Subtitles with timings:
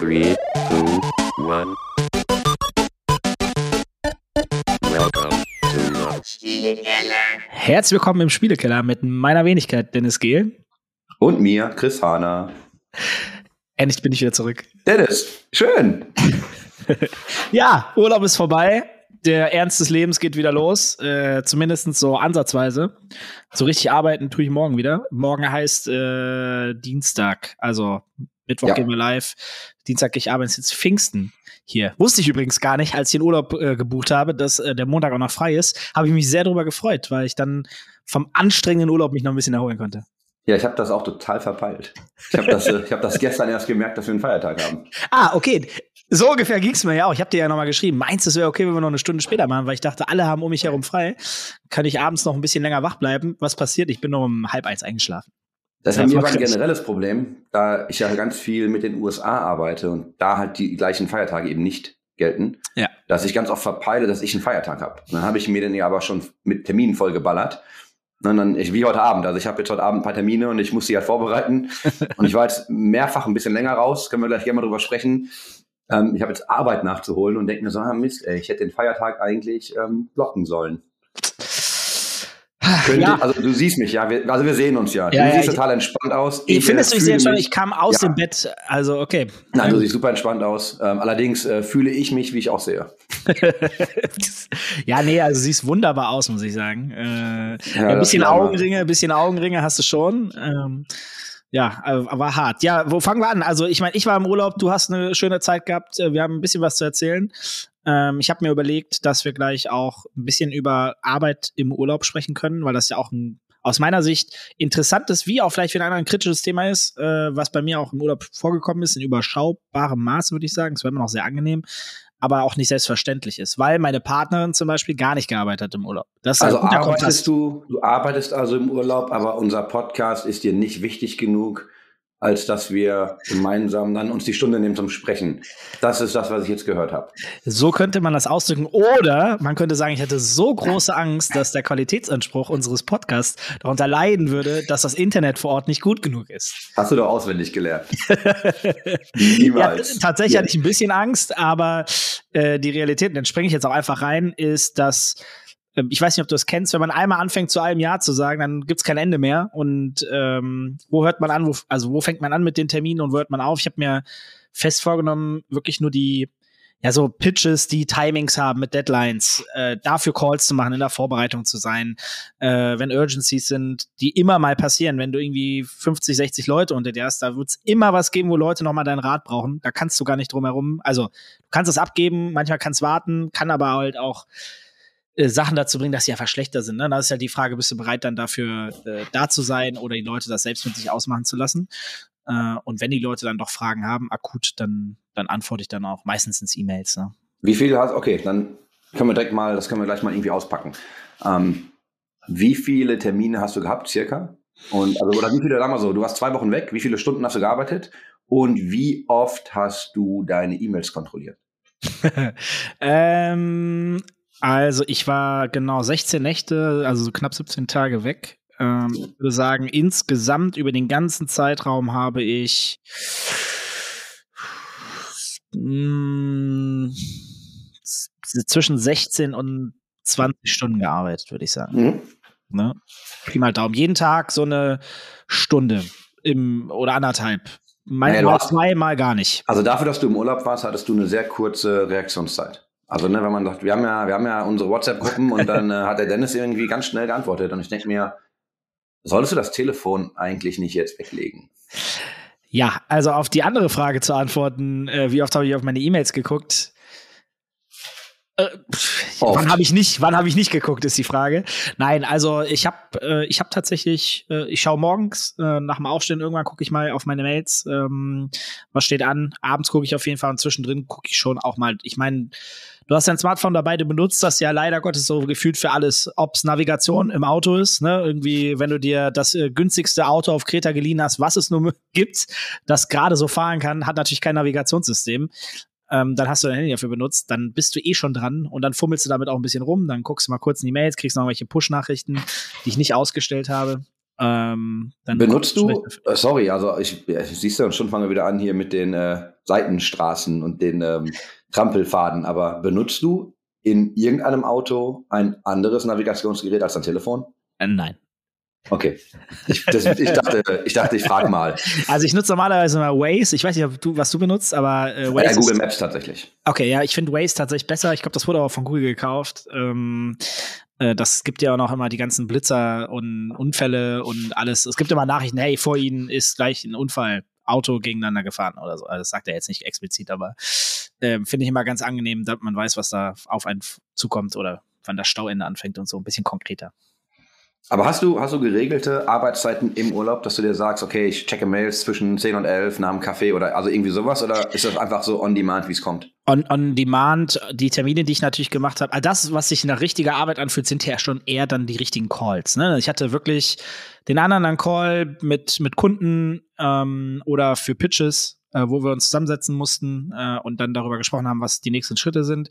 [0.00, 0.34] Three,
[0.70, 1.00] two,
[1.44, 1.76] one.
[4.80, 6.82] Welcome to the
[7.50, 10.64] Herzlich willkommen im Spielekeller mit meiner Wenigkeit, Dennis Gehl.
[11.18, 12.50] Und mir, Chris Hahner.
[13.76, 14.64] Endlich bin ich wieder zurück.
[14.86, 16.06] Dennis, schön.
[17.52, 18.84] Ja, Urlaub ist vorbei.
[19.26, 20.98] Der Ernst des Lebens geht wieder los.
[20.98, 22.96] Äh, Zumindest so ansatzweise.
[23.52, 25.04] So richtig arbeiten tue ich morgen wieder.
[25.10, 27.54] Morgen heißt äh, Dienstag.
[27.58, 28.00] Also
[28.50, 28.74] Mittwoch Ja.
[28.74, 29.34] gehen wir live.
[29.88, 30.26] Dienstag gehe ich.
[30.26, 31.32] Es ist jetzt Pfingsten
[31.64, 31.94] hier.
[31.98, 34.86] Wusste ich übrigens gar nicht, als ich den Urlaub äh, gebucht habe, dass äh, der
[34.86, 35.92] Montag auch noch frei ist.
[35.94, 37.66] Habe ich mich sehr darüber gefreut, weil ich dann
[38.04, 40.02] vom anstrengenden Urlaub mich noch ein bisschen erholen konnte.
[40.46, 41.94] Ja, ich habe das auch total verpeilt.
[42.32, 44.88] Ich habe das, äh, ich hab das gestern erst gemerkt, dass wir einen Feiertag haben.
[45.10, 45.68] Ah, okay.
[46.12, 47.12] So ungefähr ging's mir ja auch.
[47.12, 47.96] Ich habe dir ja nochmal geschrieben.
[47.98, 49.66] Meinst du, es wäre okay, wenn wir noch eine Stunde später machen?
[49.66, 51.14] Weil ich dachte, alle haben um mich herum frei.
[51.68, 53.36] Kann ich abends noch ein bisschen länger wach bleiben?
[53.38, 53.90] Was passiert?
[53.90, 55.30] Ich bin nur um halb eins eingeschlafen.
[55.82, 58.82] Das ist Ja, bei mir aber ein generelles Problem, da ich ja ganz viel mit
[58.82, 62.88] den USA arbeite und da halt die gleichen Feiertage eben nicht gelten, Ja.
[63.08, 65.00] dass ich ganz oft verpeile, dass ich einen Feiertag habe.
[65.10, 67.62] Dann habe ich mir den ja aber schon mit Terminen vollgeballert.
[68.22, 69.24] Und dann, ich, wie heute Abend.
[69.24, 71.70] Also ich habe jetzt heute Abend ein paar Termine und ich muss sie ja vorbereiten.
[72.18, 74.80] und ich war jetzt mehrfach ein bisschen länger raus, können wir gleich gerne mal drüber
[74.80, 75.30] sprechen.
[75.90, 78.64] Ähm, ich habe jetzt Arbeit nachzuholen und denke mir so, ah, Mist, ey, ich hätte
[78.64, 80.82] den Feiertag eigentlich ähm, blocken sollen.
[82.84, 83.16] Könnte, Ja.
[83.18, 84.08] Also du siehst mich, ja.
[84.10, 85.04] Wir, also wir sehen uns ja.
[85.06, 86.42] Ja, du ja, siehst ich- total entspannt aus.
[86.46, 87.38] Ich finde es äh, sehr entspannt.
[87.38, 88.08] Ich kam aus Ja.
[88.08, 88.52] dem Bett.
[88.66, 89.28] Also, okay.
[89.54, 90.78] Nein, du siehst super entspannt aus.
[90.82, 92.86] Ähm, allerdings äh, fühle ich mich, wie ich aussehe.
[94.86, 96.90] ja, nee, also siehst wunderbar aus, muss ich sagen.
[96.90, 98.22] Äh, Ja, ein bisschen.
[98.24, 100.32] Augenringe, ein bisschen Augenringe hast du schon.
[100.38, 100.86] Ähm,
[101.52, 102.62] ja, äh, aber hart.
[102.62, 103.42] Ja, wo fangen wir an?
[103.42, 105.98] Also, ich meine, ich war im Urlaub, du hast eine schöne Zeit gehabt.
[105.98, 107.32] Äh, Wir haben ein bisschen was zu erzählen.
[107.86, 112.04] Ähm, ich habe mir überlegt, dass wir gleich auch ein bisschen über Arbeit im Urlaub
[112.04, 115.78] sprechen können, weil das ja auch ein aus meiner Sicht interessantes, wie auch vielleicht für
[115.78, 118.96] einen anderen ein kritisches Thema ist, äh, was bei mir auch im Urlaub vorgekommen ist,
[118.96, 120.76] in überschaubarem Maße, würde ich sagen.
[120.76, 121.62] Es war immer noch sehr angenehm,
[122.20, 125.86] aber auch nicht selbstverständlich ist, weil meine Partnerin zum Beispiel gar nicht gearbeitet hat im
[125.86, 126.06] Urlaub.
[126.22, 127.26] Das ist Also arbeitest Kontrast.
[127.26, 131.68] du, du arbeitest also im Urlaub, aber unser Podcast ist dir nicht wichtig genug,
[132.20, 135.42] als dass wir gemeinsam dann uns die Stunde nehmen zum Sprechen.
[135.80, 137.08] Das ist das, was ich jetzt gehört habe.
[137.46, 138.66] So könnte man das ausdrücken.
[138.66, 143.88] Oder man könnte sagen, ich hatte so große Angst, dass der Qualitätsanspruch unseres Podcasts darunter
[143.88, 146.72] leiden würde, dass das Internet vor Ort nicht gut genug ist.
[146.76, 147.86] Hast du doch auswendig gelernt.
[149.14, 149.98] Ja, Niemals.
[149.98, 150.40] tatsächlich Ja.
[150.40, 151.84] hatte ich ein bisschen Angst, aber
[152.32, 155.16] äh, die Realität, und dann springe ich jetzt auch einfach rein, ist, dass
[155.74, 158.12] ich weiß nicht, ob du es kennst, wenn man einmal anfängt, zu allem Ja zu
[158.12, 159.50] sagen, dann gibt's kein Ende mehr.
[159.52, 163.00] Und ähm, wo hört man an, wo, also wo fängt man an mit den Terminen
[163.00, 163.60] und wo hört man auf?
[163.60, 164.02] Ich habe mir
[164.52, 166.28] fest vorgenommen, wirklich nur die,
[166.82, 170.88] ja, so Pitches, die Timings haben mit Deadlines, äh, dafür Calls zu machen, in der
[170.88, 171.96] Vorbereitung zu sein,
[172.38, 176.90] äh, wenn Urgencies sind, die immer mal passieren, wenn du irgendwie 50, 60 Leute unter
[176.90, 179.60] dir hast, da wird's immer was geben, wo Leute nochmal deinen Rat brauchen.
[179.62, 180.80] Da kannst du gar nicht drum herum.
[180.82, 184.26] Also, du kannst es abgeben, manchmal kannst warten, kann aber halt auch
[185.16, 186.76] äh, Sachen dazu bringen, dass sie einfach schlechter sind.
[186.76, 186.88] Ne?
[186.88, 189.94] Da ist halt die Frage, bist du bereit, dann dafür äh, da zu sein oder
[189.94, 191.68] die Leute das selbst mit sich ausmachen zu lassen?
[192.26, 195.84] Äh, und wenn die Leute dann doch Fragen haben, akut, dann, dann antworte ich dann
[195.84, 196.96] auch meistens ins E-Mails.
[196.96, 197.12] Ne?
[197.42, 198.58] Wie viel hast Okay, dann
[198.96, 200.72] können wir direkt mal, das können wir gleich mal irgendwie auspacken.
[201.24, 201.70] Ähm,
[202.26, 204.36] wie viele Termine hast du gehabt, circa?
[204.70, 206.98] Und also, oder wie viele, sagen wir so, du warst zwei Wochen weg, wie viele
[206.98, 207.90] Stunden hast du gearbeitet?
[208.26, 211.38] Und wie oft hast du deine E-Mails kontrolliert?
[212.80, 214.02] ähm,
[214.40, 218.38] also ich war genau 16 Nächte, also so knapp 17 Tage weg.
[218.58, 222.78] Ähm, ich würde sagen, insgesamt über den ganzen Zeitraum habe ich
[225.54, 226.90] mh,
[227.82, 229.74] z- zwischen 16 und
[230.04, 231.76] 20 Stunden gearbeitet, würde ich sagen.
[231.84, 232.00] Mhm.
[232.48, 232.74] Ne?
[233.26, 233.74] Pi mal Daumen.
[233.74, 234.80] Jeden Tag so eine
[235.28, 235.84] Stunde
[236.22, 237.42] im, oder anderthalb.
[237.84, 239.42] Mal, Naja, du mal hast- zwei, mal gar nicht.
[239.46, 242.66] Also dafür, dass du im Urlaub warst, hattest du eine sehr kurze Reaktionszeit.
[242.90, 245.70] Also, ne, wenn man sagt, wir haben ja, wir haben ja unsere WhatsApp-Gruppen und dann
[245.70, 247.52] äh, hat der Dennis irgendwie ganz schnell geantwortet.
[247.52, 248.14] Und ich denke mir,
[249.04, 251.50] solltest du das Telefon eigentlich nicht jetzt weglegen?
[252.48, 255.78] Ja, also auf die andere Frage zu antworten, äh, wie oft habe ich auf meine
[255.78, 256.72] E-Mails geguckt?
[258.40, 258.48] Äh,
[259.20, 261.44] wann habe ich nicht, wann habe ich nicht geguckt, ist die Frage.
[261.76, 265.86] Nein, also ich habe, äh, ich habe tatsächlich, äh, ich schaue morgens äh, nach dem
[265.86, 268.30] Aufstehen irgendwann gucke ich mal auf meine Mails, ähm,
[268.72, 269.34] was steht an.
[269.42, 271.76] Abends gucke ich auf jeden Fall und zwischendrin gucke ich schon auch mal.
[271.82, 272.30] Ich meine,
[272.90, 276.10] du hast dein Smartphone dabei, du benutzt das ja leider Gottes so gefühlt für alles,
[276.16, 278.02] ob's Navigation im Auto ist, ne?
[278.04, 281.72] Irgendwie, wenn du dir das äh, günstigste Auto auf Kreta geliehen hast, was es nur
[281.92, 282.26] gibt,
[282.66, 285.30] das gerade so fahren kann, hat natürlich kein Navigationssystem.
[285.92, 288.62] Ähm, dann hast du dein Handy dafür benutzt, dann bist du eh schon dran und
[288.62, 290.72] dann fummelst du damit auch ein bisschen rum, dann guckst du mal kurz in die
[290.72, 292.20] Mails, kriegst noch welche Push-Nachrichten,
[292.64, 293.82] die ich nicht ausgestellt habe.
[294.18, 298.26] Ähm, dann Benutzt du, äh, sorry, also ich, ja, siehst du, schon fangen wir wieder
[298.26, 301.10] an hier mit den, äh, Seitenstraßen und den ähm,
[301.52, 302.24] Trampelfaden.
[302.24, 307.24] Aber benutzt du in irgendeinem Auto ein anderes Navigationsgerät als dein Telefon?
[307.58, 307.96] Äh, nein.
[308.68, 308.98] Okay.
[309.46, 311.56] Ich, das, ich dachte, ich, dachte, ich frage mal.
[311.88, 313.34] Also ich nutze normalerweise mal Waze.
[313.34, 315.26] Ich weiß nicht, ob du, was du benutzt, aber äh, Waze.
[315.26, 316.36] Ja, Google Maps tatsächlich.
[316.44, 317.94] Okay, ja, ich finde Waze tatsächlich besser.
[317.94, 319.46] Ich glaube, das wurde auch von Google gekauft.
[319.52, 320.16] Ähm,
[320.78, 324.66] äh, das gibt ja auch noch immer die ganzen Blitzer und Unfälle und alles.
[324.66, 328.78] Es gibt immer Nachrichten, hey, vor Ihnen ist gleich ein Unfall, Auto gegeneinander gefahren oder
[328.78, 328.86] so.
[328.86, 330.34] Also das sagt er jetzt nicht explizit, aber
[331.00, 333.60] äh, finde ich immer ganz angenehm, dass man weiß, was da auf einen
[333.94, 336.72] zukommt oder wann das Stauende anfängt und so ein bisschen konkreter.
[337.68, 341.26] Aber hast du, hast du geregelte Arbeitszeiten im Urlaub, dass du dir sagst, okay, ich
[341.26, 344.24] checke Mails zwischen 10 und 11 nach dem Kaffee oder also irgendwie sowas?
[344.24, 346.10] Oder ist das einfach so on demand, wie es kommt?
[346.26, 349.80] On, on demand, die Termine, die ich natürlich gemacht habe, all das, was sich nach
[349.80, 352.56] richtiger Arbeit anfühlt, sind ja schon eher dann die richtigen Calls.
[352.56, 352.76] Ne?
[352.78, 353.58] Ich hatte wirklich
[354.08, 359.54] den anderen Call mit, mit Kunden ähm, oder für Pitches, äh, wo wir uns zusammensetzen
[359.54, 362.48] mussten äh, und dann darüber gesprochen haben, was die nächsten Schritte sind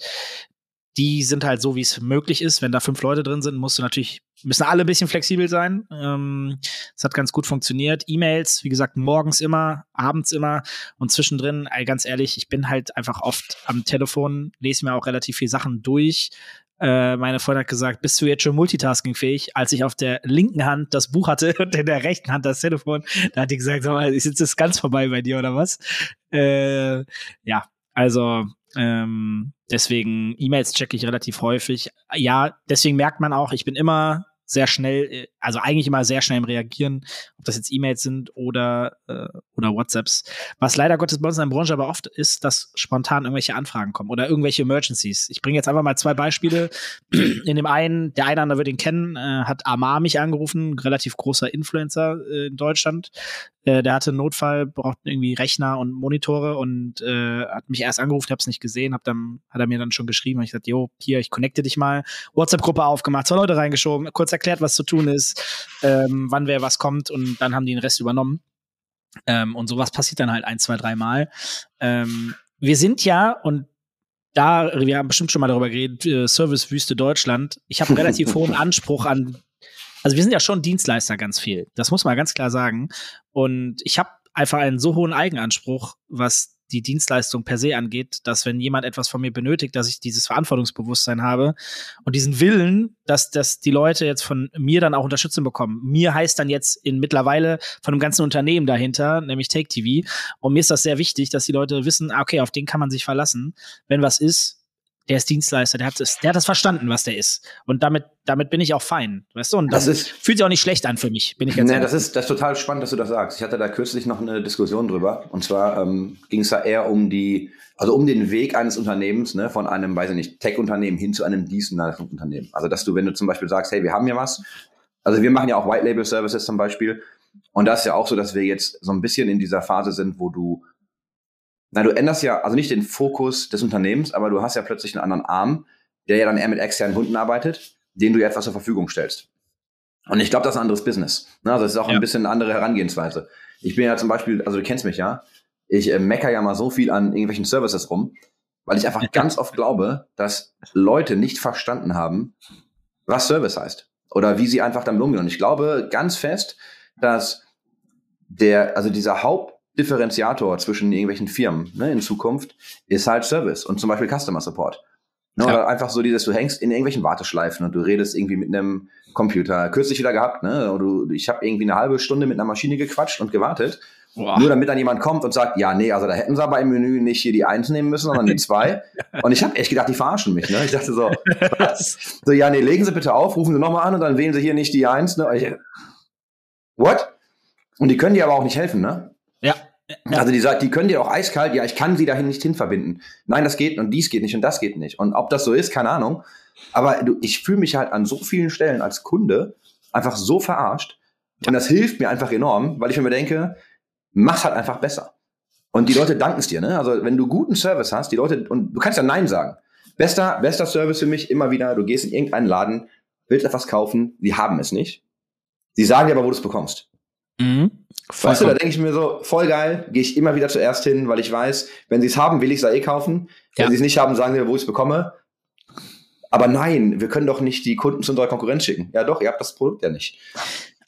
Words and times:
die 0.97 1.23
sind 1.23 1.43
halt 1.43 1.61
so, 1.61 1.75
wie 1.75 1.81
es 1.81 2.01
möglich 2.01 2.41
ist. 2.41 2.61
Wenn 2.61 2.71
da 2.71 2.79
fünf 2.79 3.01
Leute 3.01 3.23
drin 3.23 3.41
sind, 3.41 3.55
musst 3.55 3.77
du 3.77 3.81
natürlich, 3.81 4.21
müssen 4.43 4.63
alle 4.63 4.83
ein 4.83 4.87
bisschen 4.87 5.07
flexibel 5.07 5.47
sein. 5.47 5.87
Ähm, 5.91 6.59
es 6.95 7.03
hat 7.03 7.13
ganz 7.13 7.31
gut 7.31 7.45
funktioniert. 7.45 8.03
E-Mails, 8.07 8.63
wie 8.63 8.69
gesagt, 8.69 8.97
morgens 8.97 9.41
immer, 9.41 9.85
abends 9.93 10.31
immer 10.31 10.63
und 10.97 11.11
zwischendrin, 11.11 11.67
ey, 11.71 11.85
ganz 11.85 12.05
ehrlich, 12.05 12.37
ich 12.37 12.49
bin 12.49 12.69
halt 12.69 12.95
einfach 12.97 13.21
oft 13.21 13.57
am 13.65 13.85
Telefon, 13.85 14.51
lese 14.59 14.85
mir 14.85 14.93
auch 14.93 15.05
relativ 15.05 15.37
viele 15.37 15.49
Sachen 15.49 15.81
durch. 15.81 16.31
Äh, 16.81 17.17
meine 17.17 17.39
Freundin 17.39 17.61
hat 17.61 17.67
gesagt, 17.67 18.01
bist 18.01 18.19
du 18.21 18.25
jetzt 18.25 18.43
schon 18.43 18.55
multitaskingfähig? 18.55 19.55
Als 19.55 19.71
ich 19.73 19.83
auf 19.83 19.95
der 19.95 20.21
linken 20.23 20.65
Hand 20.65 20.93
das 20.93 21.11
Buch 21.11 21.27
hatte 21.27 21.53
und 21.59 21.75
in 21.75 21.85
der 21.85 22.03
rechten 22.03 22.31
Hand 22.31 22.45
das 22.45 22.61
Telefon, 22.61 23.03
da 23.33 23.41
hat 23.41 23.51
die 23.51 23.57
gesagt, 23.57 23.83
sag 23.83 23.93
mal, 23.93 24.13
ist 24.13 24.25
jetzt 24.25 24.41
das 24.41 24.55
ganz 24.55 24.79
vorbei 24.79 25.09
bei 25.09 25.21
dir 25.21 25.37
oder 25.37 25.55
was? 25.55 25.77
Äh, 26.31 27.03
ja, 27.43 27.65
also 27.93 28.45
ähm, 28.75 29.53
deswegen 29.71 30.35
E-Mails 30.37 30.73
checke 30.73 30.95
ich 30.95 31.05
relativ 31.05 31.41
häufig. 31.41 31.89
Ja, 32.13 32.55
deswegen 32.69 32.95
merkt 32.95 33.19
man 33.19 33.33
auch, 33.33 33.51
ich 33.51 33.65
bin 33.65 33.75
immer 33.75 34.25
sehr 34.49 34.65
schnell, 34.67 35.05
äh, 35.11 35.27
also 35.39 35.59
eigentlich 35.59 35.87
immer 35.87 36.03
sehr 36.03 36.21
schnell 36.21 36.39
im 36.39 36.43
Reagieren, 36.43 37.05
ob 37.37 37.45
das 37.45 37.55
jetzt 37.55 37.71
E-Mails 37.71 38.01
sind 38.01 38.31
oder, 38.35 38.97
äh, 39.07 39.27
oder 39.55 39.73
WhatsApps. 39.73 40.23
Was 40.57 40.75
leider 40.75 40.97
Gottes 40.97 41.21
bei 41.21 41.27
uns 41.27 41.37
in 41.37 41.47
der 41.47 41.55
Branche 41.55 41.73
aber 41.73 41.87
oft 41.87 42.07
ist, 42.07 42.43
dass 42.43 42.71
spontan 42.75 43.25
irgendwelche 43.25 43.53
Anfragen 43.53 43.93
kommen 43.93 44.09
oder 44.09 44.27
irgendwelche 44.27 44.63
Emergencies. 44.63 45.29
Ich 45.29 45.41
bringe 45.41 45.55
jetzt 45.55 45.67
einfach 45.67 45.83
mal 45.83 45.95
zwei 45.95 46.15
Beispiele. 46.15 46.69
In 47.11 47.55
dem 47.55 47.67
einen, 47.67 48.13
der 48.15 48.25
eine 48.25 48.41
andere 48.41 48.57
wird 48.57 48.67
ihn 48.67 48.77
kennen, 48.77 49.15
äh, 49.15 49.43
hat 49.45 49.65
Amar 49.65 49.99
mich 49.99 50.19
angerufen, 50.19 50.77
relativ 50.79 51.15
großer 51.15 51.53
Influencer 51.53 52.17
äh, 52.29 52.47
in 52.47 52.57
Deutschland. 52.57 53.11
Äh, 53.69 53.83
der 53.83 53.93
hatte 53.93 54.09
einen 54.09 54.17
Notfall, 54.17 54.65
braucht 54.65 54.97
irgendwie 55.03 55.35
Rechner 55.35 55.77
und 55.77 55.91
Monitore 55.91 56.57
und 56.57 57.01
äh, 57.01 57.45
hat 57.45 57.69
mich 57.69 57.81
erst 57.81 57.99
angerufen, 57.99 58.31
hab's 58.31 58.47
nicht 58.47 58.59
gesehen, 58.59 58.93
hab 58.95 59.03
dann, 59.03 59.41
hat 59.49 59.61
er 59.61 59.67
mir 59.67 59.77
dann 59.77 59.91
schon 59.91 60.07
geschrieben, 60.07 60.39
und 60.39 60.45
ich 60.45 60.51
gesagt, 60.51 60.67
jo, 60.67 60.89
hier, 60.99 61.19
ich 61.19 61.29
connecte 61.29 61.61
dich 61.61 61.77
mal. 61.77 62.03
WhatsApp-Gruppe 62.33 62.83
aufgemacht, 62.83 63.27
zwei 63.27 63.35
Leute 63.35 63.55
reingeschoben, 63.55 64.09
kurz 64.11 64.31
erklärt, 64.31 64.59
was 64.61 64.73
zu 64.73 64.83
tun 64.83 65.07
ist, 65.07 65.77
ähm, 65.83 66.27
wann 66.31 66.47
wer 66.47 66.61
was 66.63 66.79
kommt 66.79 67.11
und 67.11 67.37
dann 67.39 67.53
haben 67.53 67.65
die 67.65 67.73
den 67.73 67.79
Rest 67.79 67.99
übernommen. 67.99 68.41
Ähm, 69.27 69.55
und 69.55 69.67
sowas 69.67 69.91
passiert 69.91 70.19
dann 70.19 70.31
halt 70.31 70.45
ein, 70.45 70.57
zwei, 70.57 70.77
drei 70.77 70.95
Mal. 70.95 71.29
Ähm, 71.79 72.33
wir 72.59 72.75
sind 72.75 73.05
ja, 73.05 73.31
und 73.31 73.65
da, 74.33 74.71
wir 74.79 74.97
haben 74.97 75.07
bestimmt 75.09 75.31
schon 75.31 75.41
mal 75.41 75.47
darüber 75.47 75.69
geredet, 75.69 76.05
äh, 76.07 76.27
Servicewüste 76.27 76.95
Deutschland. 76.95 77.61
Ich 77.67 77.81
habe 77.81 77.89
einen 77.89 77.97
relativ 77.97 78.33
hohen 78.33 78.53
Anspruch 78.55 79.05
an, 79.05 79.37
also 80.03 80.15
wir 80.15 80.23
sind 80.23 80.31
ja 80.31 80.39
schon 80.39 80.61
Dienstleister 80.61 81.17
ganz 81.17 81.39
viel. 81.39 81.67
Das 81.75 81.91
muss 81.91 82.05
man 82.05 82.15
ganz 82.15 82.33
klar 82.33 82.49
sagen. 82.49 82.89
Und 83.39 83.77
ich 83.85 83.97
habe 83.97 84.09
einfach 84.33 84.57
einen 84.57 84.79
so 84.79 84.95
hohen 84.95 85.13
Eigenanspruch, 85.13 85.95
was 86.09 86.57
die 86.73 86.81
Dienstleistung 86.81 87.45
per 87.45 87.57
se 87.57 87.77
angeht, 87.77 88.17
dass 88.25 88.45
wenn 88.45 88.59
jemand 88.59 88.83
etwas 88.83 89.07
von 89.07 89.21
mir 89.21 89.31
benötigt, 89.31 89.77
dass 89.77 89.87
ich 89.87 90.01
dieses 90.01 90.27
Verantwortungsbewusstsein 90.27 91.21
habe 91.21 91.55
und 92.03 92.17
diesen 92.17 92.41
Willen, 92.41 92.97
dass, 93.05 93.31
dass 93.31 93.61
die 93.61 93.71
Leute 93.71 94.05
jetzt 94.05 94.23
von 94.23 94.49
mir 94.57 94.81
dann 94.81 94.93
auch 94.93 95.05
Unterstützung 95.05 95.45
bekommen. 95.45 95.79
Mir 95.85 96.13
heißt 96.13 96.37
dann 96.37 96.49
jetzt 96.49 96.75
in 96.83 96.99
mittlerweile 96.99 97.59
von 97.81 97.93
einem 97.93 98.01
ganzen 98.01 98.23
Unternehmen 98.23 98.67
dahinter, 98.67 99.21
nämlich 99.21 99.47
Take 99.47 99.69
TV. 99.69 100.05
Und 100.41 100.51
mir 100.51 100.59
ist 100.59 100.69
das 100.69 100.83
sehr 100.83 100.97
wichtig, 100.97 101.29
dass 101.29 101.45
die 101.45 101.53
Leute 101.53 101.85
wissen, 101.85 102.11
ah, 102.11 102.21
okay, 102.21 102.41
auf 102.41 102.51
den 102.51 102.65
kann 102.65 102.81
man 102.81 102.89
sich 102.89 103.05
verlassen. 103.05 103.55
Wenn 103.87 104.01
was 104.01 104.19
ist, 104.19 104.58
der 105.09 105.17
ist 105.17 105.29
Dienstleister, 105.29 105.79
der 105.79 105.87
hat 105.87 105.99
das, 105.99 106.19
der 106.19 106.29
hat 106.29 106.35
das 106.35 106.45
verstanden, 106.45 106.87
was 106.87 107.03
der 107.03 107.17
ist. 107.17 107.45
Und 107.65 107.81
damit, 107.81 108.05
damit 108.25 108.51
bin 108.51 108.61
ich 108.61 108.73
auch 108.75 108.81
fein, 108.81 109.25
weißt 109.33 109.53
du? 109.53 109.57
Und 109.57 109.73
das, 109.73 109.85
das 109.85 110.01
ist, 110.01 110.09
fühlt 110.09 110.37
sich 110.37 110.45
auch 110.45 110.49
nicht 110.49 110.61
schlecht 110.61 110.85
an 110.85 110.97
für 110.97 111.09
mich, 111.09 111.35
bin 111.37 111.47
ich 111.47 111.57
ganz 111.57 111.69
nee, 111.69 111.79
das 111.79 111.93
ist, 111.93 112.15
das 112.15 112.25
ist 112.25 112.27
total 112.29 112.55
spannend, 112.55 112.83
dass 112.83 112.91
du 112.91 112.95
das 112.95 113.09
sagst. 113.09 113.39
Ich 113.39 113.43
hatte 113.43 113.57
da 113.57 113.67
kürzlich 113.67 114.05
noch 114.05 114.21
eine 114.21 114.43
Diskussion 114.43 114.87
drüber. 114.87 115.25
Und 115.31 115.43
zwar 115.43 115.81
ähm, 115.81 116.17
ging 116.29 116.41
es 116.41 116.49
da 116.49 116.61
eher 116.61 116.89
um 116.89 117.09
die, 117.09 117.49
also 117.75 117.95
um 117.95 118.05
den 118.05 118.29
Weg 118.29 118.55
eines 118.55 118.77
Unternehmens, 118.77 119.33
ne, 119.33 119.49
von 119.49 119.65
einem, 119.65 119.95
weiß 119.95 120.11
ich 120.11 120.15
nicht, 120.15 120.39
Tech-Unternehmen 120.39 120.97
hin 120.97 121.13
zu 121.13 121.23
einem 121.23 121.47
Dienstleistungsunternehmen. 121.47 122.49
Also, 122.53 122.67
dass 122.67 122.83
du, 122.83 122.93
wenn 122.93 123.05
du 123.05 123.13
zum 123.13 123.25
Beispiel 123.25 123.49
sagst, 123.49 123.71
hey, 123.71 123.81
wir 123.81 123.93
haben 123.93 124.07
ja 124.07 124.15
was, 124.15 124.43
also 125.03 125.21
wir 125.21 125.31
machen 125.31 125.49
ja 125.49 125.57
auch 125.57 125.67
White 125.67 125.85
Label 125.85 126.05
Services 126.05 126.45
zum 126.45 126.57
Beispiel. 126.57 127.01
Und 127.51 127.65
das 127.65 127.79
ist 127.79 127.85
ja 127.85 127.95
auch 127.95 128.07
so, 128.07 128.15
dass 128.15 128.35
wir 128.35 128.43
jetzt 128.43 128.77
so 128.83 128.91
ein 128.91 129.01
bisschen 129.01 129.27
in 129.27 129.39
dieser 129.39 129.61
Phase 129.61 129.91
sind, 129.91 130.19
wo 130.19 130.29
du 130.29 130.63
na, 131.71 131.83
du 131.83 131.91
änderst 131.91 132.23
ja, 132.23 132.41
also 132.41 132.55
nicht 132.55 132.71
den 132.71 132.81
Fokus 132.81 133.49
des 133.49 133.61
Unternehmens, 133.61 134.13
aber 134.13 134.29
du 134.29 134.41
hast 134.41 134.55
ja 134.55 134.61
plötzlich 134.61 134.95
einen 134.95 135.03
anderen 135.03 135.25
Arm, 135.25 135.65
der 136.07 136.17
ja 136.17 136.25
dann 136.25 136.37
eher 136.37 136.47
mit 136.47 136.59
externen 136.59 136.95
Kunden 136.95 137.15
arbeitet, 137.15 137.75
den 137.93 138.13
du 138.13 138.23
etwas 138.23 138.45
zur 138.45 138.53
Verfügung 138.53 138.89
stellst. 138.89 139.29
Und 140.07 140.19
ich 140.19 140.31
glaube, 140.31 140.43
das 140.43 140.55
ist 140.55 140.57
ein 140.57 140.63
anderes 140.63 140.83
Business. 140.83 141.27
Ne? 141.43 141.51
Also 141.53 141.65
das 141.65 141.73
ist 141.73 141.77
auch 141.77 141.87
ja. 141.87 141.95
ein 141.95 142.01
bisschen 142.01 142.25
eine 142.25 142.33
andere 142.33 142.53
Herangehensweise. 142.53 143.29
Ich 143.61 143.75
bin 143.75 143.85
ja 143.85 143.97
zum 143.97 144.09
Beispiel, 144.09 144.41
also 144.41 144.57
du 144.57 144.63
kennst 144.63 144.85
mich 144.85 144.97
ja, 144.97 145.23
ich 145.67 145.91
äh, 145.91 145.99
mecker 145.99 146.31
ja 146.31 146.41
mal 146.41 146.55
so 146.55 146.71
viel 146.71 146.89
an 146.89 147.13
irgendwelchen 147.13 147.45
Services 147.45 147.91
rum, 147.91 148.15
weil 148.65 148.77
ich 148.77 148.87
einfach 148.87 149.09
ganz 149.11 149.37
oft 149.37 149.53
glaube, 149.53 150.07
dass 150.15 150.55
Leute 150.73 151.15
nicht 151.15 151.37
verstanden 151.39 151.93
haben, 151.93 152.35
was 153.05 153.27
Service 153.27 153.57
heißt. 153.57 153.89
Oder 154.09 154.39
wie 154.39 154.47
sie 154.47 154.63
einfach 154.63 154.83
damit 154.83 155.01
umgehen. 155.01 155.19
Und 155.19 155.27
ich 155.27 155.37
glaube 155.37 155.87
ganz 155.91 156.15
fest, 156.15 156.57
dass 156.99 157.43
der, 158.27 158.75
also 158.75 158.89
dieser 158.89 159.21
Haupt, 159.21 159.58
Differenziator 159.79 160.57
zwischen 160.57 160.91
irgendwelchen 160.91 161.27
Firmen 161.27 161.71
ne, 161.73 161.91
in 161.91 162.01
Zukunft 162.01 162.55
ist 162.87 163.07
halt 163.07 163.23
Service 163.23 163.65
und 163.65 163.79
zum 163.79 163.87
Beispiel 163.87 164.07
Customer 164.07 164.41
Support. 164.41 164.83
Ne, 165.35 165.45
ja. 165.45 165.53
Oder 165.53 165.67
einfach 165.67 165.89
so 165.89 166.01
dieses, 166.01 166.25
du 166.25 166.33
hängst 166.33 166.61
in 166.61 166.69
irgendwelchen 166.69 167.01
Warteschleifen 167.01 167.65
und 167.65 167.73
du 167.73 167.79
redest 167.79 168.15
irgendwie 168.15 168.35
mit 168.35 168.49
einem 168.49 168.89
Computer. 169.13 169.69
Kürzlich 169.69 169.97
wieder 169.97 170.13
gehabt, 170.13 170.43
ne? 170.43 170.75
Du, 170.77 171.09
ich 171.11 171.29
habe 171.29 171.45
irgendwie 171.45 171.63
eine 171.63 171.75
halbe 171.75 171.97
Stunde 171.97 172.27
mit 172.27 172.37
einer 172.37 172.45
Maschine 172.45 172.77
gequatscht 172.77 173.21
und 173.21 173.31
gewartet. 173.31 173.79
Boah. 174.15 174.39
Nur 174.39 174.49
damit 174.49 174.67
dann 174.67 174.77
jemand 174.77 174.99
kommt 174.99 175.23
und 175.23 175.33
sagt, 175.33 175.57
ja, 175.57 175.73
nee, 175.73 175.91
also 175.91 176.07
da 176.07 176.13
hätten 176.13 176.35
sie 176.35 176.43
aber 176.43 176.59
im 176.59 176.69
Menü 176.69 176.99
nicht 176.99 177.21
hier 177.21 177.31
die 177.31 177.45
Eins 177.45 177.69
nehmen 177.69 177.89
müssen, 177.89 178.07
sondern 178.07 178.25
die 178.25 178.35
zwei. 178.37 178.81
und 179.21 179.31
ich 179.31 179.43
habe 179.43 179.55
echt 179.55 179.69
gedacht, 179.69 179.87
die 179.87 179.93
verarschen 179.93 180.33
mich. 180.33 180.49
Ne? 180.49 180.65
Ich 180.65 180.71
dachte 180.71 180.93
so, 180.93 181.09
was? 181.57 182.19
so, 182.25 182.31
ja, 182.31 182.49
nee, 182.49 182.59
legen 182.59 182.83
Sie 182.83 182.91
bitte 182.91 183.13
auf, 183.13 183.37
rufen 183.37 183.53
Sie 183.53 183.59
nochmal 183.59 183.87
an 183.87 183.93
und 183.93 184.01
dann 184.01 184.17
wählen 184.17 184.33
Sie 184.33 184.41
hier 184.41 184.53
nicht 184.53 184.73
die 184.73 184.87
Eins. 184.87 185.15
Ne? 185.17 185.29
Ich, 185.35 185.53
what? 186.75 187.13
Und 187.77 187.89
die 187.89 187.97
können 187.97 188.15
dir 188.15 188.25
aber 188.25 188.33
auch 188.33 188.43
nicht 188.43 188.57
helfen, 188.57 188.81
ne? 188.81 189.08
Also 190.05 190.31
die 190.31 190.39
sagt, 190.39 190.61
die 190.61 190.69
können 190.69 190.87
dir 190.87 191.01
auch 191.01 191.09
eiskalt, 191.09 191.55
ja, 191.55 191.63
ich 191.63 191.75
kann 191.75 191.97
sie 191.97 192.05
dahin 192.05 192.27
nicht 192.27 192.43
hin 192.43 192.53
verbinden. 192.53 193.01
Nein, 193.25 193.43
das 193.43 193.57
geht 193.57 193.79
und 193.79 193.91
dies 193.91 194.09
geht 194.09 194.21
nicht 194.21 194.35
und 194.35 194.41
das 194.41 194.59
geht 194.59 194.77
nicht. 194.77 194.99
Und 194.99 195.13
ob 195.13 195.29
das 195.29 195.43
so 195.43 195.53
ist, 195.53 195.71
keine 195.71 195.89
Ahnung. 195.89 196.23
Aber 196.73 197.03
du, 197.03 197.17
ich 197.21 197.43
fühle 197.43 197.57
mich 197.57 197.75
halt 197.75 197.91
an 197.91 198.05
so 198.05 198.17
vielen 198.17 198.49
Stellen 198.49 198.81
als 198.81 199.03
Kunde 199.03 199.55
einfach 199.91 200.15
so 200.15 200.39
verarscht. 200.39 200.99
Und 201.45 201.53
das 201.53 201.67
hilft 201.67 201.99
mir 201.99 202.09
einfach 202.09 202.31
enorm, 202.31 202.79
weil 202.79 202.91
ich 202.91 203.01
mir 203.01 203.09
denke, 203.09 203.55
mach's 204.11 204.43
halt 204.43 204.55
einfach 204.55 204.79
besser. 204.79 205.15
Und 205.71 205.89
die 205.89 205.93
Leute 205.93 206.15
danken 206.15 206.39
es 206.39 206.47
dir, 206.47 206.61
ne? 206.61 206.77
Also 206.77 207.03
wenn 207.03 207.17
du 207.17 207.27
guten 207.27 207.55
Service 207.55 207.91
hast, 207.91 208.11
die 208.11 208.15
Leute, 208.15 208.47
und 208.49 208.73
du 208.73 208.79
kannst 208.79 208.97
ja 208.97 209.03
Nein 209.03 209.27
sagen. 209.27 209.55
Bester, 209.97 210.39
bester 210.41 210.65
Service 210.65 210.99
für 210.99 211.05
mich 211.05 211.29
immer 211.29 211.51
wieder, 211.51 211.75
du 211.75 211.85
gehst 211.85 212.05
in 212.05 212.11
irgendeinen 212.11 212.47
Laden, 212.47 212.89
willst 213.27 213.45
etwas 213.45 213.67
kaufen, 213.67 214.15
die 214.19 214.33
haben 214.33 214.59
es 214.59 214.71
nicht. 214.71 215.03
Sie 215.73 215.85
sagen 215.85 216.07
dir 216.07 216.13
aber, 216.13 216.23
wo 216.23 216.29
du 216.29 216.35
es 216.35 216.41
bekommst. 216.41 216.89
Mhm. 217.39 217.78
Weißt 218.21 218.41
du, 218.41 218.45
da 218.45 218.53
denke 218.53 218.69
ich 218.69 218.79
mir 218.79 218.91
so, 218.91 219.19
voll 219.21 219.47
geil, 219.47 219.87
gehe 219.91 220.01
ich 220.01 220.17
immer 220.17 220.35
wieder 220.35 220.47
zuerst 220.47 220.83
hin, 220.83 221.07
weil 221.07 221.19
ich 221.19 221.31
weiß, 221.31 221.69
wenn 221.89 222.01
sie 222.01 222.07
es 222.07 222.17
haben, 222.17 222.41
will 222.41 222.51
ich 222.51 222.63
es 222.63 222.63
eh 222.63 222.81
kaufen. 222.81 223.29
Wenn 223.55 223.65
ja. 223.65 223.69
sie 223.69 223.75
es 223.75 223.81
nicht 223.81 223.99
haben, 223.99 224.15
sagen 224.15 224.33
sie 224.33 224.39
mir, 224.39 224.47
wo 224.47 224.55
ich 224.55 224.63
es 224.63 224.65
bekomme. 224.65 225.13
Aber 226.31 226.47
nein, 226.47 226.99
wir 226.99 227.07
können 227.07 227.27
doch 227.27 227.41
nicht 227.41 227.65
die 227.65 227.75
Kunden 227.75 228.03
zu 228.03 228.11
unserer 228.11 228.27
Konkurrenz 228.27 228.65
schicken. 228.65 228.89
Ja 228.93 229.03
doch, 229.03 229.21
ihr 229.21 229.27
habt 229.27 229.39
das 229.39 229.55
Produkt 229.55 229.83
ja 229.83 229.89
nicht. 229.89 230.19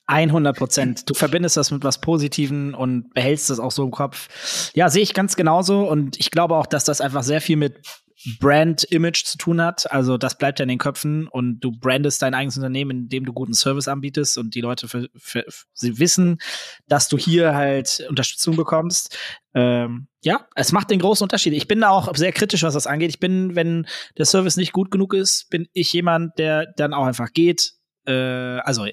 100 0.07 0.57
Prozent. 0.57 1.09
Du 1.09 1.13
verbindest 1.13 1.57
das 1.57 1.71
mit 1.71 1.83
was 1.83 2.01
Positiven 2.01 2.73
und 2.73 3.13
behältst 3.13 3.49
das 3.49 3.59
auch 3.59 3.71
so 3.71 3.83
im 3.83 3.91
Kopf. 3.91 4.71
Ja, 4.73 4.89
sehe 4.89 5.03
ich 5.03 5.13
ganz 5.13 5.35
genauso. 5.35 5.87
Und 5.87 6.19
ich 6.19 6.31
glaube 6.31 6.55
auch, 6.55 6.65
dass 6.65 6.83
das 6.83 7.01
einfach 7.01 7.23
sehr 7.23 7.39
viel 7.39 7.55
mit 7.55 7.79
Brand-Image 8.39 9.25
zu 9.25 9.37
tun 9.37 9.61
hat. 9.61 9.91
Also 9.91 10.17
das 10.17 10.37
bleibt 10.37 10.59
ja 10.59 10.63
in 10.63 10.69
den 10.69 10.77
Köpfen 10.77 11.27
und 11.27 11.59
du 11.59 11.71
brandest 11.71 12.21
dein 12.21 12.33
eigenes 12.33 12.57
Unternehmen, 12.57 12.91
indem 12.91 13.25
du 13.25 13.33
guten 13.33 13.53
Service 13.53 13.87
anbietest 13.87 14.37
und 14.37 14.55
die 14.55 14.61
Leute 14.61 14.87
für, 14.87 15.09
für, 15.15 15.45
sie 15.73 15.99
wissen, 15.99 16.37
dass 16.87 17.07
du 17.07 17.17
hier 17.17 17.55
halt 17.55 18.05
Unterstützung 18.09 18.55
bekommst. 18.55 19.17
Ähm, 19.53 20.07
ja, 20.23 20.47
es 20.55 20.71
macht 20.71 20.91
den 20.91 20.99
großen 20.99 21.23
Unterschied. 21.23 21.53
Ich 21.53 21.67
bin 21.67 21.81
da 21.81 21.89
auch 21.89 22.15
sehr 22.15 22.31
kritisch, 22.31 22.63
was 22.63 22.73
das 22.73 22.87
angeht. 22.87 23.09
Ich 23.09 23.19
bin, 23.19 23.55
wenn 23.55 23.87
der 24.17 24.25
Service 24.25 24.57
nicht 24.57 24.71
gut 24.71 24.91
genug 24.91 25.13
ist, 25.13 25.49
bin 25.49 25.67
ich 25.73 25.91
jemand, 25.93 26.37
der 26.37 26.67
dann 26.77 26.93
auch 26.93 27.05
einfach 27.05 27.33
geht, 27.33 27.73
äh, 28.05 28.59
also 28.59 28.85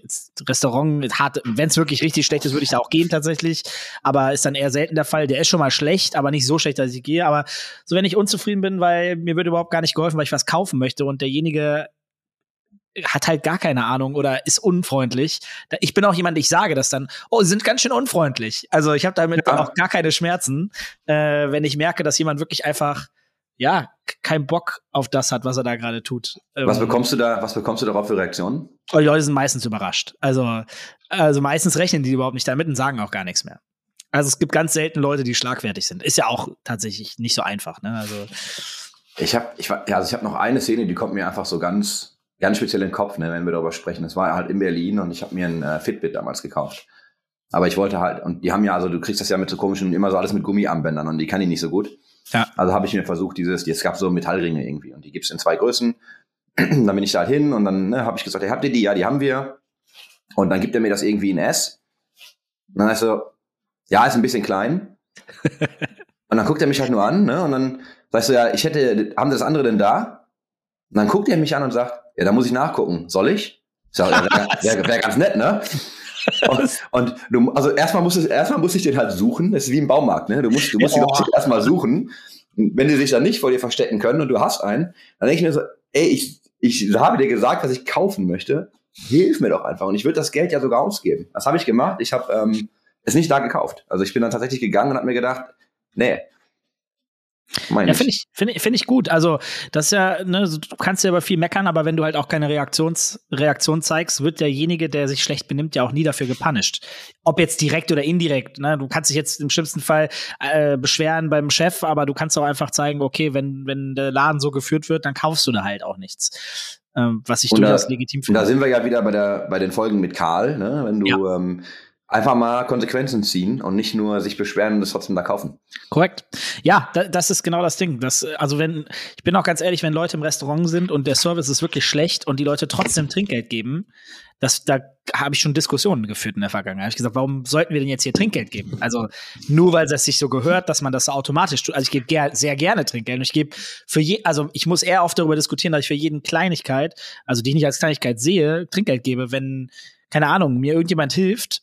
Restaurant, 0.47 1.09
wenn 1.45 1.69
es 1.69 1.77
wirklich 1.77 2.03
richtig 2.03 2.27
schlecht 2.27 2.45
ist, 2.45 2.53
würde 2.53 2.65
ich 2.65 2.71
da 2.71 2.79
auch 2.79 2.91
gehen 2.91 3.09
tatsächlich, 3.09 3.63
aber 4.03 4.33
ist 4.33 4.45
dann 4.45 4.55
eher 4.55 4.71
selten 4.71 4.95
der 4.95 5.05
Fall. 5.05 5.27
Der 5.27 5.41
ist 5.41 5.49
schon 5.49 5.61
mal 5.61 5.71
schlecht, 5.71 6.17
aber 6.17 6.31
nicht 6.31 6.47
so 6.47 6.59
schlecht, 6.59 6.79
dass 6.79 6.95
ich 6.95 7.03
gehe. 7.03 7.27
Aber 7.27 7.45
so, 7.85 7.97
wenn 7.97 8.05
ich 8.05 8.17
unzufrieden 8.17 8.61
bin, 8.61 8.81
weil 8.81 9.17
mir 9.17 9.37
wird 9.37 9.47
überhaupt 9.47 9.71
gar 9.71 9.81
nicht 9.81 9.95
geholfen, 9.95 10.17
weil 10.17 10.25
ich 10.25 10.33
was 10.33 10.47
kaufen 10.47 10.79
möchte 10.79 11.05
und 11.05 11.21
derjenige 11.21 11.89
hat 13.05 13.29
halt 13.29 13.43
gar 13.43 13.59
keine 13.59 13.85
Ahnung 13.85 14.15
oder 14.15 14.47
ist 14.47 14.59
unfreundlich. 14.59 15.41
Ich 15.81 15.95
bin 15.95 16.05
auch 16.05 16.15
jemand, 16.15 16.37
ich 16.39 16.49
sage 16.49 16.75
das 16.75 16.89
dann, 16.89 17.09
oh, 17.31 17.43
sie 17.43 17.49
sind 17.49 17.65
ganz 17.65 17.81
schön 17.81 17.93
unfreundlich. 17.93 18.67
Also 18.71 18.93
ich 18.93 19.07
habe 19.07 19.15
damit 19.15 19.47
ja. 19.47 19.61
auch 19.61 19.75
gar 19.75 19.89
keine 19.89 20.11
Schmerzen, 20.11 20.73
äh, 21.07 21.15
wenn 21.15 21.65
ich 21.65 21.77
merke, 21.77 22.03
dass 22.03 22.19
jemand 22.19 22.41
wirklich 22.41 22.65
einfach 22.65 23.07
ja, 23.59 23.91
kein 24.23 24.47
Bock 24.47 24.81
auf 24.93 25.09
das 25.09 25.33
hat, 25.33 25.45
was 25.45 25.57
er 25.57 25.65
da 25.65 25.77
gerade 25.77 26.03
tut. 26.03 26.37
Was 26.55 26.79
ähm, 26.79 26.87
bekommst 26.87 27.13
du 27.13 27.17
da, 27.17 27.43
was 27.43 27.55
bekommst 27.55 27.83
du 27.83 27.87
darauf 27.87 28.07
für 28.07 28.17
Reaktionen? 28.17 28.69
Oh, 28.93 28.99
die 28.99 29.05
Leute 29.05 29.23
sind 29.23 29.35
meistens 29.35 29.67
überrascht. 29.67 30.15
Also, 30.21 30.63
also 31.09 31.41
meistens 31.41 31.77
rechnen 31.77 32.03
die 32.03 32.13
überhaupt 32.13 32.35
nicht 32.35 32.49
damit 32.49 32.69
und 32.69 32.77
sagen 32.77 33.01
auch 33.01 33.11
gar 33.11 33.25
nichts 33.25 33.45
mehr. 33.45 33.61
Also 34.11 34.29
es 34.29 34.39
gibt 34.39 34.53
ganz 34.53 34.73
selten 34.73 35.01
Leute, 35.01 35.25
die 35.25 35.35
schlagfertig 35.35 35.87
sind. 35.87 36.03
Ist 36.03 36.17
ja 36.17 36.29
auch 36.29 36.49
tatsächlich 36.65 37.19
nicht 37.19 37.35
so 37.35 37.43
einfach, 37.43 37.83
ne? 37.83 37.95
Also 37.99 38.15
ich 39.19 39.35
habe 39.35 39.49
ich 39.59 39.69
war, 39.69 39.87
ja, 39.89 39.97
also 39.97 40.09
ich 40.09 40.15
habe 40.15 40.25
noch 40.25 40.35
eine 40.35 40.61
Szene, 40.61 40.87
die 40.87 40.95
kommt 40.95 41.13
mir 41.13 41.27
einfach 41.27 41.45
so 41.45 41.59
ganz 41.59 42.19
ganz 42.41 42.57
speziell 42.57 42.83
in 42.83 42.89
den 42.89 42.95
Kopf, 42.95 43.19
ne, 43.19 43.33
wenn 43.33 43.45
wir 43.45 43.53
darüber 43.53 43.73
sprechen. 43.73 44.05
Es 44.05 44.17
war 44.17 44.33
halt 44.35 44.49
in 44.49 44.61
Berlin 44.61 45.01
und 45.01 45.11
ich 45.11 45.23
habe 45.23 45.35
mir 45.35 45.47
ein 45.47 45.63
äh, 45.63 45.81
Fitbit 45.81 46.15
damals 46.15 46.41
gekauft. 46.41 46.87
Aber 47.51 47.67
ich 47.67 47.77
wollte 47.77 47.99
halt 47.99 48.25
und 48.25 48.45
die 48.45 48.53
haben 48.53 48.65
ja 48.65 48.75
also 48.75 48.89
du 48.89 49.01
kriegst 49.01 49.21
das 49.21 49.29
ja 49.29 49.37
mit 49.37 49.51
so 49.51 49.57
komischen 49.57 49.93
immer 49.93 50.11
so 50.11 50.17
alles 50.17 50.33
mit 50.33 50.43
Gummiarmbändern 50.43 51.09
und 51.09 51.19
die 51.19 51.27
kann 51.27 51.41
ich 51.41 51.49
nicht 51.49 51.61
so 51.61 51.69
gut. 51.69 51.91
Ja. 52.33 52.49
Also 52.57 52.73
habe 52.73 52.87
ich 52.87 52.95
mir 52.95 53.05
versucht, 53.05 53.39
dieses, 53.39 53.67
es 53.67 53.83
gab 53.83 53.97
so 53.97 54.11
Metallringe 54.11 54.67
irgendwie 54.67 54.93
und 54.93 55.05
die 55.05 55.13
gibt's 55.13 55.31
in 55.31 55.39
zwei 55.39 55.57
Größen. 55.57 55.95
dann 56.57 56.87
bin 56.87 57.03
ich 57.03 57.13
da 57.13 57.21
halt 57.21 57.29
hin 57.29 57.53
und 57.53 57.65
dann 57.65 57.91
ne, 57.91 58.05
habe 58.05 58.19
ich 58.19 58.25
gesagt, 58.25 58.43
hey, 58.43 58.51
habt 58.51 58.65
ihr 58.65 58.73
die? 58.73 58.83
Ja, 58.83 58.95
die 58.95 59.05
haben 59.05 59.21
wir. 59.21 59.59
Und 60.35 60.51
dann 60.51 60.61
gibt 60.61 60.75
er 60.75 60.81
mir 60.81 60.91
das 60.91 61.03
irgendwie 61.03 61.31
in 61.31 61.39
S. 61.39 61.81
Und 62.69 62.81
dann 62.81 62.89
heißt 62.89 63.01
so, 63.01 63.23
ja, 63.89 64.07
ist 64.07 64.15
ein 64.15 64.23
bisschen 64.23 64.43
klein. 64.43 64.97
und 66.29 66.37
dann 66.37 66.47
guckt 66.47 66.61
er 66.61 66.69
mich 66.69 66.81
halt 66.81 66.91
nur 66.91 67.05
an, 67.05 67.25
ne? 67.25 67.43
Und 67.43 67.53
dann 67.53 67.81
sagst 68.11 68.29
du, 68.29 68.35
ja, 68.35 68.53
ich 68.53 68.65
hätte, 68.65 69.15
haben 69.17 69.31
das 69.31 69.43
andere 69.43 69.65
denn 69.65 69.79
da? 69.79 70.27
Und 70.91 70.99
dann 70.99 71.09
guckt 71.09 71.29
er 71.29 71.37
mich 71.37 71.55
an 71.57 71.63
und 71.63 71.73
sagt, 71.73 72.03
ja, 72.17 72.25
da 72.25 72.33
muss 72.33 72.47
ich 72.47 72.53
nachgucken. 72.53 73.09
Soll 73.09 73.29
ich? 73.29 73.65
Ja, 73.95 74.11
wäre 74.11 74.79
wär, 74.79 74.87
wär 74.87 74.99
ganz 74.99 75.17
nett, 75.17 75.37
ne? 75.37 75.61
Und, 76.49 76.71
und, 76.91 77.15
du, 77.31 77.51
also 77.53 77.71
erstmal 77.71 78.03
musst 78.03 78.17
du, 78.17 78.27
erstmal 78.27 78.61
muss 78.61 78.75
ich 78.75 78.83
den 78.83 78.97
halt 78.97 79.13
suchen. 79.13 79.53
Das 79.53 79.65
ist 79.65 79.71
wie 79.71 79.79
im 79.79 79.89
Baumarkt, 79.89 80.29
ne? 80.29 80.43
Du 80.43 80.51
musst, 80.51 80.73
du 80.73 80.79
musst 80.79 80.97
ja. 80.97 81.05
die 81.05 81.09
Leute 81.09 81.31
erstmal 81.35 81.63
suchen. 81.63 82.11
Und 82.57 82.77
wenn 82.77 82.89
die 82.89 82.97
sich 82.97 83.11
dann 83.11 83.23
nicht 83.23 83.41
vor 83.41 83.51
dir 83.51 83.61
verstecken 83.61 83.99
können 83.99 84.21
und 84.21 84.29
du 84.29 84.41
hast 84.41 84.63
einen, 84.63 84.95
dann 85.19 85.29
denke 85.29 85.35
ich 85.35 85.43
mir 85.43 85.53
so, 85.53 85.61
ey, 85.93 86.07
ich, 86.07 86.41
ich 86.61 86.95
habe 86.95 87.19
dir 87.19 87.29
gesagt, 87.29 87.65
was 87.65 87.71
ich 87.71 87.87
kaufen 87.87 88.27
möchte. 88.27 88.71
Hilf 88.93 89.41
mir 89.41 89.49
doch 89.49 89.65
einfach. 89.65 89.87
Und 89.87 89.95
ich 89.95 90.05
würde 90.05 90.17
das 90.17 90.33
Geld 90.33 90.51
ja 90.51 90.61
sogar 90.61 90.81
ausgeben. 90.81 91.29
Das 91.33 91.47
habe 91.47 91.57
ich 91.57 91.67
gemacht. 91.67 91.99
Ich 92.01 92.13
habe 92.13 92.33
ähm, 92.33 92.69
es 93.05 93.15
nicht 93.15 93.31
da 93.31 93.39
gekauft. 93.39 93.85
Also 93.89 94.03
ich 94.05 94.13
bin 94.13 94.23
dann 94.23 94.31
tatsächlich 94.31 94.61
gegangen 94.61 94.91
und 94.91 94.97
habe 94.97 95.07
mir 95.07 95.15
gedacht, 95.15 95.45
nee, 95.95 96.19
ja, 97.71 97.95
finde 97.95 98.11
ich, 98.11 98.27
finde 98.33 98.53
ich, 98.55 98.63
finde 98.63 98.77
ich 98.77 98.87
gut. 98.87 99.09
Also, 99.09 99.39
das 99.73 99.87
ist 99.87 99.93
ja, 99.93 100.23
ne, 100.25 100.49
du 100.49 100.77
kannst 100.77 101.05
ja 101.05 101.11
über 101.11 101.21
viel 101.21 101.39
meckern, 101.39 101.67
aber 101.67 101.85
wenn 101.85 101.97
du 101.97 102.05
halt 102.05 102.17
auch 102.17 102.29
keine 102.29 102.49
Reaktions, 102.49 103.25
Reaktion 103.33 103.83
zeigst, 103.83 104.23
wird 104.23 104.41
derjenige, 104.41 104.89
der 104.89 105.09
sich 105.09 105.23
schlecht 105.23 105.49
benimmt, 105.49 105.75
ja 105.75 105.83
auch 105.83 105.93
nie 105.93 106.03
dafür 106.03 106.27
gepunished. 106.27 106.87
Ob 107.25 107.41
jetzt 107.41 107.61
direkt 107.61 107.91
oder 107.91 108.03
indirekt, 108.03 108.59
ne? 108.59 108.77
Du 108.79 108.89
kannst 108.89 109.11
dich 109.11 109.17
jetzt 109.17 109.41
im 109.41 109.51
schlimmsten 109.51 109.81
Fall 109.81 110.09
äh, 110.41 110.77
beschweren 110.77 111.31
beim 111.31 111.51
Chef, 111.51 111.85
aber 111.85 112.07
du 112.07 112.15
kannst 112.15 112.37
auch 112.39 112.45
einfach 112.45 112.71
zeigen, 112.71 113.01
okay, 113.01 113.35
wenn, 113.35 113.65
wenn 113.67 113.95
der 113.95 114.13
Laden 114.13 114.41
so 114.41 114.51
geführt 114.51 114.89
wird, 114.89 115.05
dann 115.05 115.15
kaufst 115.15 115.47
du 115.47 115.53
da 115.53 115.65
halt 115.65 115.83
auch 115.83 115.97
nichts. 115.97 116.79
Ähm, 116.97 117.23
was 117.27 117.45
ich 117.45 117.51
durchaus 117.51 117.89
legitim 117.89 118.23
finde. 118.23 118.41
Da 118.41 118.47
sind 118.47 118.61
wir 118.61 118.67
ja 118.67 118.85
wieder 118.85 119.03
bei 119.03 119.11
der, 119.11 119.47
bei 119.51 119.59
den 119.59 119.73
Folgen 119.73 120.01
mit 120.01 120.15
Karl, 120.15 120.59
ne? 120.59 120.83
Wenn 120.85 121.01
du, 121.01 121.07
ja. 121.07 121.37
ähm, 121.37 121.63
einfach 122.09 122.35
mal 122.35 122.65
Konsequenzen 122.65 123.23
ziehen 123.23 123.61
und 123.61 123.77
nicht 123.77 123.95
nur 123.95 124.23
sich 124.23 124.39
beschweren 124.39 124.75
und 124.75 124.83
es 124.83 124.93
trotzdem 124.93 125.15
da 125.15 125.23
kaufen. 125.23 125.59
Korrekt. 125.91 126.25
Ja, 126.63 126.89
da, 126.95 127.05
das 127.05 127.31
ist 127.31 127.43
genau 127.43 127.61
das 127.61 127.77
Ding. 127.77 128.01
Das, 128.01 128.25
also 128.25 128.59
wenn, 128.59 128.87
ich 129.17 129.25
bin 129.25 129.37
auch 129.37 129.43
ganz 129.43 129.61
ehrlich, 129.61 129.83
wenn 129.83 129.93
Leute 129.93 130.17
im 130.17 130.23
Restaurant 130.23 130.69
sind 130.69 130.91
und 130.91 131.07
der 131.07 131.15
Service 131.15 131.51
ist 131.51 131.61
wirklich 131.61 131.85
schlecht 131.85 132.27
und 132.27 132.41
die 132.41 132.45
Leute 132.45 132.67
trotzdem 132.67 133.11
Trinkgeld 133.11 133.51
geben, 133.51 133.89
das, 134.41 134.65
da 134.65 134.81
habe 135.15 135.35
ich 135.35 135.41
schon 135.41 135.53
Diskussionen 135.53 136.07
geführt 136.07 136.37
in 136.37 136.41
der 136.41 136.49
Vergangenheit. 136.49 136.85
Habe 136.85 136.91
ich 136.91 136.97
gesagt, 136.97 137.15
warum 137.15 137.45
sollten 137.45 137.75
wir 137.75 137.81
denn 137.81 137.91
jetzt 137.91 138.05
hier 138.05 138.15
Trinkgeld 138.15 138.51
geben? 138.51 138.79
Also 138.81 139.09
nur 139.49 139.75
weil 139.75 139.85
es 139.87 140.05
sich 140.05 140.19
so 140.19 140.31
gehört, 140.31 140.71
dass 140.71 140.81
man 140.81 140.93
das 140.93 141.07
so 141.07 141.13
automatisch 141.13 141.63
tut. 141.63 141.75
Also 141.75 141.87
ich 141.87 141.91
gebe 141.91 142.07
ger 142.07 142.35
sehr 142.35 142.57
gerne 142.57 142.87
Trinkgeld 142.87 143.19
und 143.19 143.23
ich 143.23 143.33
gebe 143.33 143.55
für 143.87 144.01
je, 144.01 144.23
also 144.25 144.49
ich 144.55 144.67
muss 144.67 144.83
eher 144.83 145.05
oft 145.05 145.19
darüber 145.19 145.37
diskutieren, 145.37 145.73
dass 145.73 145.83
ich 145.83 145.89
für 145.89 145.95
jeden 145.95 146.23
Kleinigkeit, 146.23 146.95
also 147.27 147.43
die 147.43 147.51
ich 147.51 147.55
nicht 147.55 147.67
als 147.67 147.81
Kleinigkeit 147.81 148.19
sehe, 148.19 148.67
Trinkgeld 148.71 149.05
gebe, 149.05 149.31
wenn 149.31 149.71
keine 150.11 150.29
Ahnung, 150.29 150.59
mir 150.59 150.73
irgendjemand 150.73 151.13
hilft, 151.13 151.63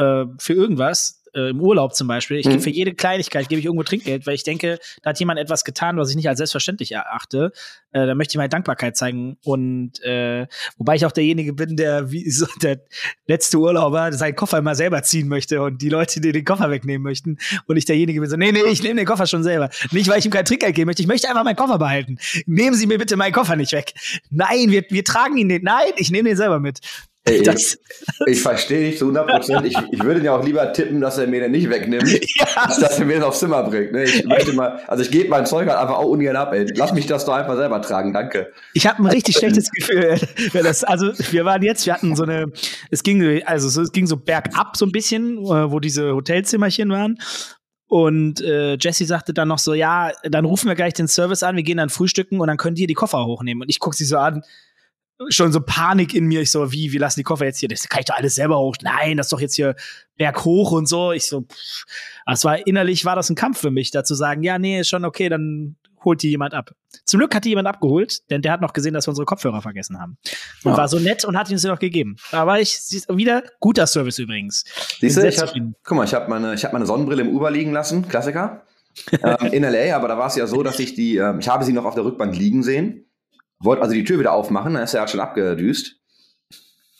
äh, 0.00 0.26
für 0.38 0.54
irgendwas, 0.54 1.20
äh, 1.34 1.50
im 1.50 1.60
Urlaub 1.60 1.94
zum 1.94 2.08
Beispiel, 2.08 2.38
ich 2.38 2.46
mhm. 2.46 2.50
gebe 2.50 2.62
für 2.62 2.70
jede 2.70 2.94
Kleinigkeit 2.94 3.48
gebe 3.48 3.60
ich 3.60 3.64
irgendwo 3.64 3.82
Trinkgeld, 3.82 4.26
weil 4.26 4.34
ich 4.34 4.42
denke, 4.42 4.78
da 5.02 5.10
hat 5.10 5.20
jemand 5.20 5.38
etwas 5.38 5.64
getan, 5.64 5.96
was 5.96 6.10
ich 6.10 6.16
nicht 6.16 6.28
als 6.28 6.38
selbstverständlich 6.38 6.92
erachte. 6.92 7.52
Äh, 7.92 8.06
da 8.06 8.14
möchte 8.14 8.32
ich 8.32 8.36
meine 8.36 8.48
Dankbarkeit 8.48 8.96
zeigen. 8.96 9.36
Und 9.44 10.02
äh, 10.02 10.46
wobei 10.76 10.96
ich 10.96 11.06
auch 11.06 11.12
derjenige 11.12 11.52
bin, 11.52 11.76
der 11.76 12.10
wie 12.10 12.28
so 12.30 12.46
der 12.62 12.80
letzte 13.26 13.58
Urlauber 13.58 14.12
seinen 14.12 14.34
Koffer 14.34 14.58
immer 14.58 14.74
selber 14.74 15.02
ziehen 15.02 15.28
möchte 15.28 15.62
und 15.62 15.80
die 15.82 15.88
Leute, 15.88 16.20
die 16.20 16.32
den 16.32 16.44
Koffer 16.44 16.70
wegnehmen 16.70 17.02
möchten. 17.02 17.38
Und 17.66 17.76
ich 17.76 17.84
derjenige 17.84 18.20
bin 18.20 18.28
so, 18.28 18.36
nee, 18.36 18.52
nee, 18.52 18.62
ich 18.70 18.82
nehme 18.82 18.96
den 18.96 19.06
Koffer 19.06 19.26
schon 19.26 19.42
selber. 19.42 19.70
Nicht, 19.92 20.08
weil 20.08 20.18
ich 20.18 20.26
ihm 20.26 20.32
kein 20.32 20.44
Trinkgeld 20.44 20.74
geben 20.74 20.86
möchte. 20.86 21.02
Ich 21.02 21.08
möchte 21.08 21.28
einfach 21.28 21.44
meinen 21.44 21.56
Koffer 21.56 21.78
behalten. 21.78 22.18
Nehmen 22.46 22.74
Sie 22.74 22.86
mir 22.86 22.98
bitte 22.98 23.16
meinen 23.16 23.32
Koffer 23.32 23.56
nicht 23.56 23.72
weg. 23.72 23.94
Nein, 24.30 24.70
wir, 24.70 24.84
wir 24.88 25.04
tragen 25.04 25.36
ihn 25.36 25.46
nicht. 25.46 25.62
Nein, 25.62 25.92
ich 25.96 26.10
nehme 26.10 26.28
den 26.28 26.36
selber 26.36 26.58
mit. 26.60 26.80
Ey, 27.30 27.42
ich, 27.54 27.78
ich 28.26 28.42
verstehe 28.42 28.90
dich 28.90 28.98
zu 28.98 29.06
100 29.06 29.26
Prozent. 29.28 29.66
Ich, 29.66 29.76
ich 29.90 30.02
würde 30.02 30.20
ja 30.22 30.36
auch 30.36 30.44
lieber 30.44 30.72
tippen, 30.72 31.00
dass 31.00 31.18
er 31.18 31.26
mir 31.26 31.40
den 31.40 31.52
nicht 31.52 31.70
wegnimmt, 31.70 32.10
ja. 32.36 32.46
als 32.56 32.78
dass 32.78 32.98
er 32.98 33.06
mir 33.06 33.14
den 33.14 33.22
aufs 33.22 33.38
Zimmer 33.38 33.62
bringt. 33.62 33.92
Ne? 33.92 34.04
Ich 34.04 34.24
möchte 34.24 34.52
mal, 34.52 34.80
also 34.86 35.02
ich 35.02 35.10
gebe 35.10 35.28
mein 35.28 35.46
Zeug 35.46 35.68
halt 35.68 35.78
einfach 35.78 35.96
auch 35.96 36.08
ungern 36.08 36.36
ab. 36.36 36.52
Ey. 36.52 36.66
Lass 36.74 36.92
mich 36.92 37.06
das 37.06 37.24
doch 37.24 37.34
einfach 37.34 37.56
selber 37.56 37.80
tragen, 37.82 38.12
danke. 38.12 38.52
Ich 38.74 38.86
habe 38.86 39.02
ein 39.02 39.06
richtig 39.06 39.36
schlechtes 39.36 39.70
Gefühl. 39.70 40.18
Das, 40.60 40.84
also 40.84 41.12
wir 41.30 41.44
waren 41.44 41.62
jetzt, 41.62 41.86
wir 41.86 41.94
hatten 41.94 42.14
so 42.16 42.22
eine, 42.22 42.46
es 42.90 43.02
ging, 43.02 43.42
also 43.44 43.82
es 43.82 43.92
ging 43.92 44.06
so 44.06 44.16
bergab 44.16 44.76
so 44.76 44.84
ein 44.84 44.92
bisschen, 44.92 45.38
wo 45.38 45.80
diese 45.80 46.14
Hotelzimmerchen 46.14 46.90
waren. 46.90 47.18
Und 47.90 48.40
äh, 48.40 48.76
Jesse 48.78 49.04
sagte 49.04 49.34
dann 49.34 49.48
noch 49.48 49.58
so, 49.58 49.74
ja, 49.74 50.12
dann 50.22 50.44
rufen 50.44 50.68
wir 50.68 50.76
gleich 50.76 50.94
den 50.94 51.08
Service 51.08 51.42
an, 51.42 51.56
wir 51.56 51.64
gehen 51.64 51.78
dann 51.78 51.88
frühstücken 51.88 52.40
und 52.40 52.46
dann 52.46 52.56
könnt 52.56 52.78
ihr 52.78 52.86
die 52.86 52.94
Koffer 52.94 53.24
hochnehmen. 53.26 53.62
Und 53.62 53.68
ich 53.68 53.80
gucke 53.80 53.96
sie 53.96 54.04
so 54.04 54.16
an, 54.16 54.42
schon 55.28 55.52
so 55.52 55.60
Panik 55.60 56.14
in 56.14 56.26
mir. 56.26 56.40
Ich 56.40 56.50
so, 56.50 56.72
wie, 56.72 56.92
wir 56.92 57.00
lassen 57.00 57.20
die 57.20 57.24
Koffer 57.24 57.44
jetzt 57.44 57.58
hier, 57.58 57.68
das 57.68 57.88
kann 57.88 58.00
ich 58.00 58.06
doch 58.06 58.16
alles 58.16 58.34
selber 58.34 58.58
hoch. 58.58 58.76
Nein, 58.82 59.16
das 59.16 59.26
ist 59.26 59.32
doch 59.32 59.40
jetzt 59.40 59.54
hier 59.54 59.76
berghoch 60.16 60.72
und 60.72 60.86
so. 60.86 61.12
Ich 61.12 61.26
so, 61.26 61.42
pff. 61.42 61.84
das 62.26 62.44
war 62.44 62.66
innerlich 62.66 63.04
war 63.04 63.16
das 63.16 63.30
ein 63.30 63.36
Kampf 63.36 63.60
für 63.60 63.70
mich, 63.70 63.90
da 63.90 64.04
zu 64.04 64.14
sagen, 64.14 64.42
ja, 64.42 64.58
nee, 64.58 64.80
ist 64.80 64.88
schon 64.88 65.04
okay, 65.04 65.28
dann 65.28 65.76
holt 66.02 66.22
die 66.22 66.30
jemand 66.30 66.54
ab. 66.54 66.70
Zum 67.04 67.18
Glück 67.18 67.34
hat 67.34 67.44
die 67.44 67.50
jemand 67.50 67.68
abgeholt, 67.68 68.30
denn 68.30 68.40
der 68.40 68.52
hat 68.52 68.62
noch 68.62 68.72
gesehen, 68.72 68.94
dass 68.94 69.06
wir 69.06 69.10
unsere 69.10 69.26
Kopfhörer 69.26 69.60
vergessen 69.60 70.00
haben. 70.00 70.16
Und 70.64 70.72
ja. 70.72 70.78
war 70.78 70.88
so 70.88 70.98
nett 70.98 71.26
und 71.26 71.36
hat 71.36 71.50
ihn 71.50 71.58
sie 71.58 71.68
noch 71.68 71.78
gegeben. 71.78 72.16
Aber 72.32 72.58
ich, 72.58 72.78
wieder 73.08 73.42
guter 73.60 73.86
Service 73.86 74.18
übrigens. 74.18 74.64
Siehst 74.98 75.18
du, 75.18 75.28
ich 75.28 75.38
hab, 75.38 75.52
guck 75.84 75.96
mal, 75.96 76.04
ich 76.04 76.14
habe 76.14 76.30
meine, 76.30 76.54
ich 76.54 76.64
hab 76.64 76.72
meine 76.72 76.86
Sonnenbrille 76.86 77.22
im 77.22 77.36
Uber 77.36 77.50
liegen 77.50 77.72
lassen, 77.72 78.08
Klassiker. 78.08 78.62
ähm, 79.22 79.52
in 79.52 79.62
LA, 79.62 79.94
aber 79.94 80.08
da 80.08 80.18
war 80.18 80.26
es 80.26 80.36
ja 80.36 80.46
so, 80.46 80.62
dass 80.62 80.78
ich 80.80 80.94
die, 80.94 81.16
ähm, 81.16 81.38
ich 81.38 81.48
habe 81.48 81.64
sie 81.64 81.72
noch 81.72 81.84
auf 81.84 81.94
der 81.94 82.04
Rückbank 82.04 82.36
liegen 82.36 82.62
sehen 82.62 83.09
wollte 83.60 83.82
also 83.82 83.94
die 83.94 84.04
Tür 84.04 84.18
wieder 84.18 84.32
aufmachen, 84.32 84.74
dann 84.74 84.82
ist 84.82 84.94
er 84.94 85.00
halt 85.00 85.10
schon 85.10 85.20
abgedüst. 85.20 85.96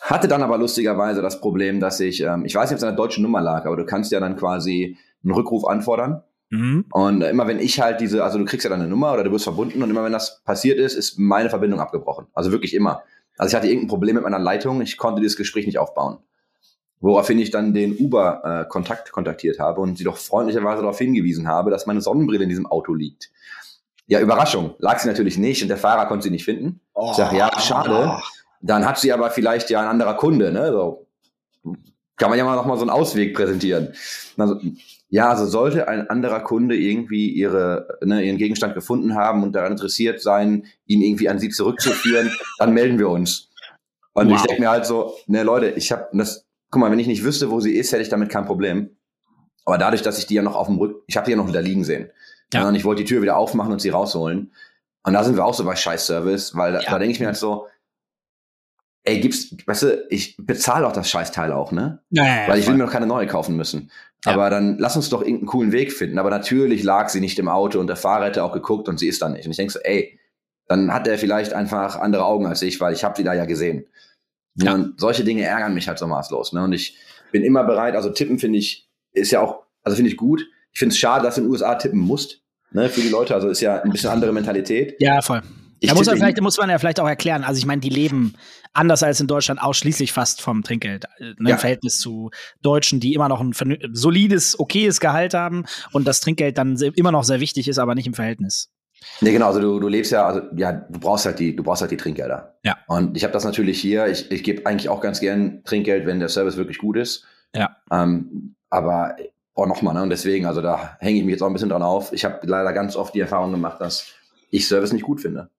Hatte 0.00 0.28
dann 0.28 0.42
aber 0.42 0.56
lustigerweise 0.58 1.20
das 1.20 1.40
Problem, 1.40 1.80
dass 1.80 2.00
ich, 2.00 2.22
ähm, 2.22 2.44
ich 2.44 2.54
weiß 2.54 2.70
nicht, 2.70 2.76
ob 2.76 2.78
es 2.78 2.84
an 2.84 2.90
der 2.90 2.96
deutschen 2.96 3.22
Nummer 3.22 3.40
lag, 3.40 3.66
aber 3.66 3.76
du 3.76 3.84
kannst 3.84 4.12
ja 4.12 4.20
dann 4.20 4.36
quasi 4.36 4.96
einen 5.22 5.34
Rückruf 5.34 5.66
anfordern. 5.66 6.22
Mhm. 6.50 6.86
Und 6.90 7.22
immer 7.22 7.46
wenn 7.46 7.60
ich 7.60 7.80
halt 7.80 8.00
diese, 8.00 8.24
also 8.24 8.38
du 8.38 8.44
kriegst 8.44 8.64
ja 8.64 8.70
dann 8.70 8.80
eine 8.80 8.88
Nummer 8.88 9.12
oder 9.12 9.24
du 9.24 9.30
wirst 9.30 9.44
verbunden 9.44 9.82
und 9.82 9.90
immer 9.90 10.04
wenn 10.04 10.12
das 10.12 10.42
passiert 10.44 10.78
ist, 10.78 10.94
ist 10.94 11.18
meine 11.18 11.50
Verbindung 11.50 11.80
abgebrochen. 11.80 12.26
Also 12.34 12.50
wirklich 12.50 12.74
immer. 12.74 13.02
Also 13.36 13.52
ich 13.52 13.56
hatte 13.56 13.68
irgendein 13.68 13.88
Problem 13.88 14.14
mit 14.16 14.24
meiner 14.24 14.38
Leitung, 14.38 14.80
ich 14.80 14.96
konnte 14.96 15.20
dieses 15.20 15.36
Gespräch 15.36 15.66
nicht 15.66 15.78
aufbauen. 15.78 16.18
Woraufhin 16.98 17.38
ich 17.38 17.50
dann 17.50 17.72
den 17.72 17.96
Uber-Kontakt 17.96 19.08
äh, 19.08 19.12
kontaktiert 19.12 19.58
habe 19.58 19.80
und 19.80 19.96
sie 19.96 20.04
doch 20.04 20.18
freundlicherweise 20.18 20.82
darauf 20.82 20.98
hingewiesen 20.98 21.48
habe, 21.48 21.70
dass 21.70 21.86
meine 21.86 22.02
Sonnenbrille 22.02 22.42
in 22.42 22.50
diesem 22.50 22.66
Auto 22.66 22.92
liegt. 22.92 23.30
Ja, 24.10 24.18
Überraschung. 24.18 24.74
Lag 24.80 24.98
sie 24.98 25.06
natürlich 25.06 25.38
nicht 25.38 25.62
und 25.62 25.68
der 25.68 25.76
Fahrer 25.76 26.06
konnte 26.06 26.24
sie 26.24 26.30
nicht 26.30 26.44
finden. 26.44 26.80
Oh, 26.94 27.10
ich 27.12 27.16
sage, 27.16 27.36
ja, 27.36 27.48
schade. 27.60 28.20
Dann 28.60 28.84
hat 28.84 28.98
sie 28.98 29.12
aber 29.12 29.30
vielleicht 29.30 29.70
ja 29.70 29.80
ein 29.80 29.86
anderer 29.86 30.14
Kunde, 30.14 30.50
ne? 30.50 30.72
So, 30.72 31.06
kann 32.16 32.28
man 32.28 32.36
ja 32.36 32.44
mal 32.44 32.56
noch 32.56 32.66
mal 32.66 32.76
so 32.76 32.82
einen 32.82 32.90
Ausweg 32.90 33.36
präsentieren. 33.36 33.94
Also, 34.36 34.60
ja, 35.10 35.30
also 35.30 35.46
sollte 35.46 35.86
ein 35.86 36.10
anderer 36.10 36.40
Kunde 36.40 36.76
irgendwie 36.76 37.30
ihre, 37.30 37.98
ne, 38.02 38.22
ihren 38.22 38.36
Gegenstand 38.36 38.74
gefunden 38.74 39.14
haben 39.14 39.44
und 39.44 39.52
daran 39.52 39.72
interessiert 39.72 40.20
sein, 40.20 40.66
ihn 40.86 41.02
irgendwie 41.02 41.28
an 41.28 41.38
sie 41.38 41.48
zurückzuführen, 41.48 42.32
dann 42.58 42.74
melden 42.74 42.98
wir 42.98 43.10
uns. 43.10 43.48
Und 44.12 44.28
wow. 44.28 44.36
ich 44.36 44.42
denke 44.42 44.60
mir 44.60 44.70
halt 44.70 44.86
so, 44.86 45.14
ne 45.28 45.44
Leute, 45.44 45.70
ich 45.70 45.92
habe 45.92 46.08
das, 46.12 46.44
guck 46.70 46.80
mal, 46.80 46.90
wenn 46.90 46.98
ich 46.98 47.06
nicht 47.06 47.22
wüsste, 47.22 47.48
wo 47.50 47.60
sie 47.60 47.76
ist, 47.76 47.92
hätte 47.92 48.02
ich 48.02 48.08
damit 48.08 48.28
kein 48.28 48.44
Problem. 48.44 48.90
Aber 49.64 49.78
dadurch, 49.78 50.02
dass 50.02 50.18
ich 50.18 50.26
die 50.26 50.34
ja 50.34 50.42
noch 50.42 50.56
auf 50.56 50.66
dem 50.66 50.78
Rücken, 50.78 51.00
ich 51.06 51.16
habe 51.16 51.26
die 51.26 51.30
ja 51.30 51.36
noch 51.36 51.46
wieder 51.46 51.62
liegen 51.62 51.84
sehen. 51.84 52.10
Ja. 52.52 52.68
Und 52.68 52.74
ich 52.74 52.84
wollte 52.84 53.02
die 53.02 53.08
Tür 53.08 53.22
wieder 53.22 53.36
aufmachen 53.36 53.72
und 53.72 53.80
sie 53.80 53.90
rausholen. 53.90 54.52
Und 55.02 55.12
da 55.12 55.24
sind 55.24 55.36
wir 55.36 55.44
auch 55.44 55.54
so 55.54 55.64
bei 55.64 55.76
Scheiß-Service, 55.76 56.56
weil 56.56 56.72
da, 56.72 56.80
ja. 56.80 56.90
da 56.90 56.98
denke 56.98 57.12
ich 57.12 57.20
mir 57.20 57.26
halt 57.26 57.36
so, 57.36 57.66
ey, 59.04 59.20
gibt's, 59.20 59.54
weißt 59.66 59.82
du, 59.82 60.06
ich 60.10 60.36
bezahle 60.38 60.86
auch 60.86 60.92
das 60.92 61.08
Scheißteil 61.08 61.52
auch, 61.52 61.72
ne? 61.72 62.02
Ja, 62.10 62.24
ja, 62.24 62.48
Weil 62.48 62.58
ich 62.58 62.66
will 62.66 62.74
mir 62.74 62.84
noch 62.84 62.92
keine 62.92 63.06
neue 63.06 63.26
kaufen 63.26 63.56
müssen. 63.56 63.90
Ja. 64.24 64.32
Aber 64.32 64.50
dann 64.50 64.78
lass 64.78 64.96
uns 64.96 65.08
doch 65.08 65.22
irgendeinen 65.22 65.46
coolen 65.46 65.72
Weg 65.72 65.92
finden. 65.92 66.18
Aber 66.18 66.30
natürlich 66.30 66.82
lag 66.82 67.08
sie 67.08 67.20
nicht 67.20 67.38
im 67.38 67.48
Auto 67.48 67.80
und 67.80 67.86
der 67.86 67.96
Fahrer 67.96 68.26
hätte 68.26 68.44
auch 68.44 68.52
geguckt 68.52 68.88
und 68.88 68.98
sie 68.98 69.08
ist 69.08 69.22
da 69.22 69.28
nicht. 69.28 69.46
Und 69.46 69.52
ich 69.52 69.56
denke 69.56 69.72
so, 69.72 69.78
ey, 69.80 70.18
dann 70.66 70.92
hat 70.92 71.08
er 71.08 71.18
vielleicht 71.18 71.54
einfach 71.54 71.96
andere 71.96 72.24
Augen 72.24 72.46
als 72.46 72.62
ich, 72.62 72.80
weil 72.80 72.92
ich 72.92 73.02
habe 73.02 73.16
sie 73.16 73.24
da 73.24 73.32
ja 73.32 73.46
gesehen. 73.46 73.86
Ja. 74.56 74.74
Und 74.74 75.00
solche 75.00 75.24
Dinge 75.24 75.44
ärgern 75.44 75.74
mich 75.74 75.88
halt 75.88 75.98
so 75.98 76.06
maßlos. 76.06 76.52
Ne? 76.52 76.62
Und 76.62 76.72
ich 76.72 76.98
bin 77.32 77.42
immer 77.42 77.64
bereit, 77.64 77.94
also 77.94 78.10
tippen 78.10 78.38
finde 78.38 78.58
ich, 78.58 78.88
ist 79.12 79.30
ja 79.30 79.40
auch, 79.40 79.64
also 79.82 79.96
finde 79.96 80.10
ich 80.10 80.16
gut. 80.16 80.46
Ich 80.72 80.78
finde 80.78 80.92
es 80.92 80.98
schade, 80.98 81.24
dass 81.24 81.34
du 81.34 81.40
in 81.40 81.46
den 81.46 81.52
USA 81.52 81.74
tippen 81.74 82.00
musst, 82.00 82.42
ne, 82.72 82.88
für 82.88 83.00
die 83.00 83.08
Leute. 83.08 83.34
Also 83.34 83.48
ist 83.48 83.60
ja 83.60 83.82
ein 83.82 83.90
bisschen 83.90 84.10
andere 84.10 84.32
Mentalität. 84.32 84.96
Ja, 84.98 85.20
voll. 85.22 85.42
da 85.82 85.94
muss 85.94 86.06
man, 86.06 86.16
vielleicht, 86.16 86.40
muss 86.40 86.58
man 86.58 86.70
ja 86.70 86.78
vielleicht 86.78 87.00
auch 87.00 87.08
erklären. 87.08 87.44
Also 87.44 87.58
ich 87.58 87.66
meine, 87.66 87.80
die 87.80 87.88
leben 87.88 88.34
anders 88.72 89.02
als 89.02 89.20
in 89.20 89.26
Deutschland 89.26 89.60
ausschließlich 89.60 90.12
fast 90.12 90.42
vom 90.42 90.62
Trinkgeld. 90.62 91.06
Ne, 91.18 91.34
ja. 91.40 91.54
Im 91.54 91.58
Verhältnis 91.58 91.98
zu 91.98 92.30
Deutschen, 92.62 93.00
die 93.00 93.14
immer 93.14 93.28
noch 93.28 93.40
ein 93.40 93.52
solides, 93.92 94.58
okayes 94.58 95.00
Gehalt 95.00 95.34
haben 95.34 95.64
und 95.92 96.06
das 96.06 96.20
Trinkgeld 96.20 96.56
dann 96.58 96.76
immer 96.76 97.12
noch 97.12 97.24
sehr 97.24 97.40
wichtig 97.40 97.68
ist, 97.68 97.78
aber 97.78 97.94
nicht 97.94 98.06
im 98.06 98.14
Verhältnis. 98.14 98.70
Nee, 99.20 99.32
genau, 99.32 99.46
also 99.46 99.60
du, 99.60 99.80
du 99.80 99.88
lebst 99.88 100.12
ja, 100.12 100.26
also 100.26 100.42
ja, 100.56 100.72
du 100.72 101.00
brauchst 101.00 101.24
halt 101.24 101.38
die, 101.38 101.56
du 101.56 101.62
brauchst 101.62 101.80
halt 101.80 101.90
die 101.90 101.96
Trinkgelder. 101.96 102.58
Ja. 102.62 102.76
Und 102.86 103.16
ich 103.16 103.24
habe 103.24 103.32
das 103.32 103.44
natürlich 103.44 103.80
hier, 103.80 104.06
ich, 104.06 104.30
ich 104.30 104.44
gebe 104.44 104.66
eigentlich 104.66 104.88
auch 104.88 105.00
ganz 105.00 105.20
gern 105.20 105.62
Trinkgeld, 105.64 106.06
wenn 106.06 106.20
der 106.20 106.28
Service 106.28 106.56
wirklich 106.56 106.78
gut 106.78 106.96
ist. 106.96 107.24
Ja. 107.54 107.76
Ähm, 107.90 108.56
aber 108.68 109.16
oh, 109.60 109.66
nochmal, 109.66 109.94
ne? 109.94 110.02
Und 110.02 110.10
deswegen, 110.10 110.46
also 110.46 110.62
da 110.62 110.96
hänge 111.00 111.18
ich 111.18 111.24
mich 111.24 111.32
jetzt 111.32 111.42
auch 111.42 111.46
ein 111.46 111.52
bisschen 111.52 111.68
dran 111.68 111.82
auf. 111.82 112.12
Ich 112.12 112.24
habe 112.24 112.46
leider 112.46 112.72
ganz 112.72 112.96
oft 112.96 113.14
die 113.14 113.20
Erfahrung 113.20 113.52
gemacht, 113.52 113.80
dass 113.80 114.06
ich 114.50 114.66
Service 114.66 114.92
nicht 114.92 115.04
gut 115.04 115.20
finde. 115.20 115.50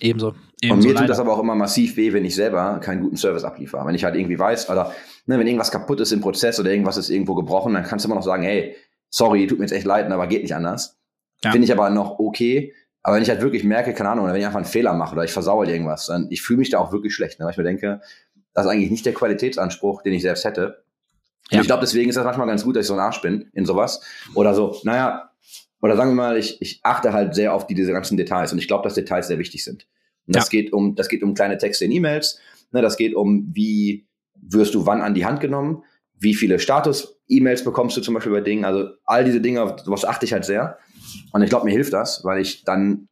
Ebenso. 0.00 0.34
Ebenso 0.60 0.74
und 0.74 0.78
mir 0.80 0.94
leider. 0.94 1.00
tut 1.00 1.10
das 1.10 1.20
aber 1.20 1.34
auch 1.34 1.38
immer 1.38 1.54
massiv 1.54 1.96
weh, 1.96 2.12
wenn 2.12 2.24
ich 2.24 2.34
selber 2.34 2.80
keinen 2.80 3.02
guten 3.02 3.16
Service 3.16 3.44
abliefere. 3.44 3.86
Wenn 3.86 3.94
ich 3.94 4.04
halt 4.04 4.16
irgendwie 4.16 4.38
weiß, 4.38 4.68
oder 4.70 4.92
ne, 5.26 5.38
wenn 5.38 5.46
irgendwas 5.46 5.70
kaputt 5.70 6.00
ist 6.00 6.12
im 6.12 6.20
Prozess 6.20 6.58
oder 6.58 6.70
irgendwas 6.70 6.96
ist 6.96 7.10
irgendwo 7.10 7.34
gebrochen, 7.34 7.74
dann 7.74 7.84
kannst 7.84 8.04
du 8.04 8.08
immer 8.08 8.16
noch 8.16 8.24
sagen, 8.24 8.42
hey, 8.42 8.74
sorry, 9.10 9.46
tut 9.46 9.58
mir 9.58 9.64
jetzt 9.64 9.72
echt 9.72 9.86
leid, 9.86 10.10
aber 10.10 10.26
geht 10.26 10.42
nicht 10.42 10.54
anders. 10.54 10.98
Ja. 11.44 11.52
Finde 11.52 11.66
ich 11.66 11.72
aber 11.72 11.90
noch 11.90 12.18
okay. 12.18 12.72
Aber 13.02 13.16
wenn 13.16 13.22
ich 13.22 13.28
halt 13.28 13.42
wirklich 13.42 13.62
merke, 13.62 13.94
keine 13.94 14.08
Ahnung, 14.08 14.26
wenn 14.26 14.34
ich 14.34 14.44
einfach 14.44 14.58
einen 14.58 14.66
Fehler 14.66 14.92
mache 14.94 15.12
oder 15.12 15.24
ich 15.24 15.32
versauere 15.32 15.70
irgendwas, 15.70 16.06
dann 16.06 16.26
ich 16.30 16.42
fühle 16.42 16.58
mich 16.58 16.70
da 16.70 16.78
auch 16.78 16.90
wirklich 16.90 17.14
schlecht, 17.14 17.38
ne? 17.38 17.44
weil 17.44 17.52
ich 17.52 17.58
mir 17.58 17.64
denke, 17.64 18.00
das 18.52 18.64
ist 18.64 18.72
eigentlich 18.72 18.90
nicht 18.90 19.06
der 19.06 19.14
Qualitätsanspruch, 19.14 20.02
den 20.02 20.14
ich 20.14 20.22
selbst 20.22 20.44
hätte. 20.44 20.82
Ja. 21.50 21.58
Und 21.58 21.62
ich 21.62 21.66
glaube, 21.68 21.80
deswegen 21.80 22.08
ist 22.08 22.16
das 22.16 22.24
manchmal 22.24 22.46
ganz 22.46 22.64
gut, 22.64 22.76
dass 22.76 22.84
ich 22.84 22.88
so 22.88 22.94
ein 22.94 23.00
Arsch 23.00 23.20
bin 23.22 23.50
in 23.52 23.66
sowas. 23.66 24.00
Oder 24.34 24.54
so, 24.54 24.76
naja, 24.82 25.30
oder 25.80 25.96
sagen 25.96 26.10
wir 26.10 26.16
mal, 26.16 26.36
ich, 26.36 26.60
ich 26.60 26.80
achte 26.82 27.12
halt 27.12 27.34
sehr 27.34 27.54
auf 27.54 27.66
die, 27.66 27.74
diese 27.74 27.92
ganzen 27.92 28.16
Details 28.16 28.52
und 28.52 28.58
ich 28.58 28.66
glaube, 28.66 28.84
dass 28.84 28.94
Details 28.94 29.28
sehr 29.28 29.38
wichtig 29.38 29.62
sind. 29.62 29.86
Und 30.26 30.34
das 30.34 30.50
ja. 30.50 30.60
geht 30.60 30.72
um, 30.72 30.94
das 30.94 31.08
geht 31.08 31.22
um 31.22 31.34
kleine 31.34 31.58
Texte 31.58 31.84
in 31.84 31.92
E-Mails, 31.92 32.40
ne, 32.72 32.82
das 32.82 32.96
geht 32.96 33.14
um, 33.14 33.48
wie 33.52 34.06
wirst 34.34 34.74
du 34.74 34.86
wann 34.86 35.00
an 35.00 35.14
die 35.14 35.24
Hand 35.24 35.40
genommen, 35.40 35.84
wie 36.18 36.34
viele 36.34 36.58
Status-E-Mails 36.58 37.62
bekommst 37.64 37.96
du 37.96 38.00
zum 38.00 38.14
Beispiel 38.14 38.32
bei 38.32 38.40
Dingen, 38.40 38.64
also 38.64 38.88
all 39.04 39.24
diese 39.24 39.40
Dinge, 39.40 39.76
was 39.86 40.04
achte 40.04 40.24
ich 40.24 40.32
halt 40.32 40.44
sehr. 40.44 40.78
Und 41.32 41.42
ich 41.42 41.50
glaube, 41.50 41.66
mir 41.66 41.72
hilft 41.72 41.92
das, 41.92 42.24
weil 42.24 42.40
ich 42.40 42.64
dann 42.64 43.08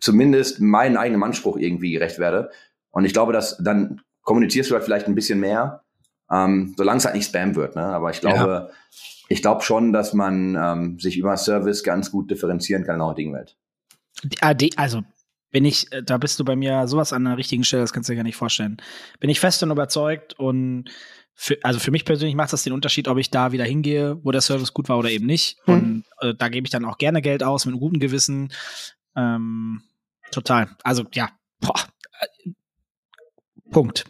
zumindest 0.00 0.60
meinen 0.60 0.96
eigenen 0.96 1.22
Anspruch 1.22 1.56
irgendwie 1.56 1.92
gerecht 1.92 2.18
werde. 2.18 2.50
Und 2.90 3.04
ich 3.04 3.12
glaube, 3.12 3.32
dass 3.32 3.58
dann 3.58 4.00
kommunizierst 4.22 4.70
du 4.70 4.74
halt 4.74 4.84
vielleicht 4.84 5.06
ein 5.06 5.14
bisschen 5.14 5.40
mehr, 5.40 5.84
ähm, 6.30 6.74
solange 6.76 6.98
es 6.98 7.04
halt 7.04 7.14
nicht 7.14 7.28
Spam 7.28 7.54
wird. 7.54 7.76
Ne? 7.76 7.82
Aber 7.82 8.10
ich 8.10 8.20
glaube, 8.20 8.36
ja. 8.36 8.70
ich 9.28 9.42
glaube 9.42 9.62
schon, 9.62 9.92
dass 9.92 10.12
man 10.12 10.56
ähm, 10.56 10.98
sich 10.98 11.16
über 11.16 11.36
Service 11.36 11.82
ganz 11.82 12.10
gut 12.10 12.30
differenzieren 12.30 12.84
kann 12.84 12.94
in 12.94 13.00
der 13.00 13.08
heutigen 13.08 13.32
Welt. 13.32 13.56
Also 14.76 15.02
bin 15.50 15.64
ich, 15.64 15.90
äh, 15.92 16.02
da 16.02 16.18
bist 16.18 16.38
du 16.40 16.44
bei 16.44 16.56
mir 16.56 16.86
sowas 16.88 17.12
an 17.12 17.24
der 17.24 17.36
richtigen 17.36 17.64
Stelle, 17.64 17.82
das 17.82 17.92
kannst 17.92 18.08
du 18.08 18.12
dir 18.12 18.16
gar 18.16 18.24
nicht 18.24 18.36
vorstellen. 18.36 18.78
Bin 19.20 19.30
ich 19.30 19.40
fest 19.40 19.62
und 19.62 19.70
überzeugt 19.70 20.38
und 20.38 20.90
für, 21.38 21.58
also 21.62 21.78
für 21.78 21.90
mich 21.90 22.04
persönlich 22.04 22.34
macht 22.34 22.52
das 22.52 22.62
den 22.62 22.72
Unterschied, 22.72 23.08
ob 23.08 23.18
ich 23.18 23.30
da 23.30 23.52
wieder 23.52 23.64
hingehe, 23.64 24.18
wo 24.24 24.32
der 24.32 24.40
Service 24.40 24.72
gut 24.72 24.88
war 24.88 24.98
oder 24.98 25.10
eben 25.10 25.26
nicht. 25.26 25.58
Mhm. 25.66 25.74
Und 25.74 26.04
äh, 26.20 26.34
da 26.34 26.48
gebe 26.48 26.66
ich 26.66 26.70
dann 26.70 26.86
auch 26.86 26.98
gerne 26.98 27.20
Geld 27.20 27.42
aus 27.42 27.66
mit 27.66 27.74
einem 27.74 27.80
guten 27.80 28.00
Gewissen. 28.00 28.52
Ähm, 29.14 29.82
total. 30.30 30.70
Also 30.82 31.04
ja, 31.12 31.30
boah. 31.60 31.74
Äh, 32.20 32.50
Punkt. 33.70 34.06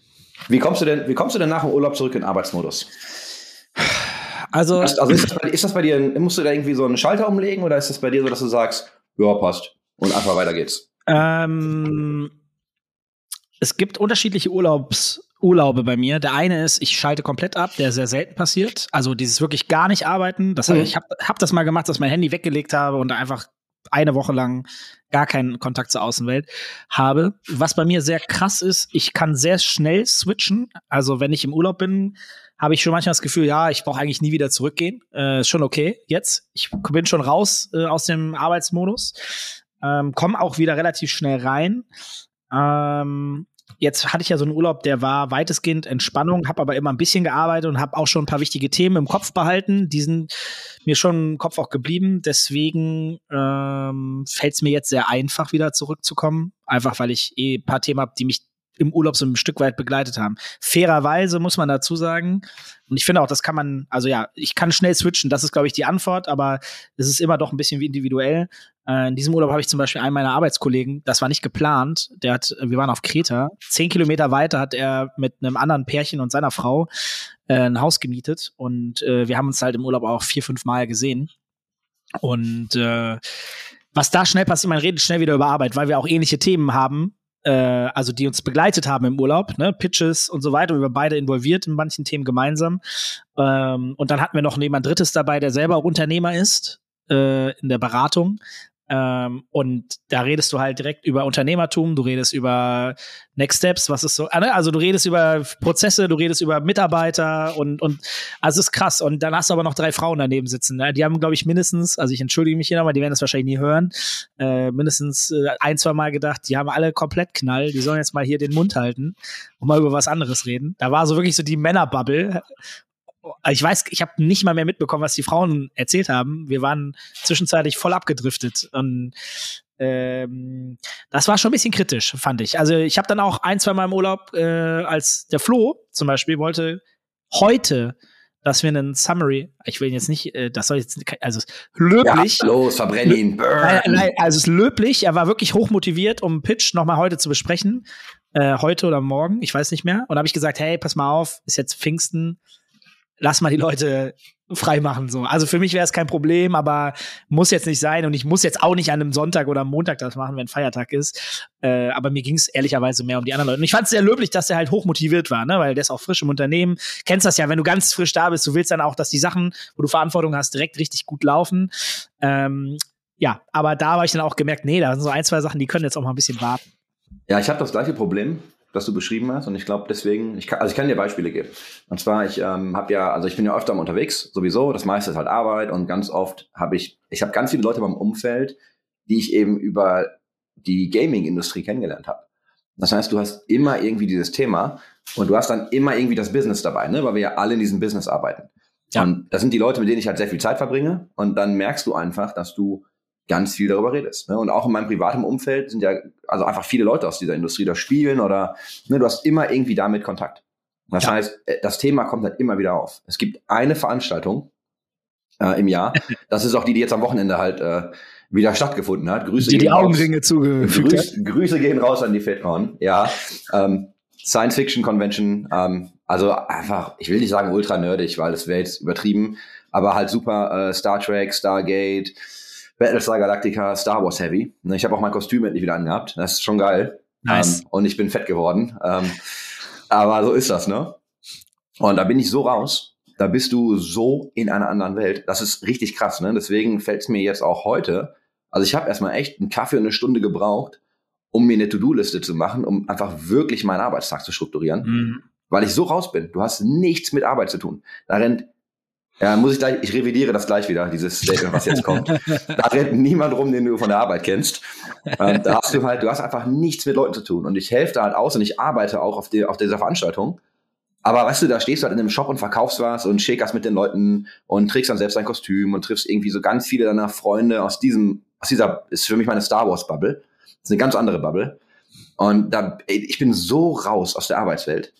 Wie 0.49 0.59
kommst 0.59 0.81
du 0.81 0.85
denn, 0.85 1.09
wie 1.09 1.15
kommst 1.15 1.35
du 1.35 1.39
denn 1.39 1.49
nach 1.49 1.63
dem 1.63 1.73
Urlaub 1.73 1.97
zurück 1.97 2.15
in 2.15 2.21
den 2.21 2.29
Arbeitsmodus? 2.29 2.89
Also, 4.53 4.81
also 4.81 5.09
ist, 5.09 5.25
das 5.25 5.39
bei, 5.39 5.49
ist 5.51 5.65
das 5.65 5.75
bei 5.75 5.83
dir, 5.83 5.99
musst 6.19 6.39
du 6.39 6.43
da 6.43 6.53
irgendwie 6.53 6.75
so 6.75 6.85
einen 6.85 6.97
Schalter 6.97 7.29
umlegen 7.29 7.63
oder 7.65 7.77
ist 7.77 7.91
das 7.91 8.01
bei 8.01 8.11
dir 8.11 8.23
so, 8.23 8.29
dass 8.29 8.39
du 8.39 8.47
sagst, 8.47 8.91
ja, 9.19 9.35
passt 9.35 9.75
und 9.97 10.15
einfach 10.15 10.37
weiter 10.37 10.55
geht's? 10.55 10.91
Ähm, 11.07 12.31
es 13.61 13.77
gibt 13.77 13.99
unterschiedliche 13.99 14.51
Urlaubs, 14.51 15.21
Urlaube 15.41 15.85
bei 15.85 15.97
mir. 15.97 16.19
Der 16.19 16.35
eine 16.35 16.65
ist, 16.65 16.83
ich 16.83 16.97
schalte 16.97 17.23
komplett 17.23 17.57
ab, 17.57 17.71
der 17.79 17.93
sehr 17.93 18.07
selten 18.07 18.35
passiert. 18.35 18.87
Also 18.93 19.15
dieses 19.15 19.41
wirklich 19.41 19.69
gar 19.69 19.89
nicht 19.89 20.07
arbeiten. 20.07 20.55
Das 20.55 20.69
mhm. 20.69 20.77
ich 20.77 20.97
habe 20.97 21.07
hab 21.23 21.39
das 21.39 21.53
mal 21.53 21.65
gemacht, 21.65 21.89
dass 21.89 21.97
ich 21.97 22.01
mein 22.01 22.11
Handy 22.11 22.33
weggelegt 22.33 22.73
habe 22.73 22.97
und 22.97 23.13
einfach 23.13 23.47
eine 23.93 24.15
Woche 24.15 24.33
lang 24.33 24.67
gar 25.11 25.27
keinen 25.27 25.59
Kontakt 25.59 25.91
zur 25.91 26.03
Außenwelt 26.03 26.49
habe. 26.91 27.35
Was 27.49 27.75
bei 27.75 27.85
mir 27.85 28.03
sehr 28.03 28.21
krass 28.21 28.63
ist, 28.63 28.89
ich 28.93 29.13
kann 29.13 29.35
sehr 29.35 29.59
schnell 29.59 30.07
switchen. 30.07 30.71
Also 30.89 31.21
wenn 31.21 31.33
ich 31.33 31.45
im 31.45 31.55
Urlaub 31.55 31.79
bin, 31.79 32.17
habe 32.59 32.75
ich 32.75 32.83
schon 32.83 32.93
manchmal 32.93 33.11
das 33.11 33.23
Gefühl, 33.23 33.45
ja, 33.45 33.71
ich 33.71 33.85
brauche 33.85 34.01
eigentlich 34.01 34.23
nie 34.23 34.33
wieder 34.33 34.51
zurückgehen. 34.51 35.01
Äh, 35.13 35.41
ist 35.41 35.49
schon 35.49 35.63
okay 35.63 35.99
jetzt. 36.07 36.49
Ich 36.53 36.71
bin 36.91 37.07
schon 37.07 37.21
raus 37.21 37.69
äh, 37.73 37.85
aus 37.85 38.05
dem 38.05 38.35
Arbeitsmodus. 38.35 39.15
Ähm, 39.83 40.13
komme 40.13 40.41
auch 40.41 40.59
wieder 40.59 40.77
relativ 40.77 41.11
schnell 41.11 41.41
rein. 41.41 41.85
Ähm, 42.53 43.47
Jetzt 43.79 44.13
hatte 44.13 44.23
ich 44.23 44.29
ja 44.29 44.39
so 44.39 44.45
einen 44.45 44.55
Urlaub, 44.55 44.83
der 44.83 45.03
war 45.03 45.31
weitestgehend 45.31 45.87
Entspannung, 45.87 46.49
habe 46.49 46.63
aber 46.63 46.77
immer 46.77 46.91
ein 46.91 46.97
bisschen 46.97 47.25
gearbeitet 47.25 47.69
und 47.69 47.79
habe 47.79 47.97
auch 47.97 48.07
schon 48.07 48.23
ein 48.23 48.27
paar 48.27 48.41
wichtige 48.41 48.71
Themen 48.71 48.97
im 48.97 49.07
Kopf 49.07 49.33
behalten. 49.33 49.89
Die 49.89 50.01
sind 50.01 50.33
mir 50.87 50.95
schon 50.95 51.33
im 51.33 51.39
Kopf 51.39 51.59
auch 51.59 51.69
geblieben. 51.69 52.23
Deswegen 52.23 53.19
ähm, 53.31 54.25
fällt 54.29 54.55
es 54.55 54.63
mir 54.63 54.71
jetzt 54.71 54.89
sehr 54.89 55.09
einfach, 55.09 55.53
wieder 55.53 55.73
zurückzukommen. 55.73 56.53
Einfach 56.65 56.99
weil 56.99 57.11
ich 57.11 57.33
eh 57.37 57.57
ein 57.57 57.65
paar 57.65 57.81
Themen 57.81 58.01
habe, 58.01 58.13
die 58.19 58.25
mich 58.25 58.41
im 58.79 58.93
Urlaub 58.93 59.17
so 59.17 59.27
ein 59.27 59.37
Stück 59.37 59.61
weit 59.61 59.77
begleitet 59.77 60.19
haben. 60.19 60.37
Fairerweise 60.61 61.39
muss 61.39 61.57
man 61.57 61.69
dazu 61.69 61.97
sagen, 61.97 62.43
und 62.89 62.97
ich 62.97 63.05
finde 63.05 63.21
auch, 63.21 63.27
das 63.27 63.43
kann 63.43 63.55
man, 63.55 63.87
also 63.91 64.09
ja, 64.09 64.29
ich 64.35 64.55
kann 64.55 64.71
schnell 64.71 64.95
switchen, 64.95 65.31
das 65.31 65.43
ist, 65.43 65.53
glaube 65.53 65.67
ich, 65.67 65.73
die 65.73 65.85
Antwort, 65.85 66.29
aber 66.29 66.61
es 66.97 67.09
ist 67.09 67.21
immer 67.21 67.39
doch 67.39 67.53
ein 67.53 67.57
bisschen 67.57 67.81
wie 67.81 67.87
individuell. 67.87 68.49
Äh, 68.87 69.09
in 69.09 69.17
diesem 69.17 69.35
Urlaub 69.35 69.51
habe 69.51 69.61
ich 69.61 69.69
zum 69.69 69.79
Beispiel 69.79 70.01
einen 70.01 70.15
meiner 70.15 70.33
Arbeitskollegen, 70.33 71.03
das 71.05 71.21
war 71.21 71.29
nicht 71.29 71.43
geplant, 71.43 72.11
der 72.23 72.35
hat, 72.35 72.55
wir 72.61 72.79
waren 72.79 72.91
auf 72.91 73.03
Kreta, 73.03 73.51
zehn 73.69 73.89
Kilometer 73.89 74.31
weiter 74.31 74.61
hat 74.61 74.75
er 74.75 75.13
mit 75.17 75.35
einem 75.43 75.57
anderen 75.57 75.85
Pärchen 75.85 76.21
und 76.21 76.31
seiner 76.31 76.51
Frau 76.51 76.89
äh, 77.49 77.55
ein 77.55 77.81
Haus 77.81 77.99
gemietet 77.99 78.53
und 78.57 79.03
äh, 79.03 79.27
wir 79.27 79.37
haben 79.37 79.49
uns 79.49 79.61
halt 79.63 79.75
im 79.75 79.85
Urlaub 79.85 80.05
auch 80.05 80.23
vier, 80.23 80.43
fünf 80.43 80.65
Mal 80.65 80.87
gesehen. 80.87 81.31
Und 82.21 82.77
äh, 82.77 83.19
was 83.93 84.11
da 84.11 84.25
schnell 84.25 84.45
passiert, 84.45 84.69
man 84.69 84.79
redet 84.79 85.01
schnell 85.01 85.21
wieder 85.21 85.35
über 85.35 85.47
Arbeit, 85.47 85.75
weil 85.75 85.89
wir 85.89 85.99
auch 85.99 86.07
ähnliche 86.07 86.39
Themen 86.39 86.73
haben, 86.73 87.17
äh, 87.47 87.91
also 87.95 88.13
die 88.13 88.27
uns 88.27 88.43
begleitet 88.43 88.89
haben 88.89 89.05
im 89.07 89.21
Urlaub, 89.21 89.57
ne, 89.57 89.73
Pitches 89.73 90.29
und 90.29 90.43
so 90.43 90.53
weiter. 90.53 90.75
Wir 90.75 90.83
waren 90.83 90.93
beide 90.93 91.17
involviert 91.17 91.69
in 91.69 91.75
manchen 91.75 92.05
Themen 92.05 92.25
gemeinsam. 92.25 92.81
Ähm, 93.39 93.95
und 93.97 94.11
dann 94.11 94.21
hatten 94.21 94.37
wir 94.37 94.43
noch 94.43 94.59
jemand 94.59 94.85
Drittes 94.85 95.13
dabei, 95.13 95.39
der 95.39 95.53
selber 95.53 95.77
auch 95.77 95.85
Unternehmer 95.85 96.35
ist 96.35 96.81
äh, 97.09 97.57
in 97.61 97.69
der 97.69 97.79
Beratung. 97.79 98.41
Ähm, 98.89 99.45
und 99.51 99.97
da 100.09 100.21
redest 100.21 100.53
du 100.53 100.61
halt 100.61 100.79
direkt 100.79 101.05
über 101.05 101.25
Unternehmertum, 101.25 101.97
du 101.97 102.03
redest 102.03 102.33
über 102.33 102.95
Next 103.35 103.59
Steps, 103.59 103.91
was 103.91 104.05
ist 104.05 104.15
so, 104.15 104.29
ah, 104.29 104.41
ne? 104.41 104.55
also 104.55 104.71
du 104.71 104.79
redest 104.79 105.07
über 105.07 105.43
Prozesse, 105.61 106.09
du 106.09 106.15
redest 106.15 106.41
über 106.41 106.61
Mitarbeiter 106.61 107.57
und, 107.57 107.83
und 107.83 108.01
also 108.41 108.61
es 108.61 108.67
ist 108.67 108.73
krass. 108.73 109.01
Und 109.01 109.23
dann 109.23 109.35
hast 109.35 109.51
du 109.51 109.55
aber 109.55 109.65
noch 109.65 109.75
drei 109.75 109.91
Frauen 109.91 110.19
daneben 110.19 110.47
sitzen. 110.47 110.77
Ne? 110.77 110.93
Die 110.93 111.05
haben, 111.05 111.19
glaube 111.19 111.35
ich, 111.35 111.45
mindestens, 111.47 111.99
also 111.99 112.15
ich 112.15 112.21
entschuldige 112.21 112.57
mich 112.57 112.69
hier 112.69 112.79
nochmal, 112.79 112.93
die 112.93 113.01
werden 113.01 113.13
das 113.13 113.21
wahrscheinlich 113.21 113.57
nie 113.57 113.59
hören, 113.59 113.91
äh, 114.39 114.71
mindestens 114.71 115.31
äh, 115.33 115.49
ein, 115.61 115.79
zwei 115.79 115.93
Mal 115.93 116.13
gedacht, 116.13 116.43
die 116.49 116.57
haben 116.57 116.69
alle 116.69 116.93
komplett 116.93 117.35
Knall, 117.35 117.73
die 117.73 117.81
sollen 117.81 117.99
jetzt 117.99 118.15
mal 118.15 118.25
hier 118.25 118.39
den 118.39 118.55
Mund 118.55 118.77
halten 118.77 119.17
und 119.59 119.69
mal 119.69 119.81
über 119.81 119.93
was 119.93 120.07
anderes 120.07 120.47
reden. 120.47 120.77
Da 120.79 120.93
war 120.93 121.07
so 121.07 121.17
wirklich 121.17 121.37
so 121.37 121.43
die 121.43 121.57
Männerbubble 121.57 122.43
ich 123.51 123.63
weiß, 123.63 123.85
ich 123.91 124.03
habe 124.03 124.13
nicht 124.19 124.45
mal 124.45 124.55
mehr 124.55 124.65
mitbekommen, 124.65 125.03
was 125.03 125.15
die 125.15 125.23
Frauen 125.23 125.71
erzählt 125.75 126.09
haben. 126.09 126.49
Wir 126.49 126.63
waren 126.63 126.97
zwischenzeitlich 127.15 127.77
voll 127.77 127.93
abgedriftet 127.93 128.69
und 128.73 129.13
ähm, 129.79 130.79
das 131.11 131.29
war 131.29 131.37
schon 131.37 131.51
ein 131.51 131.53
bisschen 131.53 131.73
kritisch, 131.73 132.15
fand 132.17 132.41
ich. 132.41 132.59
Also 132.59 132.77
ich 132.77 132.99
habe 132.99 133.09
dann 133.09 133.21
auch 133.21 133.39
ein, 133.39 133.61
zwei 133.61 133.75
Mal 133.75 133.85
im 133.85 133.93
Urlaub, 133.93 134.31
äh, 134.33 134.43
als 134.43 135.27
der 135.27 135.39
Flo 135.41 135.85
zum 135.91 136.07
Beispiel 136.07 136.39
wollte 136.39 136.83
heute, 137.35 137.97
dass 138.43 138.63
wir 138.63 138.69
einen 138.69 138.95
Summary, 138.95 139.53
ich 139.65 139.81
will 139.81 139.93
jetzt 139.93 140.09
nicht, 140.09 140.35
äh, 140.35 140.51
das 140.51 140.69
soll 140.69 140.79
jetzt, 140.79 141.03
also 141.21 141.41
löblich. 141.75 142.39
Ja, 142.41 142.47
los, 142.47 142.77
verbrenn 142.77 143.13
ihn. 143.13 143.37
Nein, 143.37 143.83
nein, 143.87 144.13
also 144.19 144.37
es 144.37 144.45
ist 144.45 144.47
löblich. 144.47 145.03
Er 145.03 145.15
war 145.15 145.27
wirklich 145.27 145.53
hochmotiviert, 145.53 146.23
um 146.23 146.43
Pitch 146.43 146.73
nochmal 146.73 146.97
heute 146.97 147.19
zu 147.19 147.29
besprechen. 147.29 147.87
Äh, 148.35 148.59
heute 148.59 148.87
oder 148.87 149.01
morgen, 149.01 149.43
ich 149.43 149.53
weiß 149.53 149.73
nicht 149.73 149.85
mehr. 149.85 150.05
Und 150.09 150.17
habe 150.17 150.27
ich 150.27 150.33
gesagt, 150.33 150.61
hey, 150.61 150.79
pass 150.79 150.95
mal 150.95 151.11
auf, 151.11 151.41
ist 151.47 151.57
jetzt 151.57 151.75
Pfingsten, 151.75 152.39
lass 153.19 153.41
mal 153.41 153.51
die 153.51 153.57
Leute 153.57 154.15
freimachen. 154.53 155.09
So. 155.09 155.25
Also 155.25 155.47
für 155.47 155.59
mich 155.59 155.73
wäre 155.73 155.83
es 155.83 155.93
kein 155.93 156.07
Problem, 156.07 156.55
aber 156.55 156.95
muss 157.29 157.51
jetzt 157.51 157.67
nicht 157.67 157.81
sein 157.81 158.05
und 158.05 158.15
ich 158.15 158.25
muss 158.25 158.45
jetzt 158.45 158.63
auch 158.63 158.77
nicht 158.77 158.93
an 158.93 159.01
einem 159.01 159.13
Sonntag 159.13 159.49
oder 159.49 159.65
Montag 159.65 159.99
das 159.99 160.15
machen, 160.15 160.37
wenn 160.37 160.47
Feiertag 160.47 160.93
ist. 160.93 161.49
Äh, 161.63 161.89
aber 161.89 162.11
mir 162.11 162.23
ging 162.23 162.37
es 162.37 162.47
ehrlicherweise 162.47 163.03
mehr 163.03 163.19
um 163.19 163.25
die 163.25 163.33
anderen 163.33 163.49
Leute. 163.49 163.59
Und 163.59 163.65
ich 163.65 163.73
fand 163.73 163.85
es 163.85 163.91
sehr 163.91 164.03
löblich, 164.03 164.31
dass 164.31 164.47
der 164.47 164.57
halt 164.57 164.71
hochmotiviert 164.71 165.31
war, 165.33 165.45
ne? 165.47 165.59
weil 165.59 165.75
der 165.75 165.83
ist 165.83 165.91
auch 165.91 166.01
frisch 166.01 166.23
im 166.23 166.29
Unternehmen. 166.29 166.77
Kennst 167.05 167.27
das 167.27 167.39
ja, 167.39 167.49
wenn 167.49 167.59
du 167.59 167.65
ganz 167.65 167.93
frisch 167.93 168.13
da 168.13 168.31
bist, 168.31 168.47
du 168.47 168.55
willst 168.55 168.71
dann 168.71 168.81
auch, 168.81 168.95
dass 168.95 169.11
die 169.11 169.19
Sachen, 169.19 169.53
wo 169.77 169.83
du 169.83 169.89
Verantwortung 169.89 170.37
hast, 170.37 170.55
direkt 170.55 170.79
richtig 170.79 171.07
gut 171.07 171.25
laufen. 171.25 171.73
Ähm, 172.21 172.77
ja, 173.17 173.43
aber 173.51 173.75
da 173.75 173.97
war 173.97 174.05
ich 174.05 174.13
dann 174.13 174.21
auch 174.21 174.37
gemerkt, 174.37 174.65
nee, 174.65 174.79
da 174.79 174.95
sind 174.95 175.03
so 175.03 175.09
ein, 175.09 175.25
zwei 175.25 175.41
Sachen, 175.41 175.59
die 175.59 175.67
können 175.67 175.85
jetzt 175.85 175.97
auch 175.97 176.03
mal 176.03 176.11
ein 176.11 176.17
bisschen 176.17 176.41
warten. 176.41 176.71
Ja, 177.29 177.41
ich 177.41 177.49
habe 177.49 177.59
das 177.59 177.73
gleiche 177.73 177.95
Problem 177.95 178.41
das 178.77 178.87
du 178.87 178.95
beschrieben 178.95 179.33
hast. 179.33 179.47
Und 179.47 179.55
ich 179.55 179.65
glaube 179.65 179.87
deswegen, 179.89 180.37
ich 180.39 180.47
kann, 180.47 180.61
also 180.61 180.71
ich 180.71 180.77
kann 180.77 180.87
dir 180.89 180.97
Beispiele 180.97 181.33
geben. 181.33 181.49
Und 181.89 181.99
zwar, 181.99 182.25
ich 182.25 182.39
ähm, 182.39 182.77
habe 182.77 182.93
ja, 182.93 183.13
also 183.13 183.27
ich 183.27 183.37
bin 183.37 183.45
ja 183.45 183.57
öfter 183.57 183.75
unterwegs, 183.75 184.31
sowieso. 184.33 184.73
Das 184.73 184.85
meiste 184.85 185.11
ist 185.11 185.17
halt 185.17 185.29
Arbeit 185.29 185.71
und 185.71 185.87
ganz 185.87 186.11
oft 186.11 186.49
habe 186.55 186.77
ich, 186.77 187.01
ich 187.11 187.23
habe 187.23 187.33
ganz 187.33 187.51
viele 187.51 187.63
Leute 187.63 187.81
beim 187.81 187.95
Umfeld, 187.95 188.57
die 189.07 189.19
ich 189.19 189.33
eben 189.33 189.59
über 189.59 190.07
die 190.55 190.91
Gaming-Industrie 190.91 191.63
kennengelernt 191.63 192.07
habe. 192.07 192.21
Das 192.77 192.93
heißt, 192.93 193.11
du 193.11 193.19
hast 193.19 193.49
immer 193.49 193.81
irgendwie 193.81 194.07
dieses 194.07 194.33
Thema 194.33 194.81
und 195.17 195.29
du 195.29 195.37
hast 195.37 195.49
dann 195.49 195.69
immer 195.69 195.97
irgendwie 195.97 196.15
das 196.15 196.33
Business 196.33 196.63
dabei, 196.63 196.89
ne? 196.89 197.03
weil 197.05 197.15
wir 197.15 197.23
ja 197.23 197.35
alle 197.35 197.55
in 197.55 197.61
diesem 197.61 197.81
Business 197.81 198.07
arbeiten. 198.07 198.51
Ja. 198.93 199.03
Und 199.03 199.29
das 199.31 199.41
sind 199.41 199.53
die 199.53 199.59
Leute, 199.59 199.81
mit 199.81 199.89
denen 199.89 199.99
ich 199.99 200.07
halt 200.07 200.19
sehr 200.19 200.29
viel 200.29 200.41
Zeit 200.41 200.59
verbringe. 200.59 201.09
Und 201.17 201.37
dann 201.37 201.55
merkst 201.55 201.87
du 201.87 201.95
einfach, 201.95 202.33
dass 202.35 202.55
du 202.55 202.85
ganz 203.29 203.55
viel 203.55 203.69
darüber 203.69 203.93
redest. 203.93 204.29
Ne? 204.29 204.39
Und 204.39 204.51
auch 204.51 204.67
in 204.67 204.73
meinem 204.73 204.87
privaten 204.87 205.25
Umfeld 205.25 205.71
sind 205.71 205.83
ja 205.83 205.95
also 206.29 206.45
einfach 206.45 206.65
viele 206.65 206.85
Leute 206.85 207.09
aus 207.09 207.19
dieser 207.19 207.35
Industrie 207.35 207.65
da 207.65 207.75
spielen 207.75 208.21
oder 208.21 208.57
ne, 208.89 208.99
du 208.99 209.05
hast 209.05 209.27
immer 209.27 209.51
irgendwie 209.51 209.75
damit 209.75 210.05
Kontakt. 210.05 210.43
Das 210.89 211.05
ja. 211.05 211.13
heißt, 211.13 211.41
äh, 211.47 211.57
das 211.63 211.79
Thema 211.79 212.05
kommt 212.05 212.25
halt 212.25 212.39
immer 212.39 212.59
wieder 212.59 212.75
auf. 212.75 213.03
Es 213.07 213.19
gibt 213.19 213.41
eine 213.49 213.75
Veranstaltung 213.75 214.51
äh, 215.41 215.59
im 215.59 215.69
Jahr. 215.69 215.93
Das 216.29 216.45
ist 216.45 216.55
auch 216.55 216.65
die, 216.65 216.75
die 216.75 216.81
jetzt 216.81 216.93
am 216.93 217.03
Wochenende 217.03 217.39
halt 217.39 217.61
äh, 217.61 217.83
wieder 218.31 218.55
stattgefunden 218.55 219.09
hat. 219.11 219.27
Grüße 219.27 219.49
die 219.49 219.59
die 219.59 219.71
Augenringe 219.71 220.21
zugefügt 220.21 220.91
Grüß, 220.91 221.21
Grüße 221.25 221.61
gehen 221.61 221.79
raus 221.79 222.03
an 222.03 222.13
die 222.13 222.21
FedCon. 222.21 222.77
Ja, 222.81 223.09
ähm, 223.53 223.93
Science 224.19 224.57
Fiction 224.57 224.83
Convention. 224.83 225.49
Ähm, 225.53 225.91
also 226.07 226.33
einfach, 226.33 226.95
ich 226.99 227.11
will 227.11 227.21
nicht 227.21 227.31
sagen 227.31 227.53
ultra 227.53 227.79
nerdig, 227.79 228.19
weil 228.19 228.33
das 228.33 228.49
wäre 228.49 228.59
jetzt 228.59 228.81
übertrieben, 228.81 229.39
aber 229.71 229.95
halt 229.95 230.11
super 230.11 230.69
äh, 230.69 230.75
Star 230.75 231.01
Trek, 231.01 231.33
Stargate, 231.33 232.13
Battlestar 232.79 233.19
Galactica, 233.19 233.75
Star 233.75 234.03
Wars 234.05 234.21
Heavy. 234.21 234.55
Ne, 234.63 234.77
ich 234.77 234.85
habe 234.85 234.95
auch 234.95 235.01
mein 235.01 235.13
Kostüm 235.13 235.45
endlich 235.45 235.63
wieder 235.63 235.75
angehabt. 235.75 236.15
Das 236.17 236.35
ist 236.35 236.43
schon 236.43 236.59
geil. 236.59 237.01
Nice. 237.23 237.61
Ähm, 237.61 237.67
und 237.71 237.85
ich 237.85 237.97
bin 237.97 238.11
fett 238.11 238.27
geworden. 238.27 238.79
Ähm, 238.83 239.11
aber 239.89 240.25
so 240.25 240.33
ist 240.33 240.51
das, 240.51 240.67
ne? 240.67 240.95
Und 241.79 241.97
da 241.97 242.05
bin 242.05 242.19
ich 242.19 242.31
so 242.31 242.43
raus. 242.43 242.97
Da 243.19 243.29
bist 243.29 243.53
du 243.53 243.77
so 243.79 244.31
in 244.35 244.51
einer 244.51 244.69
anderen 244.69 244.97
Welt. 244.97 245.25
Das 245.27 245.41
ist 245.41 245.67
richtig 245.67 245.97
krass, 245.97 246.21
ne? 246.21 246.35
Deswegen 246.35 246.81
fällt 246.81 247.03
es 247.03 247.09
mir 247.09 247.23
jetzt 247.23 247.43
auch 247.43 247.65
heute. 247.65 248.15
Also 248.51 248.67
ich 248.67 248.75
habe 248.75 248.89
erstmal 248.89 249.15
echt 249.15 249.41
einen 249.41 249.49
Kaffee 249.49 249.77
und 249.77 249.85
eine 249.85 249.93
Stunde 249.93 250.21
gebraucht, 250.21 250.81
um 251.31 251.47
mir 251.47 251.55
eine 251.55 251.69
To-Do-Liste 251.69 252.21
zu 252.21 252.35
machen, 252.35 252.65
um 252.65 252.89
einfach 252.89 253.15
wirklich 253.21 253.65
meinen 253.65 253.81
Arbeitstag 253.81 254.25
zu 254.25 254.33
strukturieren. 254.33 254.83
Mhm. 254.87 255.23
Weil 255.49 255.65
ich 255.65 255.73
so 255.75 255.85
raus 255.85 256.13
bin. 256.13 256.31
Du 256.33 256.43
hast 256.43 256.61
nichts 256.63 257.13
mit 257.13 257.25
Arbeit 257.25 257.51
zu 257.51 257.59
tun. 257.59 257.83
Da 258.07 258.17
rennt 258.17 258.47
ja, 259.19 259.35
muss 259.37 259.55
ich 259.55 259.59
gleich, 259.59 259.83
ich 259.83 259.95
revidiere 259.95 260.33
das 260.33 260.47
gleich 260.47 260.69
wieder, 260.69 260.89
dieses 260.89 261.21
Statement, 261.21 261.55
was 261.55 261.65
jetzt 261.65 261.83
kommt. 261.83 262.09
da 262.49 262.67
rennt 262.69 262.93
niemand 262.93 263.35
rum, 263.35 263.51
den 263.51 263.65
du 263.65 263.79
von 263.79 263.89
der 263.89 263.99
Arbeit 263.99 264.25
kennst. 264.25 264.61
Ähm, 265.19 265.43
da 265.43 265.61
hast 265.63 265.73
du 265.73 265.83
halt, 265.83 266.03
du 266.03 266.11
hast 266.11 266.21
einfach 266.21 266.45
nichts 266.45 266.85
mit 266.85 266.97
Leuten 266.97 267.15
zu 267.15 267.23
tun. 267.23 267.47
Und 267.47 267.57
ich 267.57 267.71
helfe 267.71 267.95
da 267.95 268.03
halt 268.03 268.15
aus 268.15 268.37
und 268.37 268.43
ich 268.43 268.61
arbeite 268.61 269.01
auch 269.01 269.17
auf, 269.17 269.31
die, 269.31 269.47
auf 269.47 269.57
dieser 269.57 269.79
Veranstaltung. 269.79 270.41
Aber 271.03 271.25
weißt 271.25 271.43
du, 271.43 271.47
da 271.47 271.61
stehst 271.61 271.83
du 271.83 271.85
halt 271.85 271.95
in 271.95 272.01
einem 272.01 272.11
Shop 272.11 272.29
und 272.29 272.39
verkaufst 272.39 272.81
was 272.81 273.07
und 273.07 273.23
shakerst 273.23 273.55
mit 273.55 273.65
den 273.65 273.73
Leuten 273.73 274.27
und 274.47 274.69
trägst 274.69 274.91
dann 274.91 274.99
selbst 274.99 275.17
dein 275.17 275.25
Kostüm 275.25 275.73
und 275.73 275.85
triffst 275.85 276.11
irgendwie 276.11 276.31
so 276.31 276.41
ganz 276.43 276.67
viele 276.67 276.85
deiner 276.85 277.09
Freunde 277.09 277.63
aus 277.63 277.79
diesem, 277.79 278.23
aus 278.41 278.49
dieser, 278.49 278.85
ist 278.91 279.07
für 279.07 279.17
mich 279.17 279.27
meine 279.27 279.41
Star 279.41 279.67
Wars 279.67 279.87
Bubble. 279.87 280.23
Das 280.45 280.55
ist 280.65 280.71
eine 280.73 280.79
ganz 280.79 280.95
andere 280.95 281.21
Bubble. 281.21 281.59
Und 282.17 282.51
da, 282.51 282.77
ey, 282.87 282.99
ich 282.99 283.19
bin 283.19 283.33
so 283.33 283.73
raus 283.73 284.15
aus 284.15 284.29
der 284.29 284.39
Arbeitswelt. 284.39 284.93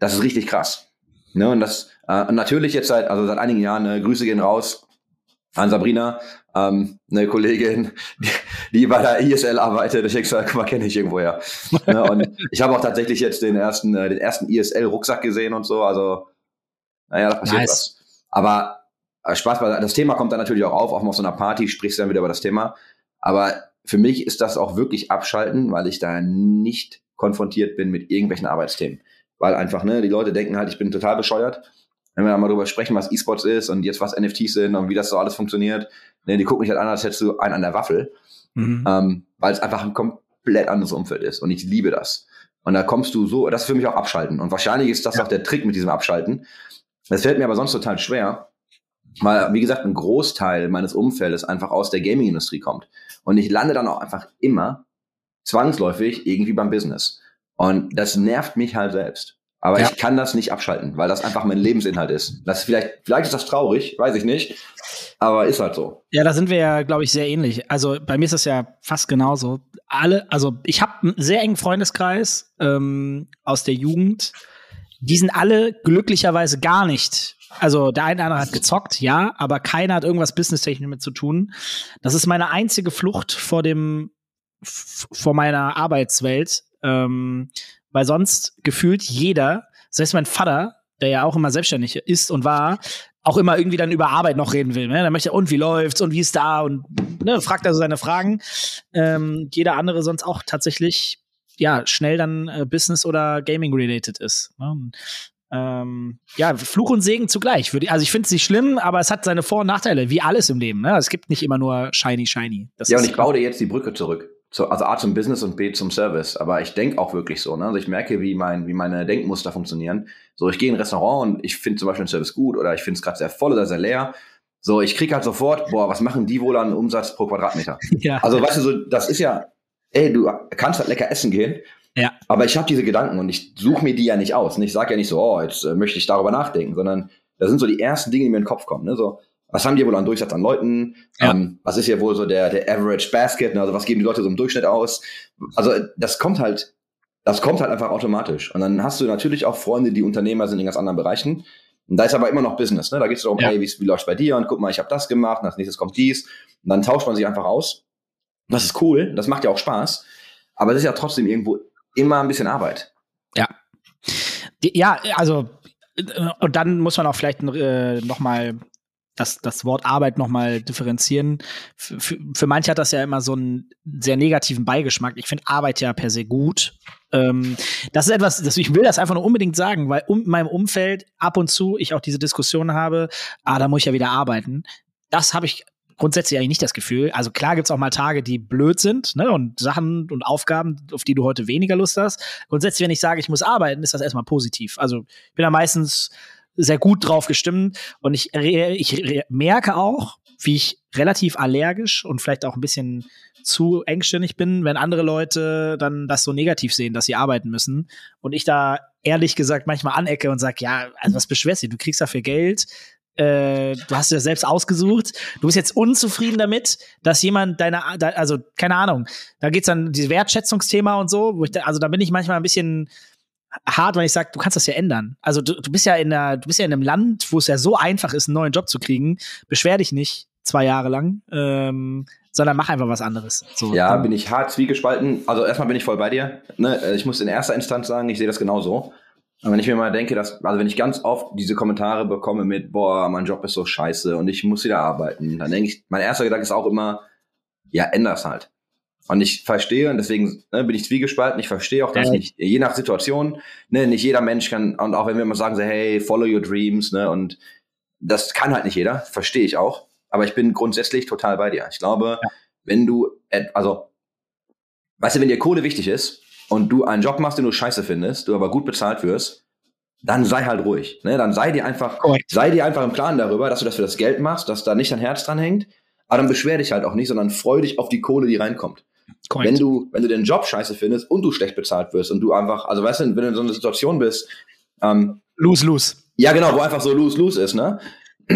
Das 0.00 0.14
ist 0.14 0.22
richtig 0.22 0.48
krass. 0.48 0.88
Ne, 1.34 1.48
und 1.48 1.60
das, 1.60 1.90
äh, 2.12 2.32
natürlich 2.32 2.74
jetzt 2.74 2.88
seit, 2.88 3.08
also 3.08 3.26
seit 3.26 3.38
einigen 3.38 3.60
Jahren, 3.60 3.86
äh, 3.86 4.00
Grüße 4.00 4.24
gehen 4.24 4.40
raus 4.40 4.86
an 5.54 5.70
Sabrina, 5.70 6.20
ähm, 6.54 6.98
eine 7.10 7.26
Kollegin, 7.26 7.92
die, 8.18 8.28
die 8.72 8.86
bei 8.86 9.02
der 9.02 9.20
ISL 9.20 9.58
arbeitet. 9.58 10.04
Ich 10.06 10.12
denke, 10.12 10.44
guck 10.46 10.54
mal, 10.54 10.64
kenne 10.64 10.86
ich 10.86 10.96
irgendwoher. 10.96 11.40
ne, 11.86 12.02
und 12.02 12.28
ich 12.50 12.60
habe 12.60 12.74
auch 12.74 12.80
tatsächlich 12.80 13.20
jetzt 13.20 13.42
den 13.42 13.56
ersten, 13.56 13.94
äh, 13.94 14.08
den 14.08 14.18
ersten 14.18 14.48
ISL-Rucksack 14.48 15.22
gesehen 15.22 15.54
und 15.54 15.64
so. 15.64 15.82
Also, 15.82 16.28
naja, 17.08 17.30
da 17.30 17.36
passiert 17.36 17.60
nice. 17.60 17.70
was. 17.70 18.24
Aber 18.30 18.80
äh, 19.24 19.34
Spaß, 19.34 19.60
weil 19.60 19.80
das 19.80 19.94
Thema 19.94 20.14
kommt 20.14 20.32
dann 20.32 20.40
natürlich 20.40 20.64
auch 20.64 20.72
auf, 20.72 20.92
auch 20.92 21.02
mal 21.02 21.10
auf 21.10 21.16
so 21.16 21.22
einer 21.22 21.36
Party 21.36 21.68
sprichst 21.68 21.98
du 21.98 22.02
dann 22.02 22.10
wieder 22.10 22.20
über 22.20 22.28
das 22.28 22.40
Thema. 22.40 22.74
Aber 23.20 23.54
für 23.84 23.98
mich 23.98 24.26
ist 24.26 24.40
das 24.40 24.56
auch 24.56 24.76
wirklich 24.76 25.10
abschalten, 25.10 25.70
weil 25.70 25.86
ich 25.86 25.98
da 25.98 26.20
nicht 26.20 27.02
konfrontiert 27.16 27.76
bin 27.76 27.90
mit 27.90 28.10
irgendwelchen 28.10 28.46
Arbeitsthemen 28.46 29.00
weil 29.42 29.56
einfach, 29.56 29.82
ne, 29.82 30.00
die 30.02 30.08
Leute 30.08 30.32
denken 30.32 30.56
halt, 30.56 30.68
ich 30.68 30.78
bin 30.78 30.92
total 30.92 31.16
bescheuert. 31.16 31.62
Wenn 32.14 32.24
wir 32.24 32.30
da 32.30 32.38
mal 32.38 32.48
drüber 32.48 32.66
sprechen, 32.66 32.94
was 32.94 33.10
E-Sports 33.10 33.44
ist 33.44 33.70
und 33.70 33.84
jetzt 33.84 34.00
was 34.00 34.18
NFTs 34.18 34.52
sind 34.52 34.74
und 34.74 34.88
wie 34.88 34.94
das 34.94 35.08
so 35.08 35.18
alles 35.18 35.34
funktioniert, 35.34 35.88
ne, 36.26 36.36
die 36.36 36.44
gucken 36.44 36.60
mich 36.60 36.70
halt 36.70 36.80
an, 36.80 36.88
als 36.88 37.04
hättest 37.04 37.22
du 37.22 37.38
einen 37.38 37.54
an 37.54 37.62
der 37.62 37.74
Waffel, 37.74 38.12
mhm. 38.54 38.84
ähm, 38.86 39.26
weil 39.38 39.52
es 39.52 39.60
einfach 39.60 39.82
ein 39.82 39.94
komplett 39.94 40.68
anderes 40.68 40.92
Umfeld 40.92 41.22
ist 41.22 41.40
und 41.40 41.50
ich 41.50 41.64
liebe 41.64 41.90
das. 41.90 42.26
Und 42.64 42.74
da 42.74 42.82
kommst 42.82 43.14
du 43.14 43.26
so, 43.26 43.48
das 43.50 43.62
ist 43.62 43.66
für 43.66 43.74
mich 43.74 43.86
auch 43.86 43.94
Abschalten. 43.94 44.40
Und 44.40 44.50
wahrscheinlich 44.50 44.88
ist 44.88 45.04
das 45.04 45.16
ja. 45.16 45.24
auch 45.24 45.28
der 45.28 45.42
Trick 45.42 45.64
mit 45.64 45.74
diesem 45.74 45.88
Abschalten. 45.88 46.46
Das 47.08 47.22
fällt 47.22 47.38
mir 47.38 47.44
aber 47.44 47.56
sonst 47.56 47.72
total 47.72 47.98
schwer, 47.98 48.50
weil, 49.20 49.52
wie 49.52 49.60
gesagt, 49.60 49.84
ein 49.84 49.94
Großteil 49.94 50.68
meines 50.68 50.94
Umfeldes 50.94 51.44
einfach 51.44 51.70
aus 51.70 51.90
der 51.90 52.00
Gaming-Industrie 52.00 52.60
kommt. 52.60 52.88
Und 53.24 53.36
ich 53.36 53.50
lande 53.50 53.74
dann 53.74 53.88
auch 53.88 54.00
einfach 54.00 54.28
immer 54.38 54.84
zwangsläufig 55.44 56.26
irgendwie 56.26 56.52
beim 56.52 56.70
Business. 56.70 57.20
Und 57.56 57.98
das 57.98 58.16
nervt 58.16 58.56
mich 58.56 58.76
halt 58.76 58.92
selbst. 58.92 59.38
Aber 59.64 59.80
ja. 59.80 59.88
ich 59.88 59.96
kann 59.96 60.16
das 60.16 60.34
nicht 60.34 60.52
abschalten, 60.52 60.96
weil 60.96 61.08
das 61.08 61.24
einfach 61.24 61.44
mein 61.44 61.56
Lebensinhalt 61.56 62.10
ist. 62.10 62.42
Das 62.44 62.58
ist 62.58 62.64
vielleicht, 62.64 62.90
vielleicht 63.04 63.26
ist 63.26 63.32
das 63.32 63.46
traurig, 63.46 63.94
weiß 63.96 64.16
ich 64.16 64.24
nicht. 64.24 64.56
Aber 65.20 65.46
ist 65.46 65.60
halt 65.60 65.76
so. 65.76 66.04
Ja, 66.10 66.24
da 66.24 66.32
sind 66.32 66.50
wir 66.50 66.56
ja, 66.56 66.82
glaube 66.82 67.04
ich, 67.04 67.12
sehr 67.12 67.28
ähnlich. 67.28 67.70
Also 67.70 67.96
bei 68.04 68.18
mir 68.18 68.24
ist 68.24 68.34
das 68.34 68.44
ja 68.44 68.76
fast 68.80 69.06
genauso. 69.06 69.60
Alle, 69.86 70.30
also 70.32 70.58
ich 70.64 70.82
habe 70.82 70.94
einen 71.02 71.14
sehr 71.16 71.40
engen 71.40 71.56
Freundeskreis 71.56 72.52
ähm, 72.58 73.28
aus 73.44 73.62
der 73.62 73.74
Jugend. 73.74 74.32
Die 75.00 75.16
sind 75.16 75.30
alle 75.30 75.72
glücklicherweise 75.84 76.58
gar 76.58 76.84
nicht. 76.84 77.36
Also 77.60 77.92
der 77.92 78.04
eine 78.04 78.16
oder 78.16 78.24
andere 78.24 78.40
hat 78.40 78.52
gezockt, 78.52 79.00
ja, 79.00 79.32
aber 79.36 79.60
keiner 79.60 79.94
hat 79.94 80.04
irgendwas 80.04 80.34
businesstechnisch 80.34 80.88
mit 80.88 81.02
zu 81.02 81.12
tun. 81.12 81.52
Das 82.00 82.14
ist 82.14 82.26
meine 82.26 82.50
einzige 82.50 82.90
Flucht 82.90 83.30
vor 83.30 83.62
dem, 83.62 84.10
vor 84.64 85.34
meiner 85.34 85.76
Arbeitswelt 85.76 86.64
ähm, 86.82 87.50
weil 87.92 88.04
sonst 88.04 88.56
gefühlt 88.62 89.02
jeder, 89.02 89.64
selbst 89.90 90.14
mein 90.14 90.26
Vater, 90.26 90.76
der 91.00 91.08
ja 91.08 91.24
auch 91.24 91.36
immer 91.36 91.50
selbstständig 91.50 91.96
ist 91.96 92.30
und 92.30 92.44
war, 92.44 92.78
auch 93.22 93.36
immer 93.36 93.56
irgendwie 93.56 93.76
dann 93.76 93.92
über 93.92 94.08
Arbeit 94.08 94.36
noch 94.36 94.52
reden 94.52 94.74
will. 94.74 94.88
Ne? 94.88 95.02
Dann 95.02 95.12
möchte 95.12 95.30
er, 95.30 95.34
und 95.34 95.50
wie 95.50 95.56
läuft's 95.56 96.00
und 96.00 96.12
wie 96.12 96.20
ist 96.20 96.34
da 96.34 96.60
und 96.60 96.84
ne, 97.24 97.40
fragt 97.40 97.66
also 97.66 97.78
seine 97.78 97.96
Fragen. 97.96 98.40
Ähm, 98.92 99.48
jeder 99.52 99.76
andere 99.76 100.02
sonst 100.02 100.24
auch 100.24 100.42
tatsächlich 100.44 101.20
ja 101.56 101.86
schnell 101.86 102.16
dann 102.16 102.48
äh, 102.48 102.66
Business 102.68 103.06
oder 103.06 103.42
Gaming 103.42 103.72
related 103.74 104.18
ist. 104.18 104.50
Ne? 104.58 104.90
Ähm, 105.52 106.18
ja, 106.36 106.56
Fluch 106.56 106.90
und 106.90 107.02
Segen 107.02 107.28
zugleich. 107.28 107.72
Also 107.90 108.02
ich 108.02 108.10
finde 108.10 108.26
es 108.26 108.32
nicht 108.32 108.42
schlimm, 108.42 108.78
aber 108.78 109.00
es 109.00 109.10
hat 109.10 109.24
seine 109.24 109.42
Vor- 109.42 109.60
und 109.60 109.66
Nachteile, 109.66 110.08
wie 110.08 110.22
alles 110.22 110.48
im 110.50 110.58
Leben. 110.58 110.80
Ne? 110.80 110.96
Es 110.96 111.10
gibt 111.10 111.28
nicht 111.30 111.42
immer 111.42 111.58
nur 111.58 111.90
shiny, 111.92 112.26
shiny. 112.26 112.70
Das 112.76 112.88
ja, 112.88 112.98
und 112.98 113.04
ich 113.04 113.14
baue 113.14 113.34
dir 113.34 113.40
jetzt 113.40 113.60
die 113.60 113.66
Brücke 113.66 113.92
zurück 113.92 114.31
zu, 114.52 114.68
also 114.70 114.84
A 114.84 114.98
zum 114.98 115.14
Business 115.14 115.42
und 115.42 115.56
B 115.56 115.72
zum 115.72 115.90
Service. 115.90 116.36
Aber 116.36 116.60
ich 116.60 116.74
denke 116.74 116.98
auch 116.98 117.14
wirklich 117.14 117.40
so. 117.42 117.56
Ne? 117.56 117.64
Also 117.64 117.78
ich 117.78 117.88
merke, 117.88 118.20
wie, 118.20 118.34
mein, 118.34 118.66
wie 118.66 118.74
meine 118.74 119.06
Denkmuster 119.06 119.50
funktionieren. 119.50 120.08
So, 120.36 120.50
ich 120.50 120.58
gehe 120.58 120.68
in 120.68 120.74
ein 120.74 120.78
Restaurant 120.78 121.36
und 121.36 121.44
ich 121.44 121.56
finde 121.56 121.78
zum 121.78 121.88
Beispiel 121.88 122.04
den 122.04 122.08
Service 122.10 122.34
gut 122.34 122.56
oder 122.56 122.74
ich 122.74 122.82
finde 122.82 122.98
es 122.98 123.02
gerade 123.02 123.16
sehr 123.16 123.30
voll 123.30 123.52
oder 123.52 123.66
sehr 123.66 123.78
leer. 123.78 124.14
So, 124.60 124.80
ich 124.80 124.94
kriege 124.94 125.14
halt 125.14 125.24
sofort, 125.24 125.70
boah, 125.70 125.88
was 125.88 126.00
machen 126.00 126.26
die 126.26 126.40
wohl 126.40 126.56
an 126.56 126.72
Umsatz 126.74 127.16
pro 127.16 127.26
Quadratmeter? 127.26 127.78
Ja. 127.98 128.18
Also 128.18 128.40
weißt 128.40 128.58
du, 128.58 128.60
so, 128.60 128.84
das 128.84 129.08
ist 129.08 129.18
ja, 129.18 129.46
ey, 129.90 130.12
du 130.12 130.30
kannst 130.56 130.78
halt 130.78 130.88
lecker 130.88 131.10
essen 131.10 131.30
gehen. 131.30 131.62
Ja. 131.96 132.12
Aber 132.28 132.44
ich 132.44 132.56
habe 132.56 132.66
diese 132.66 132.84
Gedanken 132.84 133.18
und 133.18 133.28
ich 133.28 133.54
suche 133.56 133.82
mir 133.82 133.94
die 133.94 134.04
ja 134.04 134.16
nicht 134.16 134.34
aus. 134.34 134.56
Und 134.56 134.62
ich 134.62 134.72
sage 134.72 134.92
ja 134.92 134.96
nicht 134.96 135.08
so, 135.08 135.20
oh, 135.20 135.40
jetzt 135.40 135.64
äh, 135.64 135.74
möchte 135.74 135.98
ich 135.98 136.06
darüber 136.06 136.30
nachdenken, 136.30 136.74
sondern 136.74 137.10
das 137.38 137.48
sind 137.48 137.58
so 137.58 137.66
die 137.66 137.80
ersten 137.80 138.10
Dinge, 138.10 138.24
die 138.24 138.30
mir 138.30 138.36
in 138.36 138.42
den 138.42 138.48
Kopf 138.48 138.66
kommen. 138.66 138.84
Ne? 138.84 138.96
So, 138.96 139.20
was 139.52 139.64
haben 139.64 139.76
die 139.76 139.86
wohl 139.86 139.94
an 139.94 140.04
Durchsatz 140.04 140.32
an 140.32 140.42
Leuten? 140.42 140.96
Ja. 141.20 141.30
Ähm, 141.30 141.60
was 141.62 141.76
ist 141.76 141.84
hier 141.86 142.00
wohl 142.00 142.16
so 142.16 142.26
der, 142.26 142.50
der 142.50 142.68
Average 142.68 143.10
Basket? 143.12 143.54
Ne? 143.54 143.60
Also 143.60 143.72
was 143.72 143.84
geben 143.84 144.00
die 144.00 144.04
Leute 144.04 144.22
so 144.22 144.28
im 144.28 144.36
Durchschnitt 144.36 144.64
aus? 144.64 145.02
Also 145.54 145.72
das 145.96 146.18
kommt 146.18 146.40
halt 146.40 146.74
das 147.24 147.40
kommt 147.40 147.60
halt 147.60 147.70
einfach 147.70 147.90
automatisch. 147.90 148.52
Und 148.52 148.60
dann 148.62 148.82
hast 148.82 149.00
du 149.00 149.04
natürlich 149.04 149.44
auch 149.46 149.54
Freunde, 149.54 149.92
die 149.92 150.02
Unternehmer 150.02 150.48
sind 150.48 150.58
in 150.58 150.64
ganz 150.64 150.76
anderen 150.76 150.96
Bereichen. 150.96 151.44
Und 151.86 151.96
da 151.96 152.02
ist 152.04 152.14
aber 152.14 152.28
immer 152.28 152.42
noch 152.42 152.56
Business. 152.56 152.90
Ne? 152.90 152.98
Da 152.98 153.06
geht 153.06 153.18
es 153.18 153.22
darum, 153.22 153.38
Ja. 153.38 153.46
hey, 153.48 153.60
wie, 153.60 153.72
wie 153.78 153.84
läuft's 153.84 154.06
bei 154.06 154.16
dir? 154.16 154.36
Und 154.36 154.48
guck 154.48 154.58
mal, 154.58 154.70
ich 154.72 154.80
habe 154.80 154.88
das 154.88 155.06
gemacht, 155.06 155.40
und 155.42 155.46
als 155.46 155.56
nächstes 155.56 155.76
kommt 155.76 155.96
dies. 155.96 156.24
Und 156.64 156.70
dann 156.70 156.82
tauscht 156.82 157.06
man 157.06 157.14
sich 157.14 157.24
einfach 157.24 157.44
aus. 157.44 157.84
Das 158.48 158.64
ist 158.64 158.80
cool, 158.82 159.14
das 159.14 159.28
macht 159.28 159.44
ja 159.44 159.50
auch 159.50 159.58
Spaß. 159.58 160.04
Aber 160.56 160.72
es 160.72 160.78
ist 160.78 160.84
ja 160.84 160.92
trotzdem 160.92 161.28
irgendwo 161.28 161.58
immer 161.94 162.20
ein 162.20 162.26
bisschen 162.28 162.48
Arbeit. 162.48 162.92
Die- 164.64 164.76
Ja, 164.76 164.98
also 165.16 165.48
äh, 165.96 166.04
und 166.40 166.56
dann 166.56 166.80
muss 166.80 166.96
man 166.96 167.06
auch 167.06 167.14
vielleicht 167.14 167.42
äh, 167.42 168.00
noch 168.00 168.18
mal 168.20 168.54
das, 169.14 169.38
das 169.38 169.64
Wort 169.64 169.84
Arbeit 169.84 170.18
noch 170.18 170.28
mal 170.28 170.62
differenzieren. 170.62 171.38
Für, 171.76 172.18
für, 172.34 172.46
manche 172.46 172.70
hat 172.70 172.78
das 172.78 172.92
ja 172.92 173.02
immer 173.02 173.20
so 173.20 173.34
einen 173.34 173.70
sehr 173.84 174.16
negativen 174.16 174.64
Beigeschmack. 174.64 175.14
Ich 175.16 175.26
finde 175.26 175.44
Arbeit 175.46 175.80
ja 175.80 175.92
per 175.92 176.10
se 176.10 176.24
gut. 176.24 176.74
Ähm, 177.12 177.56
das 177.92 178.06
ist 178.06 178.12
etwas, 178.12 178.42
das, 178.42 178.56
ich 178.56 178.74
will 178.74 178.82
das 178.82 178.98
einfach 178.98 179.14
nur 179.14 179.24
unbedingt 179.24 179.54
sagen, 179.54 179.88
weil 179.88 180.02
um, 180.06 180.22
in 180.22 180.30
meinem 180.30 180.46
Umfeld 180.46 181.04
ab 181.18 181.36
und 181.36 181.50
zu 181.50 181.76
ich 181.78 181.92
auch 181.92 182.00
diese 182.00 182.18
Diskussion 182.18 182.72
habe, 182.72 183.08
ah, 183.44 183.58
da 183.58 183.68
muss 183.68 183.80
ich 183.80 183.86
ja 183.86 183.92
wieder 183.92 184.10
arbeiten. 184.10 184.62
Das 185.10 185.34
habe 185.34 185.44
ich 185.44 185.64
grundsätzlich 185.98 186.38
eigentlich 186.38 186.48
nicht 186.48 186.62
das 186.62 186.72
Gefühl. 186.72 187.10
Also 187.12 187.30
klar 187.30 187.54
gibt's 187.54 187.70
auch 187.70 187.76
mal 187.76 187.90
Tage, 187.90 188.22
die 188.22 188.38
blöd 188.38 188.80
sind, 188.80 189.14
ne, 189.14 189.30
und 189.30 189.60
Sachen 189.60 190.10
und 190.10 190.22
Aufgaben, 190.22 190.76
auf 190.90 191.04
die 191.04 191.14
du 191.14 191.22
heute 191.22 191.46
weniger 191.46 191.76
Lust 191.76 191.98
hast. 191.98 192.20
Grundsätzlich, 192.48 192.84
wenn 192.84 192.90
ich 192.90 193.00
sage, 193.00 193.20
ich 193.20 193.28
muss 193.28 193.42
arbeiten, 193.42 193.82
ist 193.82 193.94
das 193.94 194.00
erstmal 194.00 194.24
positiv. 194.24 194.78
Also 194.78 195.04
ich 195.28 195.34
bin 195.34 195.42
da 195.42 195.50
meistens 195.50 196.10
sehr 196.56 196.78
gut 196.78 197.06
drauf 197.06 197.26
gestimmt. 197.26 197.78
Und 198.00 198.14
ich, 198.14 198.34
ich 198.34 199.24
merke 199.28 199.76
auch, 199.76 200.18
wie 200.40 200.56
ich 200.56 200.78
relativ 200.94 201.38
allergisch 201.38 202.04
und 202.04 202.20
vielleicht 202.20 202.44
auch 202.44 202.54
ein 202.54 202.60
bisschen 202.60 203.04
zu 203.42 203.82
engstirnig 203.84 204.36
bin, 204.36 204.64
wenn 204.64 204.76
andere 204.76 205.02
Leute 205.02 205.76
dann 205.78 206.06
das 206.06 206.24
so 206.24 206.32
negativ 206.32 206.74
sehen, 206.74 206.92
dass 206.92 207.06
sie 207.06 207.14
arbeiten 207.14 207.48
müssen. 207.48 207.88
Und 208.20 208.32
ich 208.32 208.44
da 208.44 208.78
ehrlich 209.02 209.36
gesagt 209.36 209.66
manchmal 209.66 209.98
anecke 209.98 210.30
und 210.30 210.38
sage, 210.38 210.56
ja, 210.60 210.88
also 211.00 211.16
was 211.16 211.26
beschwerst 211.26 211.62
du? 211.62 211.68
Du 211.68 211.76
kriegst 211.76 212.00
dafür 212.00 212.22
Geld, 212.22 212.66
äh, 213.16 213.74
du 213.74 213.94
hast 213.94 214.10
dir 214.10 214.16
das 214.16 214.24
selbst 214.24 214.46
ausgesucht, 214.46 215.12
du 215.40 215.48
bist 215.48 215.56
jetzt 215.56 215.76
unzufrieden 215.76 216.38
damit, 216.38 216.78
dass 217.02 217.20
jemand 217.22 217.60
deine, 217.60 217.84
also 217.84 218.38
keine 218.56 218.76
Ahnung, 218.76 219.06
da 219.40 219.50
geht's 219.50 219.66
dann 219.66 219.92
dieses 219.92 220.08
Wertschätzungsthema 220.08 220.98
und 220.98 221.10
so, 221.10 221.36
wo 221.36 221.44
ich 221.44 221.50
da, 221.50 221.62
also 221.62 221.78
da 221.78 221.88
bin 221.88 222.00
ich 222.00 222.10
manchmal 222.10 222.38
ein 222.38 222.42
bisschen 222.42 222.88
hart, 223.68 223.96
weil 223.96 224.06
ich 224.06 224.12
sage, 224.12 224.30
du 224.32 224.38
kannst 224.38 224.56
das 224.56 224.66
ja 224.66 224.74
ändern. 224.74 225.16
Also 225.22 225.40
du, 225.42 225.54
du 225.60 225.70
bist 225.70 225.84
ja 225.86 225.94
in 225.96 226.10
der, 226.10 226.36
du 226.36 226.46
bist 226.46 226.58
ja 226.58 226.64
in 226.64 226.72
einem 226.72 226.82
Land, 226.82 227.26
wo 227.30 227.38
es 227.38 227.46
ja 227.46 227.58
so 227.58 227.76
einfach 227.76 228.14
ist, 228.14 228.28
einen 228.28 228.34
neuen 228.34 228.52
Job 228.52 228.68
zu 228.68 228.78
kriegen. 228.78 229.18
Beschwer 229.48 229.78
dich 229.78 229.92
nicht 229.92 230.26
zwei 230.42 230.64
Jahre 230.64 230.88
lang, 230.88 231.22
ähm, 231.30 232.06
sondern 232.32 232.56
mach 232.56 232.68
einfach 232.68 232.88
was 232.88 233.00
anderes. 233.02 233.44
So, 233.54 233.74
Ja, 233.74 233.90
dann- 233.92 234.02
bin 234.02 234.12
ich 234.12 234.30
hart 234.30 234.50
zwiegespalten. 234.50 235.22
Also 235.26 235.44
erstmal 235.44 235.68
bin 235.68 235.76
ich 235.76 235.84
voll 235.84 235.96
bei 235.98 236.10
dir. 236.10 236.42
Ne? 236.56 236.92
Ich 236.94 237.04
muss 237.06 237.20
in 237.20 237.28
erster 237.28 237.54
Instanz 237.54 237.86
sagen, 237.88 238.08
ich 238.08 238.18
sehe 238.18 238.26
das 238.26 238.38
genauso. 238.38 238.92
Aber 239.42 239.52
wenn 239.52 239.58
ich 239.60 239.66
mir 239.66 239.74
mal 239.76 239.90
denke, 239.92 240.14
dass, 240.14 240.42
also 240.44 240.58
wenn 240.58 240.66
ich 240.68 240.76
ganz 240.76 241.04
oft 241.04 241.32
diese 241.38 241.54
Kommentare 241.56 242.06
bekomme 242.06 242.44
mit, 242.44 242.70
boah, 242.72 243.08
mein 243.08 243.24
Job 243.24 243.44
ist 243.44 243.54
so 243.54 243.66
scheiße 243.66 244.16
und 244.16 244.28
ich 244.28 244.44
muss 244.44 244.64
wieder 244.64 244.78
arbeiten, 244.78 245.38
dann 245.38 245.50
denke 245.50 245.68
ich, 245.68 245.84
mein 245.88 246.00
erster 246.00 246.24
Gedanke 246.24 246.42
ist 246.42 246.52
auch 246.52 246.66
immer, 246.66 247.00
ja, 247.70 247.84
änder's 247.86 248.24
halt. 248.24 248.50
Und 249.08 249.20
ich 249.20 249.42
verstehe, 249.44 249.90
und 249.90 249.96
deswegen 249.96 250.44
ne, 250.52 250.64
bin 250.64 250.76
ich 250.76 250.84
zwiegespalten, 250.84 251.40
ich 251.40 251.48
verstehe 251.48 251.84
auch, 251.84 251.92
dass 251.92 252.06
Ja. 252.06 252.12
nicht, 252.12 252.34
je 252.38 252.58
nach 252.58 252.74
Situation, 252.74 253.40
ne, 253.68 253.86
nicht 253.86 254.02
jeder 254.02 254.20
Mensch 254.20 254.48
kann, 254.48 254.76
und 254.78 254.94
auch 254.94 255.06
wenn 255.06 255.16
wir 255.16 255.22
immer 255.22 255.34
sagen, 255.34 255.56
so, 255.56 255.62
hey, 255.62 256.00
follow 256.00 256.26
your 256.26 256.40
dreams, 256.40 256.92
ne, 256.92 257.10
und 257.10 257.38
das 258.00 258.32
kann 258.32 258.54
halt 258.54 258.64
nicht 258.64 258.76
jeder, 258.76 259.00
verstehe 259.00 259.44
ich 259.44 259.56
auch. 259.56 259.86
Aber 260.08 260.24
ich 260.24 260.34
bin 260.34 260.52
grundsätzlich 260.52 261.06
total 261.06 261.36
bei 261.36 261.50
dir. 261.50 261.66
Ich 261.70 261.78
glaube, 261.78 262.20
wenn 262.64 262.86
du, 262.86 263.10
also, 263.54 263.88
weißt 264.98 265.16
du, 265.16 265.20
wenn 265.20 265.28
dir 265.28 265.38
Kohle 265.38 265.62
wichtig 265.62 265.88
ist 265.88 266.22
und 266.48 266.68
du 266.68 266.84
einen 266.84 267.02
Job 267.02 267.18
machst, 267.18 267.38
den 267.38 267.44
du 267.44 267.52
scheiße 267.52 267.82
findest, 267.82 268.28
du 268.28 268.34
aber 268.34 268.50
gut 268.50 268.64
bezahlt 268.64 269.02
wirst, 269.02 269.46
dann 270.02 270.24
sei 270.24 270.42
halt 270.44 270.64
ruhig. 270.64 271.00
Ne? 271.04 271.16
Dann 271.16 271.32
sei 271.32 271.52
dir 271.52 271.64
einfach, 271.64 271.98
Korrekt. 271.98 272.30
sei 272.30 272.50
dir 272.50 272.64
einfach 272.64 272.82
im 272.84 272.92
Klaren 272.92 273.18
darüber, 273.18 273.48
dass 273.48 273.60
du 273.60 273.64
das 273.64 273.76
für 273.76 273.82
das 273.82 273.96
Geld 273.96 274.20
machst, 274.20 274.48
dass 274.48 274.64
da 274.64 274.74
nicht 274.74 274.92
dein 274.92 274.98
Herz 274.98 275.24
dran 275.24 275.38
hängt. 275.38 275.66
Aber 276.08 276.18
dann 276.18 276.28
beschwer 276.28 276.58
dich 276.58 276.72
halt 276.72 276.84
auch 276.84 276.94
nicht, 276.94 277.08
sondern 277.08 277.30
freu 277.30 277.60
dich 277.60 277.78
auf 277.78 277.88
die 277.88 278.00
Kohle, 278.00 278.26
die 278.26 278.36
reinkommt. 278.36 278.84
Korrekt. 279.28 279.52
Wenn 279.52 279.58
du, 279.58 279.88
wenn 279.92 280.02
du 280.02 280.08
den 280.08 280.24
Job 280.24 280.46
scheiße 280.46 280.74
findest 280.74 281.10
und 281.10 281.22
du 281.22 281.32
schlecht 281.32 281.56
bezahlt 281.56 281.92
wirst 281.92 282.10
und 282.10 282.20
du 282.20 282.32
einfach, 282.32 282.66
also 282.66 282.82
weißt 282.82 283.00
du, 283.00 283.04
wenn 283.04 283.16
du 283.16 283.28
in 283.28 283.34
so 283.34 283.40
einer 283.40 283.52
Situation 283.52 283.98
bist, 283.98 284.28
ähm, 284.82 285.20
lose, 285.36 285.66
lose. 285.66 285.96
ja, 286.16 286.32
genau, 286.32 286.54
wo 286.54 286.60
einfach 286.60 286.80
so 286.80 286.92
lose-lose 286.92 287.42
ist, 287.42 287.54
ne? 287.54 287.78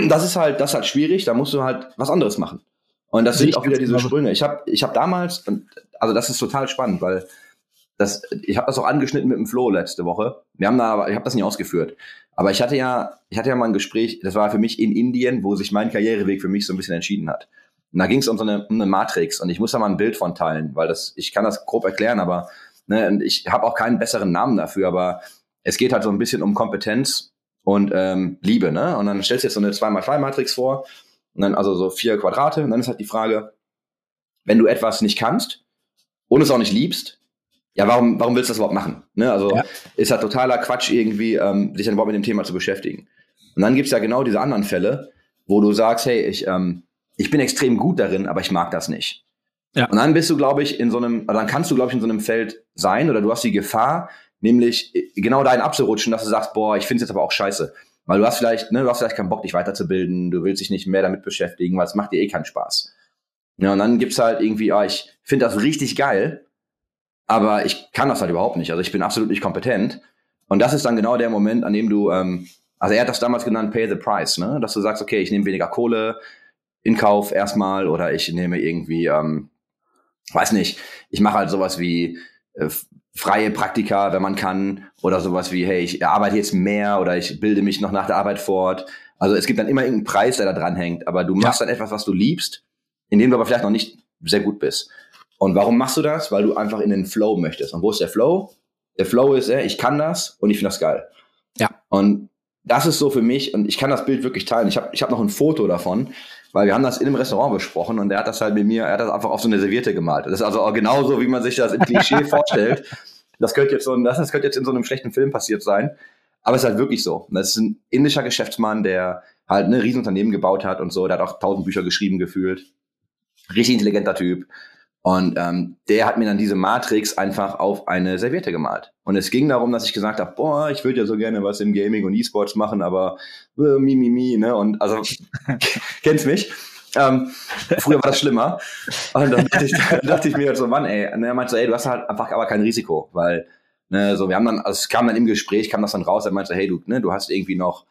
Das 0.09 0.25
ist 0.25 0.37
halt, 0.37 0.61
das 0.61 0.71
ist 0.71 0.75
halt 0.75 0.87
schwierig, 0.87 1.25
da 1.25 1.35
musst 1.35 1.55
du 1.55 1.63
halt 1.63 1.89
was 1.97 2.11
anderes 2.11 2.39
machen. 2.39 2.61
Und 3.09 3.25
das 3.25 3.39
sind 3.39 3.57
auch 3.57 3.65
wieder 3.65 3.79
diese. 3.79 3.99
Sprünge. 3.99 4.31
Ich 4.33 4.43
habe 4.43 4.63
ich 4.67 4.83
hab 4.83 4.93
damals, 4.93 5.45
also 6.01 6.13
das 6.13 6.29
ist 6.29 6.39
total 6.39 6.69
spannend, 6.69 7.01
weil 7.01 7.27
das, 7.99 8.23
ich 8.43 8.57
habe 8.57 8.67
das 8.67 8.79
auch 8.79 8.85
angeschnitten 8.85 9.29
mit 9.29 9.39
dem 9.39 9.47
Flo 9.47 9.71
letzte 9.71 10.05
Woche. 10.05 10.43
Wir 10.55 10.69
haben 10.69 10.77
da, 10.77 10.93
aber 10.93 11.09
ich 11.09 11.15
habe 11.15 11.25
das 11.25 11.35
nicht 11.35 11.45
ausgeführt. 11.45 11.97
Aber 12.35 12.51
ich 12.51 12.61
hatte 12.61 12.77
ja, 12.77 13.21
ich 13.31 13.39
hatte 13.39 13.49
ja 13.49 13.57
mal 13.57 13.65
ein 13.65 13.73
Gespräch, 13.73 14.21
das 14.23 14.35
war 14.35 14.51
für 14.51 14.59
mich 14.59 14.79
in 14.79 14.93
Indien, 14.93 15.43
wo 15.43 15.57
sich 15.57 15.73
mein 15.73 15.91
Karriereweg 15.91 16.43
für 16.43 16.49
mich 16.49 16.67
so 16.67 16.75
ein 16.75 16.77
bisschen 16.77 16.95
entschieden 16.95 17.31
hat. 17.31 17.49
Und 17.97 18.01
da 18.01 18.09
ging 18.09 18.19
es 18.19 18.29
um 18.29 18.37
so 18.37 18.45
eine, 18.45 18.67
um 18.69 18.75
eine 18.79 18.85
Matrix 18.85 19.41
und 19.41 19.49
ich 19.49 19.59
muss 19.59 19.73
da 19.73 19.79
mal 19.79 19.87
ein 19.87 19.97
Bild 19.97 20.19
von 20.19 20.35
teilen, 20.35 20.73
weil 20.75 20.87
das, 20.87 21.15
ich 21.17 21.33
kann 21.33 21.45
das 21.45 21.65
grob 21.65 21.87
erklären, 21.87 22.21
aber 22.21 22.51
ne, 22.87 23.09
und 23.09 23.23
ich 23.23 23.47
habe 23.49 23.65
auch 23.65 23.75
keinen 23.75 23.99
besseren 23.99 24.31
Namen 24.31 24.59
dafür, 24.59 24.89
aber 24.89 25.23
es 25.63 25.79
geht 25.79 25.95
halt 25.95 26.03
so 26.03 26.11
ein 26.11 26.19
bisschen 26.19 26.43
um 26.43 26.53
Kompetenz 26.53 27.33
und 27.63 27.93
ähm, 27.95 28.37
Liebe, 28.43 28.71
ne? 28.71 28.99
Und 28.99 29.07
dann 29.07 29.23
stellst 29.23 29.45
du 29.45 29.47
jetzt 29.47 29.55
so 29.55 29.61
eine 29.61 29.71
2x2-Matrix 29.71 30.53
vor 30.53 30.85
und 31.33 31.41
dann 31.41 31.55
also 31.55 31.75
so 31.75 31.89
vier 31.89 32.19
Quadrate 32.19 32.63
und 32.63 32.71
dann 32.71 32.81
ist 32.81 32.89
halt 32.89 33.01
die 33.01 33.07
Frage, 33.07 33.55
wenn 34.45 34.59
du 34.59 34.67
etwas 34.67 35.01
nicht 35.01 35.17
kannst 35.17 35.65
und 36.29 36.43
es 36.43 36.51
auch 36.51 36.59
nicht 36.59 36.75
liebst, 36.75 37.19
ja, 37.73 37.89
warum, 37.89 38.21
warum 38.21 38.37
willst 38.37 38.51
du 38.51 38.53
das 38.53 38.59
überhaupt 38.59 38.75
machen? 38.75 39.05
Ne? 39.15 39.33
Also 39.33 39.57
Ja. 39.57 39.65
ist 39.97 40.11
ja 40.11 40.19
totaler 40.19 40.59
Quatsch, 40.59 40.91
irgendwie 40.91 41.37
ähm, 41.37 41.75
sich 41.75 41.87
dann 41.87 41.95
überhaupt 41.95 42.13
mit 42.13 42.17
dem 42.17 42.25
Thema 42.25 42.45
zu 42.45 42.53
beschäftigen. 42.53 43.09
Und 43.55 43.63
dann 43.63 43.75
gibt's 43.75 43.91
ja 43.91 44.01
genau 44.01 44.23
diese 44.23 44.39
anderen 44.39 44.65
Fälle, 44.65 45.13
wo 45.47 45.63
du 45.63 45.73
sagst, 45.73 46.05
hey, 46.05 46.27
ich, 46.27 46.47
ähm, 46.47 46.83
ich 47.17 47.31
bin 47.31 47.41
extrem 47.41 47.77
gut 47.77 47.99
darin, 47.99 48.27
aber 48.27 48.41
ich 48.41 48.51
mag 48.51 48.71
das 48.71 48.89
nicht. 48.89 49.25
Ja. 49.75 49.87
Und 49.87 49.97
dann 49.97 50.15
bist 50.15 50.31
du, 50.31 50.37
glaube 50.37 50.63
ich, 50.63 50.81
in 50.81 50.91
so 50.91 50.97
einem, 50.97 51.23
oder 51.23 51.35
dann 51.35 51.47
kannst 51.47 51.71
du, 51.71 51.75
glaube 51.75 51.91
ich, 51.91 51.95
in 51.95 52.01
so 52.01 52.09
einem 52.09 52.21
Feld 52.21 52.65
sein 52.75 53.11
oder 53.11 53.21
du 53.21 53.31
hast 53.31 53.45
die 53.45 53.53
Gefahr, 53.53 54.09
nämlich 54.41 54.95
äh, 54.95 55.11
genau 55.21 55.45
dahin 55.45 55.61
abzurutschen, 55.61 56.11
dass 56.11 56.25
du 56.25 56.31
sagst, 56.31 56.55
boah, 56.55 56.77
ich 56.77 56.87
finde 56.87 57.03
es 57.03 57.09
jetzt 57.09 57.15
aber 57.15 57.23
auch 57.23 57.33
scheiße. 57.33 57.75
Weil 58.07 58.21
du 58.21 58.27
hast 58.27 58.39
vielleicht, 58.39 58.73
ne, 58.73 58.83
du 58.83 58.89
hast 58.89 58.99
vielleicht 58.99 59.17
keinen 59.17 59.29
Bock, 59.29 59.43
dich 59.43 59.53
weiterzubilden, 59.53 60.31
du 60.31 60.45
willst 60.45 60.61
dich 60.61 60.71
nicht 60.71 60.87
mehr 60.87 61.03
damit 61.03 61.23
beschäftigen, 61.23 61.77
weil 61.77 61.87
es 61.87 61.95
macht 61.95 62.13
dir 62.13 62.21
eh 62.21 62.29
keinen 62.29 62.45
Spaß. 62.45 62.95
Ja, 63.59 63.73
und 63.73 63.79
dann 63.79 63.99
gibt's 63.99 64.19
halt 64.19 64.41
irgendwie, 64.41 64.73
ah, 64.73 64.85
ich 64.85 65.11
finde 65.23 65.47
das 65.47 65.61
richtig 65.61 65.97
geil, 65.97 66.47
aber 67.27 67.67
ich 67.67 67.91
kann 67.93 68.09
das 68.09 68.21
halt 68.21 68.31
überhaupt 68.31 68.57
nicht. 68.57 68.71
Also 68.71 68.81
ich 68.81 68.93
bin 68.93 69.03
absolut 69.03 69.29
nicht 69.29 69.43
kompetent. 69.43 70.01
Und 70.49 70.61
das 70.61 70.73
ist 70.73 70.85
dann 70.85 70.97
genau 70.97 71.17
der 71.17 71.31
Moment, 71.31 71.65
an 71.65 71.73
dem 71.73 71.89
du, 71.89 72.11
ähm, 72.13 72.47
also 72.79 72.95
er 72.95 73.01
hat 73.01 73.09
das 73.09 73.19
damals 73.19 73.45
genannt, 73.45 73.73
pay 73.73 73.89
the 73.89 73.97
price, 73.97 74.39
ne? 74.39 74.59
Dass 74.61 74.75
du 74.75 74.81
sagst, 74.81 75.03
okay, 75.03 75.19
ich 75.19 75.31
nehme 75.31 75.45
weniger 75.45 75.67
Kohle 75.67 76.21
in 76.87 76.97
Kauf 76.97 77.33
erstmal 77.33 77.89
oder 77.89 78.13
ich 78.13 78.33
nehme 78.33 78.61
irgendwie, 78.61 79.07
ähm, 79.07 79.51
weiß 80.33 80.53
nicht, 80.53 80.79
ich 81.11 81.21
mache 81.21 81.39
halt 81.39 81.51
sowas 81.51 81.81
wie 81.81 82.19
äh, 82.55 82.69
freie 83.13 83.51
Praktika, 83.51 84.13
wenn 84.13 84.23
man 84.23 84.37
kann, 84.37 84.85
oder 85.03 85.21
sowas 85.21 85.51
wie, 85.51 85.67
hey, 85.67 85.81
ich 85.81 86.07
arbeite 86.07 86.37
jetzt 86.37 86.55
mehr 86.55 87.01
oder 87.01 87.17
ich 87.17 87.41
bilde 87.41 87.63
mich 87.63 87.81
noch 87.81 87.91
nach 87.91 88.07
der 88.07 88.17
Arbeit 88.17 88.39
fort. 88.39 88.87
Also 89.19 89.35
es 89.35 89.47
gibt 89.47 89.59
dann 89.59 89.67
immer 89.67 89.83
irgendeinen 89.83 90.05
Preis, 90.05 90.37
der 90.37 90.47
da 90.47 90.53
dran 90.53 90.77
hängt, 90.77 91.09
aber 91.09 91.25
du 91.25 91.35
machst 91.35 91.61
dann 91.61 91.69
etwas, 91.69 91.91
was 91.91 92.05
du 92.05 92.13
liebst, 92.13 92.63
in 93.09 93.19
dem 93.19 93.31
du 93.31 93.37
aber 93.37 93.47
vielleicht 93.47 93.65
noch 93.65 93.71
nicht 93.71 93.99
sehr 94.21 94.41
gut 94.41 94.61
bist. 94.61 94.89
Und 95.39 95.57
warum 95.57 95.77
machst 95.77 95.97
du 95.97 96.03
das? 96.03 96.31
Weil 96.31 96.45
du 96.45 96.55
einfach 96.55 96.81
in 96.81 96.91
den 96.91 97.05
Flow 97.05 97.37
möchtest. 97.37 97.75
Und 97.75 97.83
wo 97.83 97.91
ist 97.91 98.01
der 98.01 98.09
Flow? 98.09 98.55
Der 98.97 99.07
Flow 99.07 99.35
ist, 99.35 99.49
äh, 99.49 99.63
ich 99.63 99.77
kann 99.77 99.99
das 99.99 100.37
und 100.39 100.51
ich 100.51 100.59
finde 100.59 100.69
das 100.69 100.79
geil. 100.79 101.05
Ja. 101.59 101.69
Und 101.89 102.29
das 102.63 102.87
ist 102.87 102.99
so 102.99 103.11
für 103.11 103.23
mich, 103.23 103.55
und 103.55 103.67
ich 103.67 103.79
kann 103.79 103.91
das 103.91 104.05
Bild 104.05 104.23
wirklich 104.23 104.45
teilen. 104.45 104.69
Ich 104.69 104.77
habe 104.77 104.91
ich 104.93 105.03
hab 105.03 105.11
noch 105.11 105.21
ein 105.21 105.29
Foto 105.29 105.67
davon, 105.67 106.13
weil 106.57 106.69
wir 106.69 106.75
haben 106.75 106.85
das 106.85 106.97
in 106.97 107.07
einem 107.07 107.17
Restaurant 107.17 107.53
besprochen 107.53 107.99
und 107.99 108.11
er 108.11 108.21
hat 108.21 108.29
das 108.29 108.41
halt 108.41 108.55
mit 108.55 108.67
mir, 108.67 108.85
er 108.85 108.95
hat 108.95 109.01
das 109.01 109.11
einfach 109.11 109.29
auf 109.29 109.43
so 109.43 109.47
eine 109.47 109.59
Serviette 109.59 109.93
gemalt. 109.93 110.25
Das 110.25 110.33
ist 110.33 110.41
also 110.41 110.63
auch 110.63 110.73
genauso, 110.73 111.21
wie 111.21 111.27
man 111.27 111.43
sich 111.43 111.57
das 111.57 111.75
im 111.75 111.83
Klischee 111.83 112.25
vorstellt. 112.31 112.83
Das 113.39 113.53
könnte 113.53 113.75
jetzt 113.75 113.85
so, 113.85 113.95
das, 113.95 114.17
das 114.17 114.33
könnte 114.33 114.47
jetzt 114.47 114.57
in 114.57 114.65
so 114.65 114.71
einem 114.71 114.83
schlechten 114.83 115.13
Film 115.13 115.31
passiert 115.31 115.63
sein. 115.63 115.91
Aber 116.41 116.57
es 116.57 116.63
ist 116.63 116.69
halt 116.71 116.79
wirklich 116.79 117.03
so. 117.03 117.29
Das 117.31 117.51
ist 117.51 117.57
ein 117.57 117.83
indischer 117.91 118.23
Geschäftsmann, 118.23 118.83
der 118.85 119.23
halt 119.47 119.67
ein 119.67 119.75
Riesenunternehmen 119.75 120.33
gebaut 120.33 120.65
hat 120.65 120.81
und 120.81 120.95
so. 120.95 121.07
Der 121.07 121.19
hat 121.19 121.29
auch 121.29 121.39
tausend 121.41 121.67
Bücher 121.67 121.83
geschrieben 121.83 122.19
gefühlt. 122.19 122.65
Richtig 123.55 123.75
intelligenter 123.75 124.15
Typ. 124.15 124.47
Und 125.07 125.35
ähm, 125.39 125.77
der 125.89 126.05
hat 126.05 126.19
mir 126.19 126.25
dann 126.25 126.37
diese 126.37 126.57
Matrix 126.57 127.17
einfach 127.17 127.61
auf 127.61 127.87
eine 127.87 128.19
Serviette 128.19 128.51
gemalt. 128.51 128.93
Und 129.05 129.15
es 129.15 129.31
ging 129.31 129.49
darum, 129.49 129.71
dass 129.71 129.85
ich 129.85 129.93
gesagt 129.93 130.19
habe, 130.19 130.33
boah, 130.35 130.69
ich 130.69 130.83
würde 130.83 130.99
ja 130.99 131.07
so 131.07 131.17
gerne 131.17 131.45
was 131.45 131.61
im 131.61 131.73
Gaming 131.73 132.05
und 132.05 132.13
E-Sports 132.13 132.57
machen, 132.57 132.83
aber 132.83 133.17
äh, 133.57 133.79
mi, 133.79 133.95
mi, 133.95 134.11
mi, 134.11 134.37
ne? 134.37 134.57
Und 134.57 134.83
also, 134.83 135.03
kennst 136.03 136.27
mich. 136.27 136.53
Ähm, 136.97 137.31
früher 137.79 138.03
war 138.03 138.11
das 138.11 138.19
schlimmer. 138.19 138.59
Und 139.15 139.31
dann 139.31 139.47
dachte 139.47 139.67
ich, 139.67 139.75
dann 139.91 140.01
dachte 140.03 140.29
ich 140.29 140.37
mir 140.37 140.57
so, 140.57 140.67
Mann, 140.67 140.87
ey, 140.87 141.15
und 141.15 141.23
er 141.23 141.35
meinte 141.35 141.53
so, 141.53 141.57
ey, 141.57 141.69
du 141.69 141.75
hast 141.75 141.87
halt 141.87 142.11
einfach 142.11 142.33
aber 142.33 142.47
kein 142.47 142.63
Risiko, 142.63 143.09
weil, 143.13 143.47
ne, 143.91 144.17
so, 144.17 144.29
wir 144.29 144.35
haben 144.35 144.47
dann, 144.47 144.59
also 144.59 144.77
es 144.77 144.89
kam 144.89 145.07
dann 145.07 145.15
im 145.15 145.27
Gespräch, 145.27 145.71
kam 145.71 145.83
das 145.83 145.93
dann 145.93 146.03
raus, 146.03 146.27
er 146.27 146.33
meinte 146.33 146.53
hey, 146.53 146.67
du, 146.67 146.83
ne, 146.87 147.01
du 147.01 147.13
hast 147.13 147.31
irgendwie 147.31 147.55
noch 147.55 147.87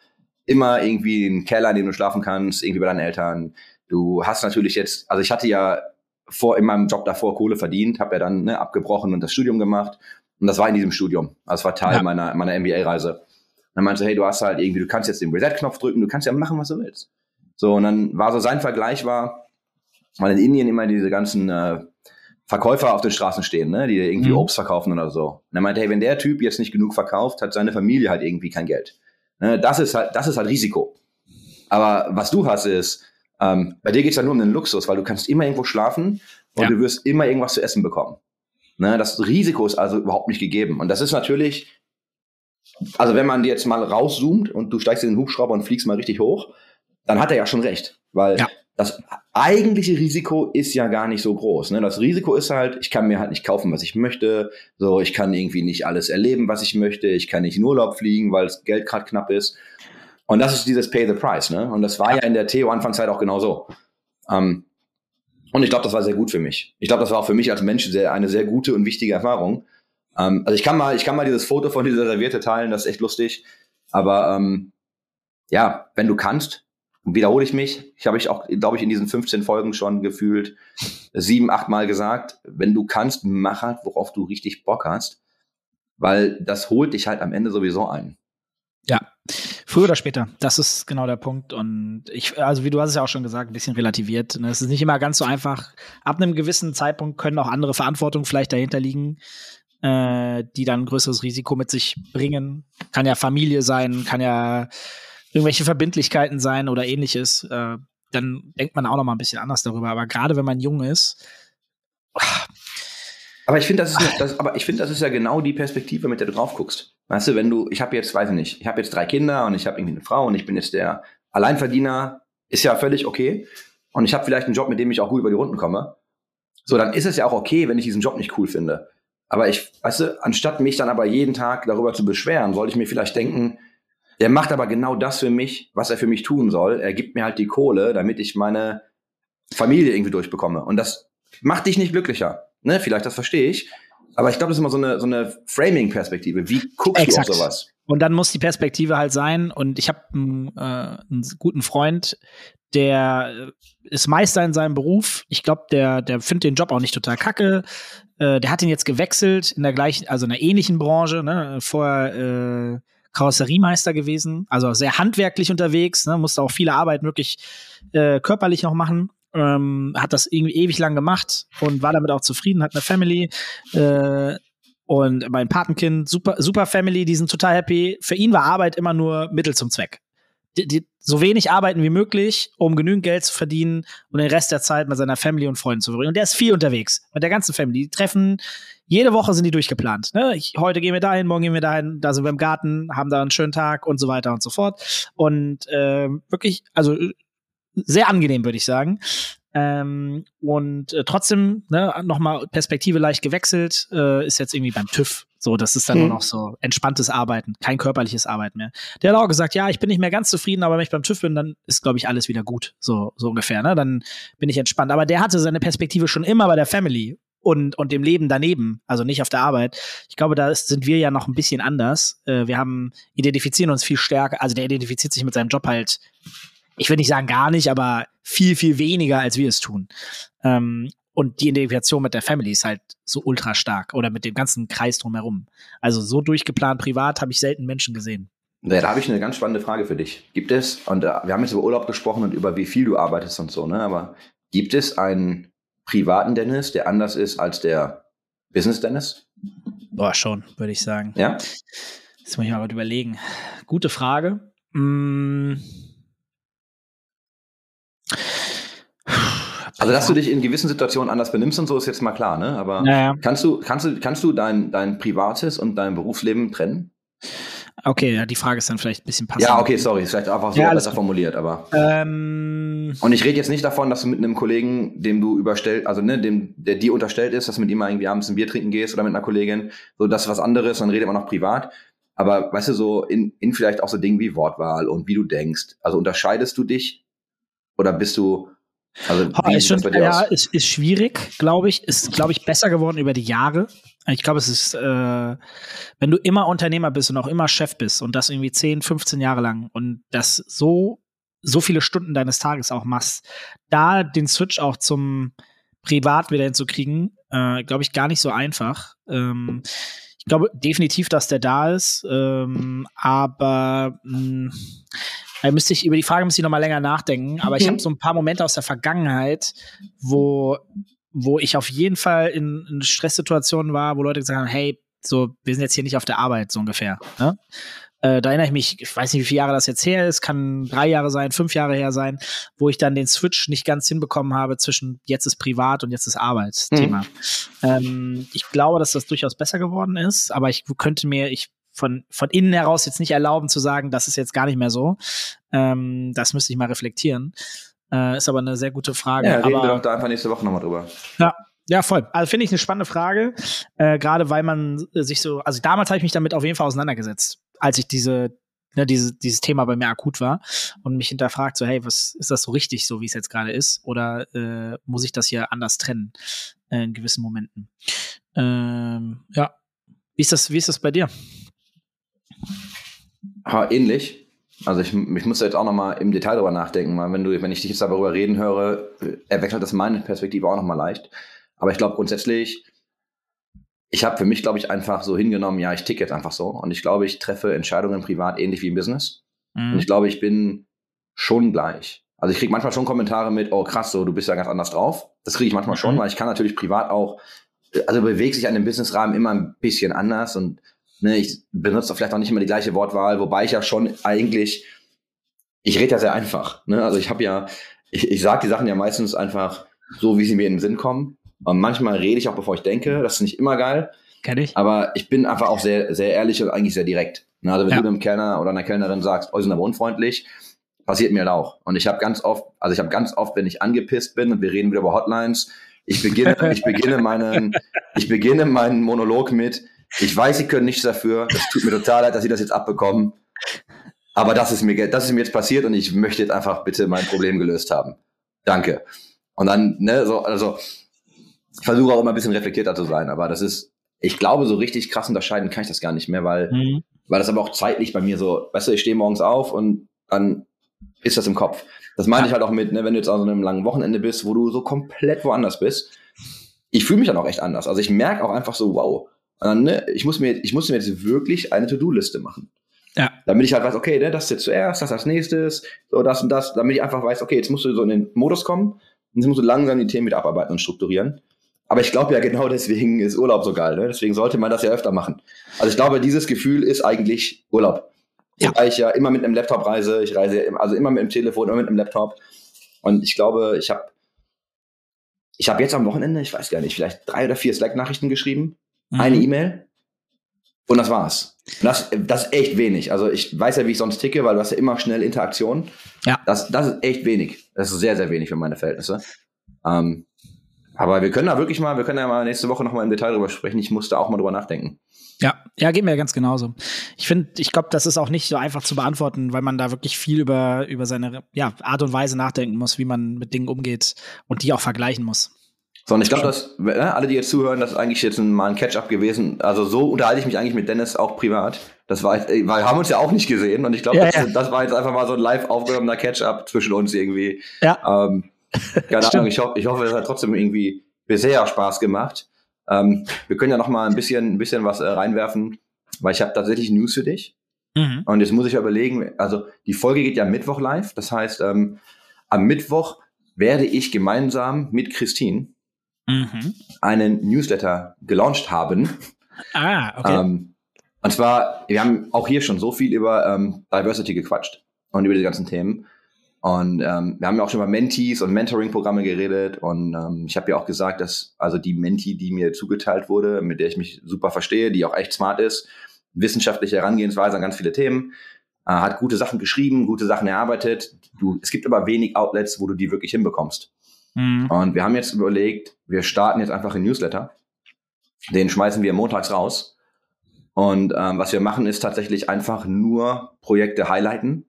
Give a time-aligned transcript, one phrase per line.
[0.46, 3.56] immer irgendwie einen Keller, in dem du schlafen kannst, irgendwie bei deinen Eltern.
[3.88, 5.80] Du hast natürlich jetzt, also ich hatte ja
[6.28, 9.60] vor in meinem Job davor Kohle verdient, habe ja dann ne, abgebrochen und das Studium
[9.60, 10.00] gemacht.
[10.40, 11.36] Und das war in diesem Studium.
[11.46, 12.04] Also es war Teil Ja.
[12.04, 13.26] meiner, meiner MBA-Reise.
[13.74, 16.08] Dann meinte er, hey, du hast halt irgendwie, du kannst jetzt den Reset-Knopf drücken, du
[16.08, 17.10] kannst ja machen, was du willst.
[17.56, 19.48] So, und dann war so sein Vergleich war,
[20.18, 21.80] weil in Indien immer diese ganzen äh,
[22.48, 24.38] Verkäufer auf den Straßen stehen, ne, die irgendwie Mhm.
[24.38, 25.42] Obst verkaufen oder so.
[25.52, 28.22] Und er meinte, hey, wenn der Typ jetzt nicht genug verkauft, hat seine Familie halt
[28.24, 29.00] irgendwie kein Geld.
[29.40, 30.96] Ne, das ist halt, das ist halt Risiko.
[31.70, 33.04] Aber was du hast ist,
[33.42, 36.22] ähm, bei dir geht's ja nur um den Luxus, weil du kannst immer irgendwo schlafen
[36.56, 36.70] und Ja.
[36.70, 38.18] du wirst immer irgendwas zu essen bekommen.
[38.78, 40.80] Ne, das Risiko ist also überhaupt nicht gegeben.
[40.82, 41.80] Und das ist natürlich,
[42.98, 45.88] also wenn man dir jetzt mal rauszoomt und du steigst in den Hubschrauber und fliegst
[45.88, 46.54] mal richtig hoch,
[47.06, 48.00] dann hat er ja schon recht.
[48.12, 48.48] Weil Ja.
[48.76, 51.72] das eigentliche Risiko ist ja gar nicht so groß.
[51.72, 51.80] Ne?
[51.80, 54.52] Das Risiko ist halt, ich kann mir halt nicht kaufen, was ich möchte.
[54.78, 57.08] So, ich kann irgendwie nicht alles erleben, was ich möchte.
[57.08, 59.56] Ich kann nicht in Urlaub fliegen, weil das Geld gerade knapp ist.
[60.28, 61.50] Und das ist dieses Pay the Price.
[61.50, 61.72] Ne?
[61.72, 63.68] Und das war ja, in der Theo-Anfangszeit auch genau so.
[64.30, 64.66] Ähm,
[65.52, 66.76] und ich glaube, das war sehr gut für mich.
[66.80, 69.14] Ich glaube, das war auch für mich als Mensch sehr, eine sehr gute und wichtige
[69.14, 69.66] Erfahrung.
[70.18, 72.86] Ähm, also ich kann mal, ich kann mal dieses Foto von dieser Serviette teilen, das
[72.86, 73.46] ist echt lustig.
[73.92, 74.72] Aber ähm,
[75.50, 76.66] ja, wenn du kannst,
[77.06, 77.94] wiederhole ich mich.
[77.96, 80.56] Ich habe ich auch, glaube ich, in diesen 15 Folgen schon gefühlt
[81.14, 85.22] sieben, acht Mal gesagt, wenn du kannst, mach halt, worauf du richtig Bock hast.
[85.98, 88.18] Weil das holt dich halt am Ende sowieso ein.
[89.66, 91.52] Früher oder später, das ist genau der Punkt.
[91.52, 94.40] Und ich, also wie du hast es ja auch schon gesagt, ein bisschen relativiert.
[94.40, 94.50] ne?
[94.50, 95.74] Es ist nicht immer ganz so einfach.
[96.04, 99.18] Ab einem gewissen Zeitpunkt können auch andere Verantwortungen vielleicht dahinter liegen,
[99.82, 102.66] äh, die dann ein größeres Risiko mit sich bringen.
[102.92, 104.70] Kann ja Familie sein, kann ja
[105.34, 107.44] irgendwelche Verbindlichkeiten sein oder ähnliches.
[107.46, 107.78] Äh,
[108.12, 109.90] dann denkt man auch noch mal ein bisschen anders darüber.
[109.90, 111.26] Aber gerade wenn man jung ist,
[113.48, 116.20] Aber ich finde, das das, aber ich finde, das ist ja genau die Perspektive, mit
[116.20, 116.95] der du drauf guckst.
[117.08, 119.46] Weißt du, wenn du, ich habe jetzt, weiß ich nicht, ich habe jetzt drei Kinder
[119.46, 123.06] und ich habe irgendwie eine Frau und ich bin jetzt der Alleinverdiener, ist ja völlig
[123.06, 123.48] okay.
[123.92, 125.96] Und ich habe vielleicht einen Job, mit dem ich auch gut über die Runden komme.
[126.66, 128.90] So, dann ist es ja auch okay, wenn ich diesen Job nicht cool finde.
[129.30, 132.76] Aber ich, weißt du, anstatt mich dann aber jeden Tag darüber zu beschweren, sollte ich
[132.76, 133.60] mir vielleicht denken,
[134.20, 136.80] der macht aber genau das für mich, was er für mich tun soll.
[136.80, 138.82] Er gibt mir halt die Kohle, damit ich meine
[139.54, 140.64] Familie irgendwie durchbekomme.
[140.64, 141.10] Und das
[141.42, 142.48] macht dich nicht glücklicher.
[142.62, 142.80] Ne?
[142.80, 143.70] Vielleicht, das verstehe ich.
[144.16, 146.50] Aber ich glaube, das ist immer so eine, so eine Framing-Perspektive.
[146.50, 147.28] Wie guckst Exakt.
[147.28, 147.68] du auf sowas?
[147.86, 149.52] Und dann muss die Perspektive halt sein.
[149.52, 152.18] Und ich habe einen, äh, einen guten Freund,
[152.74, 153.52] der äh,
[153.84, 155.24] ist Meister in seinem Beruf.
[155.30, 157.64] Ich glaube, der, der findet den Job auch nicht total kacke.
[158.18, 161.22] Äh, der hat ihn jetzt gewechselt in der gleichen, also in einer ähnlichen Branche.
[161.24, 161.60] Ne?
[161.62, 162.80] Vorher äh,
[163.16, 166.06] Karosseriemeister gewesen, also sehr handwerklich unterwegs.
[166.06, 166.18] Ne?
[166.18, 167.38] Musste auch viele Arbeit wirklich
[167.94, 169.10] äh, körperlich noch machen.
[169.36, 173.30] Ähm, hat das irgendwie ewig lang gemacht und war damit auch zufrieden, hat eine Family.
[173.74, 174.38] Äh,
[174.86, 177.98] und mein Patenkind, super, super Family, die sind total happy.
[178.02, 180.00] Für ihn war Arbeit immer nur Mittel zum Zweck.
[180.58, 184.52] Die, die, so wenig arbeiten wie möglich, um genügend Geld zu verdienen und den Rest
[184.52, 186.10] der Zeit mit seiner Family und Freunden zu verbringen.
[186.10, 187.82] Und der ist viel unterwegs mit der ganzen Family.
[187.84, 188.38] Die treffen,
[188.88, 190.14] jede Woche sind die durchgeplant.
[190.16, 190.36] Ne?
[190.36, 193.12] Ich, heute gehen wir dahin, morgen gehen wir dahin, da sind wir im Garten, haben
[193.12, 195.10] da einen schönen Tag und so weiter und so fort.
[195.14, 196.96] Und ähm, wirklich, also
[197.76, 199.00] sehr angenehm, würde ich sagen.
[199.54, 205.26] Ähm, und äh, trotzdem, ne, nochmal Perspektive leicht gewechselt, äh, ist jetzt irgendwie beim TÜV.
[205.40, 206.08] So, das ist dann Hm.
[206.08, 208.72] nur noch so entspanntes Arbeiten, kein körperliches Arbeiten mehr.
[209.02, 211.04] Der hat auch gesagt, ja, ich bin nicht mehr ganz zufrieden, aber wenn ich beim
[211.04, 212.74] TÜV bin, dann ist, glaube ich, alles wieder gut.
[212.80, 213.76] So, so ungefähr, ne?
[213.76, 214.04] Dann
[214.40, 214.92] bin ich entspannt.
[214.92, 218.82] Aber der hatte seine Perspektive schon immer bei der Family und, und dem Leben daneben,
[218.88, 219.80] also nicht auf der Arbeit.
[220.10, 222.22] Ich glaube, da ist, sind wir ja noch ein bisschen anders.
[222.26, 226.00] Äh, wir haben, identifizieren uns viel stärker, also der identifiziert sich mit seinem Job halt
[226.78, 229.88] ich will nicht sagen gar nicht, aber viel, viel weniger, als wir es tun.
[230.44, 234.34] Ähm, und die Identifikation mit der Family ist halt so ultra stark oder mit dem
[234.34, 235.48] ganzen Kreis drumherum.
[235.80, 238.30] Also so durchgeplant privat habe ich selten Menschen gesehen.
[238.62, 240.30] Ja, da habe ich eine ganz spannende Frage für dich.
[240.34, 242.98] Gibt es, und äh, wir haben jetzt über Urlaub gesprochen und über wie viel du
[242.98, 243.80] arbeitest und so, ne?
[243.80, 244.16] Aber
[244.52, 245.52] gibt es einen
[245.86, 248.06] privaten Dennis, der anders ist als der
[248.52, 249.28] Business Dennis?
[249.92, 251.14] Boah, schon, würde ich sagen.
[251.16, 251.34] Ja?
[251.34, 253.18] Jetzt muss ich mal was überlegen.
[253.68, 254.52] Gute Frage.
[254.74, 255.54] Mm.
[259.86, 262.38] Also, dass du dich in gewissen Situationen anders benimmst und so, ist jetzt mal klar,
[262.38, 262.58] ne?
[262.58, 266.92] Aber Naja, kannst du, kannst du, kannst du dein, dein privates und dein Berufsleben trennen?
[267.84, 269.44] okay, ja, die Frage ist dann vielleicht ein bisschen passend.
[269.48, 270.96] Ja, okay, sorry, ist vielleicht einfach so Ja, besser gut.
[270.96, 271.68] formuliert, aber.
[271.72, 275.86] Ähm, Und ich rede jetzt nicht davon, dass du mit einem Kollegen, dem du überstellt,
[275.86, 278.36] also ne, dem, der dir unterstellt ist, dass du mit ihm mal irgendwie abends ein
[278.36, 281.16] Bier trinken gehst oder mit einer Kollegin, so das ist was anderes, dann redet man
[281.16, 281.72] noch privat.
[282.16, 285.24] Aber weißt du, so in, in vielleicht auch so Dingen wie Wortwahl und wie du
[285.24, 285.76] denkst.
[285.82, 287.06] Also unterscheidest du dich
[287.78, 288.50] oder bist du,
[289.08, 291.84] also wie ist schon, ja, ist, ist schwierig, glaube ich.
[291.84, 293.68] Ist, glaube ich, besser geworden über die Jahre.
[294.08, 294.80] Ich glaube, es ist, äh,
[296.00, 299.20] wenn du immer Unternehmer bist und auch immer Chef bist und das irgendwie 10, 15
[299.20, 301.02] Jahre lang und das so,
[301.42, 303.28] so viele Stunden deines Tages auch machst,
[303.70, 305.34] da den Switch auch zum
[305.84, 308.96] Privat wieder hinzukriegen, äh, glaube ich, gar nicht so einfach.
[309.08, 309.62] Ähm,
[310.18, 314.52] ich glaube definitiv, dass der da ist, ähm, aber mh,
[315.46, 317.40] da müsste ich über die Frage müsste ich noch mal länger nachdenken.
[317.42, 317.70] Aber ich Mhm.
[317.72, 319.54] habe so ein paar Momente aus der Vergangenheit,
[320.02, 320.58] wo
[321.18, 325.30] wo ich auf jeden Fall in, in Stresssituationen war, wo Leute gesagt haben, hey, so
[325.46, 326.98] wir sind jetzt hier nicht auf der Arbeit so ungefähr.
[327.20, 327.38] Ne?
[328.02, 330.20] Äh, da erinnere ich mich, ich weiß nicht, wie viele Jahre das jetzt her ist,
[330.20, 332.20] kann drei Jahre sein, fünf Jahre her sein,
[332.58, 336.06] wo ich dann den Switch nicht ganz hinbekommen habe zwischen jetzt ist Privat und jetzt
[336.06, 337.06] ist Arbeitsthema.
[337.64, 342.06] Ähm, ich glaube, dass das durchaus besser geworden ist, aber ich könnte mir, ich von,
[342.10, 344.98] von innen heraus jetzt nicht erlauben zu sagen, das ist jetzt gar nicht mehr so.
[345.52, 347.34] Ähm, das müsste ich mal reflektieren.
[347.92, 349.28] Äh, ist aber eine sehr gute Frage.
[349.28, 350.88] Ja, reden wir aber, doch da einfach nächste Woche nochmal drüber.
[351.20, 351.36] ja,
[351.68, 352.08] ja, voll.
[352.14, 353.34] Also finde ich eine spannende Frage,
[353.78, 356.68] äh, gerade weil man sich so, also damals habe ich mich damit auf jeden Fall
[356.68, 358.38] auseinandergesetzt, als ich diese,
[358.76, 360.42] ne, diese, dieses Thema bei mir akut war
[360.84, 363.52] und mich hinterfragt, so, hey, was ist das so richtig, so wie es jetzt gerade
[363.52, 366.14] ist, oder äh, muss ich das hier anders trennen
[366.70, 367.70] äh, in gewissen Momenten?
[368.36, 369.56] Ähm, ja.
[370.16, 371.10] Wie ist das, wie ist das bei dir?
[373.46, 374.28] Ha, ähnlich.
[374.66, 377.42] Also ich, ich muss da jetzt auch nochmal im Detail drüber nachdenken, weil wenn du,
[377.42, 381.10] wenn ich dich jetzt darüber reden höre, äh, erwechselt das meine Perspektive auch nochmal leicht.
[381.58, 382.66] Aber ich glaube grundsätzlich,
[383.90, 386.48] ich habe für mich, glaube ich, einfach so hingenommen, ja, ich ticke jetzt einfach so.
[386.48, 389.24] Und ich glaube, ich treffe Entscheidungen privat ähnlich wie im Business.
[389.54, 389.74] Mhm.
[389.74, 390.66] Und ich glaube, ich bin
[391.16, 392.04] schon gleich.
[392.18, 394.72] Also ich kriege manchmal schon Kommentare mit, oh krass, so du bist ja ganz anders
[394.72, 395.10] drauf.
[395.24, 396.00] Das kriege ich manchmal schon, Mhm.
[396.00, 397.20] weil ich kann natürlich privat auch,
[397.88, 400.62] also bewegt sich an dem Businessrahmen immer ein bisschen anders und
[401.00, 404.66] ne, ich benutze vielleicht auch nicht immer die gleiche Wortwahl, wobei ich ja schon eigentlich,
[405.64, 406.66] ich rede ja sehr einfach.
[406.68, 406.84] Ne?
[406.84, 407.46] Also ich habe ja,
[407.92, 409.66] ich, ich sage die Sachen ja meistens einfach
[410.00, 411.18] so, wie sie mir in den Sinn kommen.
[411.44, 413.02] Und manchmal rede ich auch, bevor ich denke.
[413.04, 413.92] Das ist nicht immer geil.
[414.24, 414.58] Kenn ich.
[414.58, 417.28] Aber ich bin einfach auch sehr, sehr ehrlich und eigentlich sehr direkt.
[417.42, 417.82] Ne, Also wenn Ja.
[417.82, 420.26] du einem Kellner oder einer Kellnerin sagst, oh, sie sind aber unfreundlich,
[420.86, 421.60] passiert mir halt auch.
[421.64, 424.42] Und ich habe ganz oft, also ich habe ganz oft, wenn ich angepisst bin und
[424.42, 425.52] wir reden wieder über Hotlines,
[425.86, 427.54] ich beginne, ich beginne meinen,
[427.96, 429.64] ich beginne meinen Monolog mit,
[430.00, 432.52] ich weiß, sie können nichts dafür, es tut mir total leid, dass sie das jetzt
[432.52, 433.14] abbekommen.
[434.14, 436.88] Aber das ist mir, das ist mir jetzt passiert und ich möchte jetzt einfach bitte
[436.88, 437.96] mein Problem gelöst haben.
[438.46, 438.84] Danke.
[439.36, 443.28] Und dann, ne, so, also, ich versuche auch immer ein bisschen reflektierter zu sein, aber
[443.28, 446.50] das ist, ich glaube, so richtig krass unterscheiden kann ich das gar nicht mehr, weil,
[446.52, 446.84] Mhm.
[447.08, 449.88] weil das aber auch zeitlich bei mir so, weißt du, ich stehe morgens auf und
[450.10, 450.46] dann
[451.04, 451.64] ist das im Kopf.
[451.98, 454.00] Das meine ich halt auch mit, ne, wenn du jetzt an so einem langen Wochenende
[454.00, 455.98] bist, wo du so komplett woanders bist.
[456.72, 457.68] Ich fühle mich dann auch echt anders.
[457.68, 459.08] Also ich merke auch einfach so, wow,
[459.40, 462.50] dann, ne, ich muss mir, ich muss mir jetzt wirklich eine To-Do-Liste machen.
[462.96, 463.12] Ja.
[463.26, 466.24] Damit ich halt weiß, okay, ne, das ist jetzt zuerst, das als nächstes, so das
[466.24, 468.74] und das, damit ich einfach weiß, okay, jetzt musst du so in den Modus kommen
[468.74, 468.82] und
[469.14, 471.22] jetzt musst du langsam die Themen wieder abarbeiten und strukturieren.
[471.68, 473.88] Aber ich glaube ja genau deswegen ist Urlaub so geil, ne?
[473.88, 475.22] Deswegen sollte man das ja öfter machen.
[475.58, 477.92] Also ich glaube, dieses Gefühl ist eigentlich Urlaub.
[478.38, 478.50] Ja.
[478.50, 481.48] Wobei ich ja immer mit einem Laptop reise, ich reise also immer mit dem Telefon,
[481.48, 482.16] immer mit einem Laptop.
[482.82, 483.86] Und ich glaube, ich habe
[485.38, 488.58] ich habe jetzt am Wochenende, ich weiß gar nicht, vielleicht drei oder vier Slack-Nachrichten geschrieben,
[488.90, 489.02] Mhm.
[489.02, 489.68] eine E-Mail
[490.68, 491.38] und das war's.
[491.48, 492.92] Und Das, das ist echt wenig.
[492.92, 495.70] Also ich weiß ja, wie ich sonst ticke, weil du hast ja immer schnell Interaktion.
[496.06, 496.20] Ja.
[496.26, 497.52] Das, das ist echt wenig.
[497.54, 499.02] Das ist sehr, sehr wenig für meine Verhältnisse.
[499.66, 500.08] Ähm,
[500.76, 502.90] aber wir können da wirklich mal, wir können ja mal nächste Woche noch mal im
[502.90, 503.60] Detail drüber sprechen.
[503.60, 504.80] Ich muss da auch mal drüber nachdenken.
[505.22, 506.56] Ja, ja, geht mir ganz genauso.
[506.98, 509.72] Ich finde, ich glaube, das ist auch nicht so einfach zu beantworten, weil man da
[509.72, 513.48] wirklich viel über, über seine ja, Art und Weise nachdenken muss, wie man mit Dingen
[513.48, 513.96] umgeht
[514.28, 515.32] und die auch vergleichen muss.
[515.88, 518.34] So, und ich glaube, dass ne, alle, die jetzt zuhören, das ist eigentlich jetzt ein,
[518.34, 519.40] mal ein Catch-up gewesen.
[519.42, 521.60] Also so unterhalte ich mich eigentlich mit Dennis auch privat.
[521.86, 524.06] Das war, jetzt- weil wir haben uns ja auch nicht gesehen und ich glaube, Ja,
[524.06, 524.26] das, ja.
[524.34, 527.44] das war jetzt einfach mal so ein live aufgenommener Catch-up zwischen uns irgendwie.
[527.62, 527.78] Ja.
[528.08, 528.32] Ähm,
[528.90, 529.14] keine.
[529.14, 532.28] Ahnung, ich, ho ich hoffe, es hat trotzdem irgendwie bisher Spaß gemacht.
[532.68, 535.60] Ähm, wir können ja noch mal ein bisschen, ein bisschen was äh, reinwerfen,
[536.00, 537.38] weil ich habe tatsächlich News für dich.
[537.76, 538.02] Mhm.
[538.06, 540.96] Und jetzt muss ich überlegen, also die Folge geht ja Mittwoch live.
[540.96, 541.78] Das heißt, ähm,
[542.28, 542.98] am Mittwoch
[543.36, 545.50] werde ich gemeinsam mit Christine
[546.08, 546.54] Mhm.
[546.82, 548.90] einen Newsletter gelauncht haben.
[549.54, 550.20] Ah, okay.
[550.20, 550.56] Ähm,
[551.02, 555.14] und zwar, wir haben auch hier schon so viel über ähm, Diversity gequatscht und über
[555.14, 555.86] die ganzen Themen.
[556.42, 559.58] Und ähm, wir haben ja auch schon über Mentees und Mentoring-Programme geredet.
[559.58, 563.42] Und ähm, ich habe ja auch gesagt, dass also die Mentee, die mir zugeteilt wurde,
[563.42, 565.68] mit der ich mich super verstehe, die auch echt smart ist,
[566.14, 568.14] wissenschaftliche Herangehensweise an ganz viele Themen,
[568.66, 570.96] äh, hat gute Sachen geschrieben, gute Sachen erarbeitet.
[571.20, 573.75] Du, es gibt aber wenig Outlets, wo du die wirklich hinbekommst.
[574.16, 574.48] Mhm.
[574.50, 577.32] Und wir haben jetzt überlegt, wir starten jetzt einfach einen Newsletter.
[578.32, 579.78] Den schmeißen wir montags raus.
[580.54, 584.48] Und ähm, was wir machen, ist tatsächlich einfach nur Projekte highlighten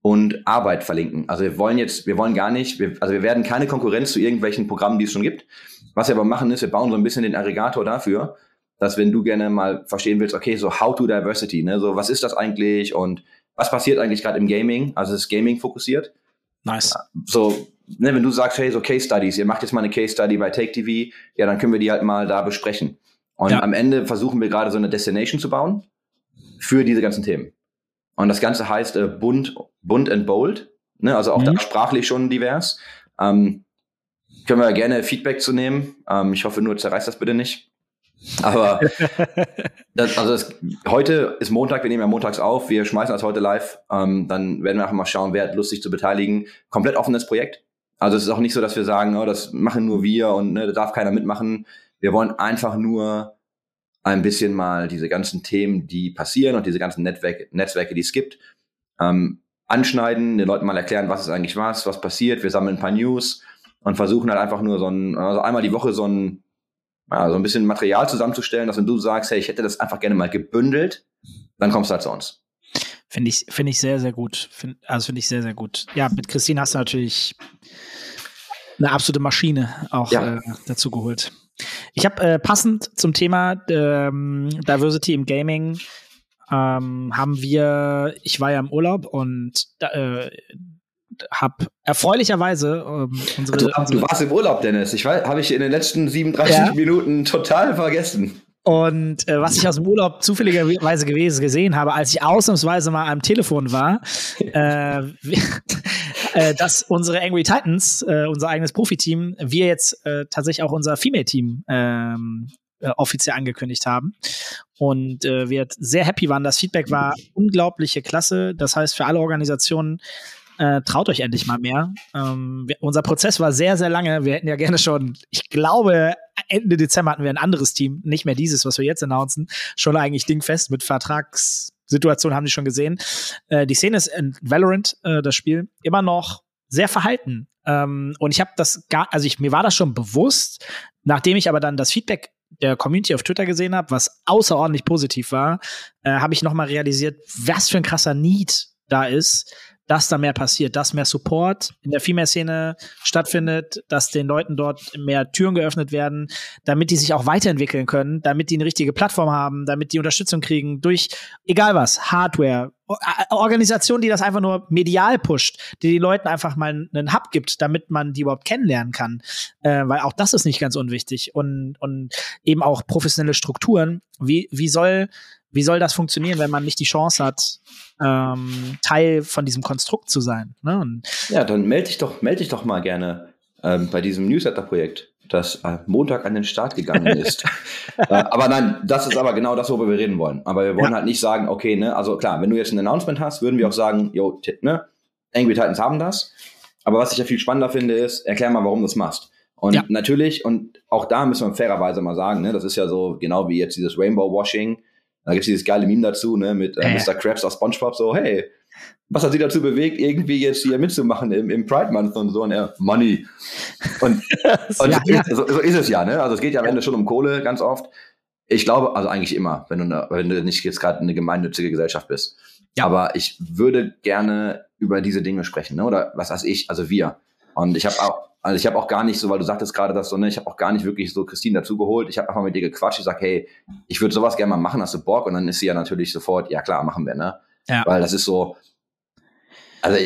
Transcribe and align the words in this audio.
und 0.00 0.46
Arbeit 0.46 0.84
verlinken. 0.84 1.28
Also 1.28 1.42
wir 1.42 1.58
wollen 1.58 1.76
jetzt, 1.76 2.06
wir 2.06 2.16
wollen 2.16 2.34
gar 2.34 2.50
nicht, 2.50 2.78
wir, 2.78 2.96
also 3.00 3.12
wir 3.12 3.22
werden 3.22 3.42
keine 3.42 3.66
Konkurrenz 3.66 4.12
zu 4.12 4.20
irgendwelchen 4.20 4.68
Programmen, 4.68 4.98
die 4.98 5.06
es 5.06 5.12
schon 5.12 5.22
gibt. 5.22 5.46
Was 5.94 6.08
wir 6.08 6.14
aber 6.14 6.24
machen, 6.24 6.50
ist, 6.50 6.60
wir 6.60 6.70
bauen 6.70 6.90
so 6.90 6.96
ein 6.96 7.02
bisschen 7.02 7.24
den 7.24 7.34
Aggregator 7.34 7.84
dafür, 7.84 8.36
dass 8.78 8.96
wenn 8.96 9.10
du 9.10 9.22
gerne 9.22 9.50
mal 9.50 9.84
verstehen 9.86 10.20
willst, 10.20 10.34
okay, 10.34 10.56
so 10.56 10.78
how 10.78 10.94
to 10.94 11.06
diversity, 11.06 11.62
ne, 11.62 11.80
so 11.80 11.96
was 11.96 12.10
ist 12.10 12.22
das 12.22 12.34
eigentlich 12.34 12.94
und 12.94 13.24
was 13.56 13.70
passiert 13.70 13.98
eigentlich 13.98 14.22
gerade 14.22 14.38
im 14.38 14.46
Gaming? 14.46 14.92
Also 14.94 15.14
es 15.14 15.22
ist 15.22 15.28
Gaming 15.30 15.58
fokussiert 15.58 16.12
Nice. 16.64 16.94
so, 17.24 17.66
ne, 17.86 18.14
wenn 18.14 18.22
du 18.22 18.30
sagst, 18.30 18.58
hey, 18.58 18.70
so 18.70 18.80
Case 18.80 19.04
Studies, 19.06 19.38
ihr 19.38 19.44
macht 19.44 19.62
jetzt 19.62 19.72
mal 19.72 19.80
eine 19.80 19.90
Case 19.90 20.12
Study 20.14 20.36
bei 20.36 20.50
Take 20.50 20.72
TV, 20.72 21.10
ja, 21.36 21.46
dann 21.46 21.58
können 21.58 21.72
wir 21.72 21.80
die 21.80 21.90
halt 21.90 22.02
mal 22.02 22.26
da 22.26 22.42
besprechen. 22.42 22.98
Und 23.36 23.50
Ja. 23.50 23.62
am 23.62 23.72
Ende 23.72 24.06
versuchen 24.06 24.40
wir 24.40 24.48
gerade 24.48 24.70
so 24.70 24.78
eine 24.78 24.88
Destination 24.88 25.40
zu 25.40 25.50
bauen 25.50 25.84
für 26.60 26.84
diese 26.84 27.00
ganzen 27.00 27.22
Themen. 27.24 27.52
Und 28.16 28.28
das 28.28 28.40
Ganze 28.40 28.68
heißt 28.68 28.96
äh, 28.96 29.08
bunt, 29.08 29.54
bunt 29.82 30.08
and 30.10 30.24
bold. 30.26 30.70
Ne? 30.98 31.16
Also 31.16 31.32
auch 31.32 31.40
Mhm. 31.40 31.46
da 31.46 31.58
sprachlich 31.60 32.06
schon 32.06 32.30
divers. 32.30 32.78
Ähm, 33.20 33.64
können 34.46 34.60
wir 34.60 34.72
gerne 34.72 35.02
Feedback 35.02 35.40
zu 35.40 35.52
nehmen. 35.52 35.96
Ähm, 36.08 36.32
ich 36.32 36.44
hoffe 36.44 36.62
nur, 36.62 36.76
zerreißt 36.76 37.08
das 37.08 37.18
bitte 37.18 37.34
nicht. 37.34 37.70
Aber 38.42 38.78
das, 39.94 40.16
also 40.16 40.30
das, 40.32 40.54
heute 40.88 41.36
ist 41.40 41.50
Montag, 41.50 41.82
wir 41.82 41.88
nehmen 41.90 42.02
ja 42.02 42.06
montags 42.06 42.38
auf, 42.38 42.70
wir 42.70 42.84
schmeißen 42.84 43.12
das 43.12 43.22
heute 43.24 43.40
live. 43.40 43.78
Ähm, 43.90 44.28
dann 44.28 44.62
werden 44.62 44.76
wir 44.78 44.84
einfach 44.84 44.94
mal 44.94 45.06
schauen, 45.06 45.32
wer 45.32 45.42
hat 45.48 45.54
Lust, 45.56 45.70
sich 45.70 45.82
zu 45.82 45.90
beteiligen. 45.90 46.46
Komplett 46.70 46.96
offenes 46.96 47.26
Projekt. 47.26 47.63
Also 48.04 48.18
es 48.18 48.24
ist 48.24 48.28
auch 48.28 48.38
nicht 48.38 48.52
so, 48.52 48.60
dass 48.60 48.76
wir 48.76 48.84
sagen, 48.84 49.16
oh, 49.16 49.24
das 49.24 49.54
machen 49.54 49.86
nur 49.86 50.02
wir 50.02 50.28
und 50.28 50.52
ne, 50.52 50.66
da 50.66 50.72
darf 50.72 50.92
keiner 50.92 51.10
mitmachen. 51.10 51.66
Wir 52.00 52.12
wollen 52.12 52.32
einfach 52.32 52.76
nur 52.76 53.38
ein 54.02 54.20
bisschen 54.20 54.52
mal 54.52 54.88
diese 54.88 55.08
ganzen 55.08 55.42
Themen, 55.42 55.86
die 55.86 56.10
passieren 56.10 56.54
und 56.54 56.66
diese 56.66 56.78
ganzen 56.78 57.02
Netzwerke, 57.02 57.48
Netzwerke 57.52 57.94
die 57.94 58.02
es 58.02 58.12
gibt, 58.12 58.38
ähm, 59.00 59.40
anschneiden, 59.66 60.36
den 60.36 60.46
Leuten 60.46 60.66
mal 60.66 60.76
erklären, 60.76 61.08
was 61.08 61.22
ist 61.22 61.30
eigentlich 61.30 61.56
was, 61.56 61.86
was 61.86 62.02
passiert. 62.02 62.42
Wir 62.42 62.50
sammeln 62.50 62.76
ein 62.76 62.80
paar 62.80 62.90
News 62.90 63.42
und 63.80 63.96
versuchen 63.96 64.28
halt 64.28 64.38
einfach 64.38 64.60
nur 64.60 64.78
so 64.78 64.88
ein, 64.88 65.16
also 65.16 65.40
einmal 65.40 65.62
die 65.62 65.72
Woche 65.72 65.94
so 65.94 66.06
ein, 66.06 66.42
ja, 67.10 67.30
so 67.30 67.36
ein 67.36 67.42
bisschen 67.42 67.64
Material 67.64 68.06
zusammenzustellen, 68.06 68.66
dass 68.66 68.76
wenn 68.76 68.86
du 68.86 68.98
sagst, 68.98 69.30
hey, 69.30 69.38
ich 69.38 69.48
hätte 69.48 69.62
das 69.62 69.80
einfach 69.80 69.98
gerne 69.98 70.14
mal 70.14 70.28
gebündelt, 70.28 71.06
dann 71.56 71.70
kommst 71.70 71.88
du 71.88 71.92
halt 71.92 72.02
zu 72.02 72.10
uns. 72.10 72.43
Finde 73.08 73.28
ich, 73.28 73.46
finde 73.48 73.70
ich 73.70 73.78
sehr, 73.78 74.00
sehr 74.00 74.12
gut. 74.12 74.48
Find, 74.50 74.76
also 74.86 75.06
finde 75.06 75.18
ich 75.20 75.28
sehr, 75.28 75.42
sehr 75.42 75.54
gut. 75.54 75.86
Ja, 75.94 76.08
mit 76.08 76.26
Christine 76.28 76.60
hast 76.60 76.74
du 76.74 76.78
natürlich 76.78 77.34
eine 78.78 78.90
absolute 78.90 79.20
Maschine 79.20 79.68
auch 79.90 80.10
Ja. 80.10 80.36
äh, 80.36 80.40
dazu 80.66 80.90
geholt. 80.90 81.32
Ich 81.92 82.04
habe 82.04 82.20
äh, 82.22 82.38
passend 82.40 82.98
zum 82.98 83.12
Thema 83.12 83.54
ähm, 83.68 84.48
Diversity 84.66 85.14
im 85.14 85.24
Gaming 85.26 85.78
ähm, 86.50 87.12
haben 87.16 87.40
wir, 87.40 88.14
ich 88.22 88.40
war 88.40 88.50
ja 88.52 88.58
im 88.58 88.70
Urlaub 88.70 89.06
und 89.06 89.52
äh, 89.80 90.28
habe 91.30 91.66
erfreulicherweise 91.84 92.84
ähm, 92.86 93.12
unsere, 93.38 93.56
Du, 93.58 93.66
du 93.68 93.72
unsere 93.78 94.02
warst 94.02 94.20
im 94.22 94.32
Urlaub, 94.32 94.62
Dennis. 94.62 94.92
Ich 94.92 95.06
habe 95.06 95.40
ich 95.40 95.52
in 95.54 95.60
den 95.60 95.70
letzten 95.70 96.08
37 96.08 96.56
Ja. 96.56 96.72
Minuten 96.74 97.24
total 97.24 97.76
vergessen. 97.76 98.42
Und 98.64 99.28
äh, 99.28 99.40
was 99.40 99.58
ich 99.58 99.68
aus 99.68 99.76
dem 99.76 99.86
Urlaub 99.86 100.22
zufälligerweise 100.22 101.04
gewesen 101.04 101.42
gesehen 101.42 101.76
habe, 101.76 101.92
als 101.92 102.14
ich 102.14 102.22
ausnahmsweise 102.22 102.90
mal 102.90 103.10
am 103.10 103.20
Telefon 103.20 103.72
war, 103.72 104.00
äh, 104.40 105.02
äh, 106.32 106.54
dass 106.54 106.82
unsere 106.82 107.20
Angry 107.20 107.42
Titans, 107.42 108.02
äh, 108.02 108.24
unser 108.26 108.48
eigenes 108.48 108.72
Profiteam, 108.72 109.36
wir 109.38 109.66
jetzt 109.66 110.04
äh, 110.06 110.24
tatsächlich 110.30 110.62
auch 110.62 110.72
unser 110.72 110.96
Female-Team 110.96 111.64
ähm, 111.68 112.48
äh, 112.80 112.88
offiziell 112.96 113.36
angekündigt 113.36 113.84
haben. 113.84 114.14
Und 114.78 115.26
äh, 115.26 115.50
wir 115.50 115.66
sehr 115.78 116.06
happy 116.06 116.30
waren. 116.30 116.42
Das 116.42 116.58
Feedback 116.58 116.90
war 116.90 117.14
unglaubliche 117.34 118.00
Klasse. 118.00 118.54
Das 118.54 118.76
heißt, 118.76 118.96
für 118.96 119.04
alle 119.04 119.20
Organisationen 119.20 120.00
äh, 120.58 120.80
traut 120.82 121.08
euch 121.08 121.20
endlich 121.20 121.46
mal 121.46 121.58
mehr. 121.58 121.92
Ähm, 122.14 122.64
wir, 122.66 122.76
unser 122.80 123.02
Prozess 123.02 123.40
war 123.40 123.52
sehr, 123.52 123.76
sehr 123.76 123.90
lange. 123.90 124.24
Wir 124.24 124.34
hätten 124.34 124.48
ja 124.48 124.56
gerne 124.56 124.78
schon, 124.78 125.18
ich 125.30 125.48
glaube, 125.50 126.14
Ende 126.48 126.76
Dezember 126.76 127.12
hatten 127.12 127.22
wir 127.22 127.30
ein 127.30 127.36
anderes 127.36 127.74
Team, 127.74 128.00
nicht 128.04 128.24
mehr 128.24 128.34
dieses, 128.34 128.64
was 128.64 128.78
wir 128.78 128.84
jetzt 128.84 129.02
announcen, 129.02 129.48
schon 129.76 129.96
eigentlich 129.96 130.26
dingfest 130.26 130.70
mit 130.70 130.82
Vertragssituationen 130.82 132.36
haben 132.36 132.44
die 132.44 132.50
schon 132.50 132.64
gesehen. 132.64 132.98
Äh, 133.48 133.66
die 133.66 133.74
Szene 133.74 133.96
ist 133.96 134.08
in 134.08 134.36
Valorant, 134.42 134.96
äh, 135.02 135.22
das 135.22 135.34
Spiel, 135.34 135.68
immer 135.82 136.02
noch 136.02 136.42
sehr 136.68 136.88
verhalten. 136.88 137.48
Ähm, 137.66 138.14
und 138.18 138.30
ich 138.32 138.40
habe 138.40 138.50
das 138.56 138.86
gar, 138.88 139.08
also 139.12 139.26
ich, 139.26 139.38
mir 139.38 139.52
war 139.52 139.62
das 139.62 139.74
schon 139.74 139.94
bewusst, 139.94 140.66
nachdem 141.02 141.36
ich 141.36 141.48
aber 141.48 141.60
dann 141.60 141.76
das 141.76 141.90
Feedback 141.92 142.30
der 142.60 142.76
Community 142.76 143.14
auf 143.14 143.22
Twitter 143.22 143.46
gesehen 143.46 143.74
habe, 143.74 143.90
was 143.90 144.22
außerordentlich 144.26 144.84
positiv 144.84 145.32
war, 145.32 145.60
äh, 146.02 146.10
habe 146.10 146.34
ich 146.34 146.42
noch 146.42 146.52
mal 146.52 146.66
realisiert, 146.66 147.20
was 147.38 147.68
für 147.68 147.78
ein 147.78 147.82
krasser 147.82 148.14
Need 148.14 148.68
da 148.94 149.04
ist, 149.04 149.52
dass 149.86 150.08
da 150.08 150.18
mehr 150.18 150.32
passiert, 150.32 150.76
dass 150.76 150.94
mehr 150.94 151.04
Support 151.04 151.74
in 151.82 151.90
der 151.90 152.00
Female-Szene 152.00 152.76
stattfindet, 153.02 153.84
dass 153.88 154.10
den 154.10 154.26
Leuten 154.26 154.56
dort 154.56 154.92
mehr 154.96 155.30
Türen 155.30 155.54
geöffnet 155.54 155.92
werden, 155.92 156.28
damit 156.64 156.90
die 156.90 156.96
sich 156.96 157.12
auch 157.12 157.26
weiterentwickeln 157.26 157.86
können, 157.86 158.22
damit 158.22 158.50
die 158.50 158.56
eine 158.56 158.64
richtige 158.64 158.92
Plattform 158.92 159.30
haben, 159.30 159.66
damit 159.66 159.92
die 159.92 159.98
Unterstützung 159.98 160.40
kriegen 160.40 160.80
durch 160.80 161.08
egal 161.44 161.74
was, 161.74 162.10
Hardware, 162.10 162.72
Organisation, 163.30 164.00
die 164.00 164.08
das 164.08 164.22
einfach 164.22 164.40
nur 164.40 164.66
medial 164.70 165.18
pusht, 165.18 165.58
die 165.82 165.92
den 165.92 166.02
Leuten 166.02 166.28
einfach 166.28 166.56
mal 166.56 166.88
einen 166.92 167.12
Hub 167.12 167.30
gibt, 167.30 167.60
damit 167.60 167.90
man 167.90 168.12
die 168.12 168.22
überhaupt 168.22 168.44
kennenlernen 168.44 168.92
kann, 168.92 169.22
äh, 169.62 169.82
weil 169.86 170.00
auch 170.00 170.12
das 170.12 170.34
ist 170.34 170.44
nicht 170.44 170.60
ganz 170.60 170.76
unwichtig 170.76 171.34
und 171.34 171.76
und 171.80 172.14
eben 172.42 172.62
auch 172.62 172.86
professionelle 172.86 173.34
Strukturen. 173.34 174.02
Wie 174.20 174.48
wie 174.50 174.68
soll 174.68 175.08
wie 175.54 175.62
soll 175.62 175.78
das 175.78 175.92
funktionieren, 175.94 176.38
wenn 176.38 176.50
man 176.50 176.64
nicht 176.64 176.78
die 176.80 176.84
Chance 176.84 177.24
hat, 177.24 177.60
ähm, 178.02 178.78
Teil 178.82 179.22
von 179.22 179.44
diesem 179.44 179.62
Konstrukt 179.62 180.10
zu 180.10 180.20
sein? 180.20 180.54
Ne? 180.62 181.00
Ja, 181.28 181.44
dann 181.44 181.66
melde 181.66 181.88
dich 181.88 181.98
doch, 181.98 182.22
melde 182.22 182.38
dich 182.40 182.48
doch 182.48 182.64
mal 182.64 182.80
gerne 182.80 183.32
ähm, 183.62 183.88
bei 183.90 184.00
diesem 184.00 184.28
Newsletter-Projekt, 184.28 185.10
das 185.28 185.56
äh, 185.64 185.78
Montag 185.86 186.26
an 186.26 186.34
den 186.34 186.44
Start 186.44 186.74
gegangen 186.74 187.06
ist. 187.16 187.44
äh, 187.96 188.04
aber 188.08 188.48
nein, 188.48 188.76
das 188.84 189.06
ist 189.06 189.16
aber 189.16 189.32
genau 189.32 189.56
das, 189.56 189.70
worüber 189.70 189.88
wir 189.90 189.98
reden 189.98 190.18
wollen. 190.18 190.42
Aber 190.44 190.64
wir 190.64 190.76
wollen 190.76 190.90
Ja. 190.90 190.96
halt 190.96 191.06
nicht 191.06 191.20
sagen, 191.20 191.48
okay, 191.48 191.76
ne, 191.76 191.96
also 191.96 192.16
klar, 192.18 192.42
wenn 192.42 192.50
du 192.50 192.56
jetzt 192.56 192.72
ein 192.72 192.78
Announcement 192.78 193.20
hast, 193.20 193.40
würden 193.40 193.56
wir 193.58 193.68
auch 193.68 193.72
sagen, 193.72 194.10
yo, 194.12 194.40
ne, 194.60 194.84
Angry 195.34 195.54
Titans 195.54 195.78
haben 195.78 195.98
das. 195.98 196.32
Aber 196.84 196.98
was 196.98 197.12
ich 197.12 197.18
ja 197.18 197.24
viel 197.24 197.38
spannender 197.38 197.70
finde, 197.70 197.94
ist, 197.94 198.26
erklär 198.26 198.50
mal, 198.50 198.62
warum 198.64 198.80
du 198.80 198.84
das 198.86 198.96
machst. 198.96 199.30
Und 199.56 199.72
Ja. 199.74 199.84
natürlich, 199.88 200.44
und 200.44 200.82
auch 200.88 201.06
da 201.06 201.24
müssen 201.24 201.48
wir 201.48 201.54
fairerweise 201.54 202.02
mal 202.02 202.14
sagen, 202.14 202.42
ne, 202.42 202.52
das 202.52 202.64
ist 202.64 202.76
ja 202.76 202.86
so 202.86 203.16
genau 203.18 203.48
wie 203.48 203.58
jetzt 203.58 203.76
dieses 203.76 203.98
Rainbow 203.98 204.30
Washing. 204.30 204.82
Da 205.24 205.32
gibt's 205.32 205.46
dieses 205.46 205.64
geile 205.64 205.86
Meme 205.86 206.02
dazu, 206.02 206.36
ne, 206.36 206.54
mit 206.54 206.76
äh, 206.76 206.94
Ja. 206.94 206.98
Mr. 206.98 207.14
Krabs 207.14 207.44
aus 207.44 207.54
SpongeBob, 207.54 207.94
so, 207.94 208.14
hey, 208.14 208.44
was 209.08 209.22
hat 209.22 209.32
sie 209.32 209.38
dazu 209.38 209.62
bewegt, 209.62 209.98
irgendwie 209.98 210.38
jetzt 210.40 210.62
hier 210.62 210.78
mitzumachen 210.78 211.32
im, 211.32 211.50
im 211.50 211.66
Pride 211.66 211.92
Month 211.92 212.16
und 212.16 212.30
so, 212.30 212.42
und 212.42 212.52
er, 212.52 212.74
Money. 212.78 213.26
Und, 214.00 214.22
und 214.78 214.90
ja, 214.90 215.00
so, 215.04 215.12
ist, 215.12 215.36
so, 215.36 215.46
so 215.46 215.60
ist 215.60 215.74
es 215.76 215.88
ja, 215.88 216.04
ne? 216.04 216.22
Also 216.22 216.34
es 216.34 216.40
geht 216.40 216.54
ja 216.54 216.60
am 216.60 216.66
Ende 216.66 216.82
schon 216.82 216.94
um 216.94 217.04
Kohle, 217.04 217.42
ganz 217.42 217.60
oft. 217.60 217.86
Ich 218.46 218.64
glaube, 218.64 218.96
also 218.96 219.08
eigentlich 219.08 219.34
immer, 219.34 219.66
wenn 219.68 219.78
du, 219.78 219.84
ne, 219.86 220.06
wenn 220.10 220.28
du 220.28 220.42
nicht 220.42 220.64
jetzt 220.64 220.80
gerade 220.80 221.00
eine 221.00 221.14
gemeinnützige 221.14 221.70
Gesellschaft 221.70 222.08
bist. 222.08 222.36
Ja. 222.76 222.86
Aber 222.86 223.14
ich 223.14 223.38
würde 223.38 223.94
gerne 224.02 224.66
über 224.78 225.00
diese 225.00 225.22
Dinge 225.22 225.44
sprechen, 225.44 225.76
ne? 225.76 225.84
Oder 225.84 226.12
was 226.16 226.30
weiß 226.30 226.44
ich, 226.44 226.68
also 226.68 226.90
wir. 226.90 227.16
Und 227.54 227.76
ich 227.76 227.86
habe 227.86 228.00
auch, 228.00 228.28
also 228.42 228.56
ich 228.56 228.66
habe 228.66 228.78
auch 228.78 228.88
gar 228.88 229.04
nicht 229.04 229.18
so, 229.18 229.28
weil 229.30 229.38
du 229.38 229.44
sagtest 229.44 229.72
gerade 229.72 229.94
das 229.94 230.10
so, 230.10 230.16
ne, 230.16 230.28
ich 230.28 230.36
habe 230.36 230.46
auch 230.46 230.56
gar 230.56 230.72
nicht 230.72 230.84
wirklich 230.84 231.12
so 231.12 231.24
Christine 231.24 231.60
dazugeholt. 231.60 232.08
Ich 232.08 232.18
habe 232.18 232.28
einfach 232.28 232.42
mit 232.42 232.54
dir 232.54 232.60
gequatscht. 232.60 232.98
Ich 232.98 233.04
sag, 233.04 233.20
hey, 233.20 233.48
ich 233.86 234.00
würde 234.00 234.14
sowas 234.14 234.36
gerne 234.36 234.50
mal 234.50 234.56
machen, 234.56 234.82
hast 234.82 234.94
du 234.94 235.02
Bock? 235.02 235.26
Und 235.26 235.34
dann 235.34 235.48
ist 235.48 235.60
sie 235.60 235.66
ja 235.66 235.74
natürlich 235.74 236.12
sofort, 236.12 236.50
ja 236.50 236.60
klar, 236.62 236.84
machen 236.84 237.06
wir, 237.06 237.14
ne? 237.14 237.38
Ja. 237.68 237.82
Weil 237.86 238.00
das 238.00 238.12
ist 238.12 238.24
so, 238.24 238.56
also 239.80 239.98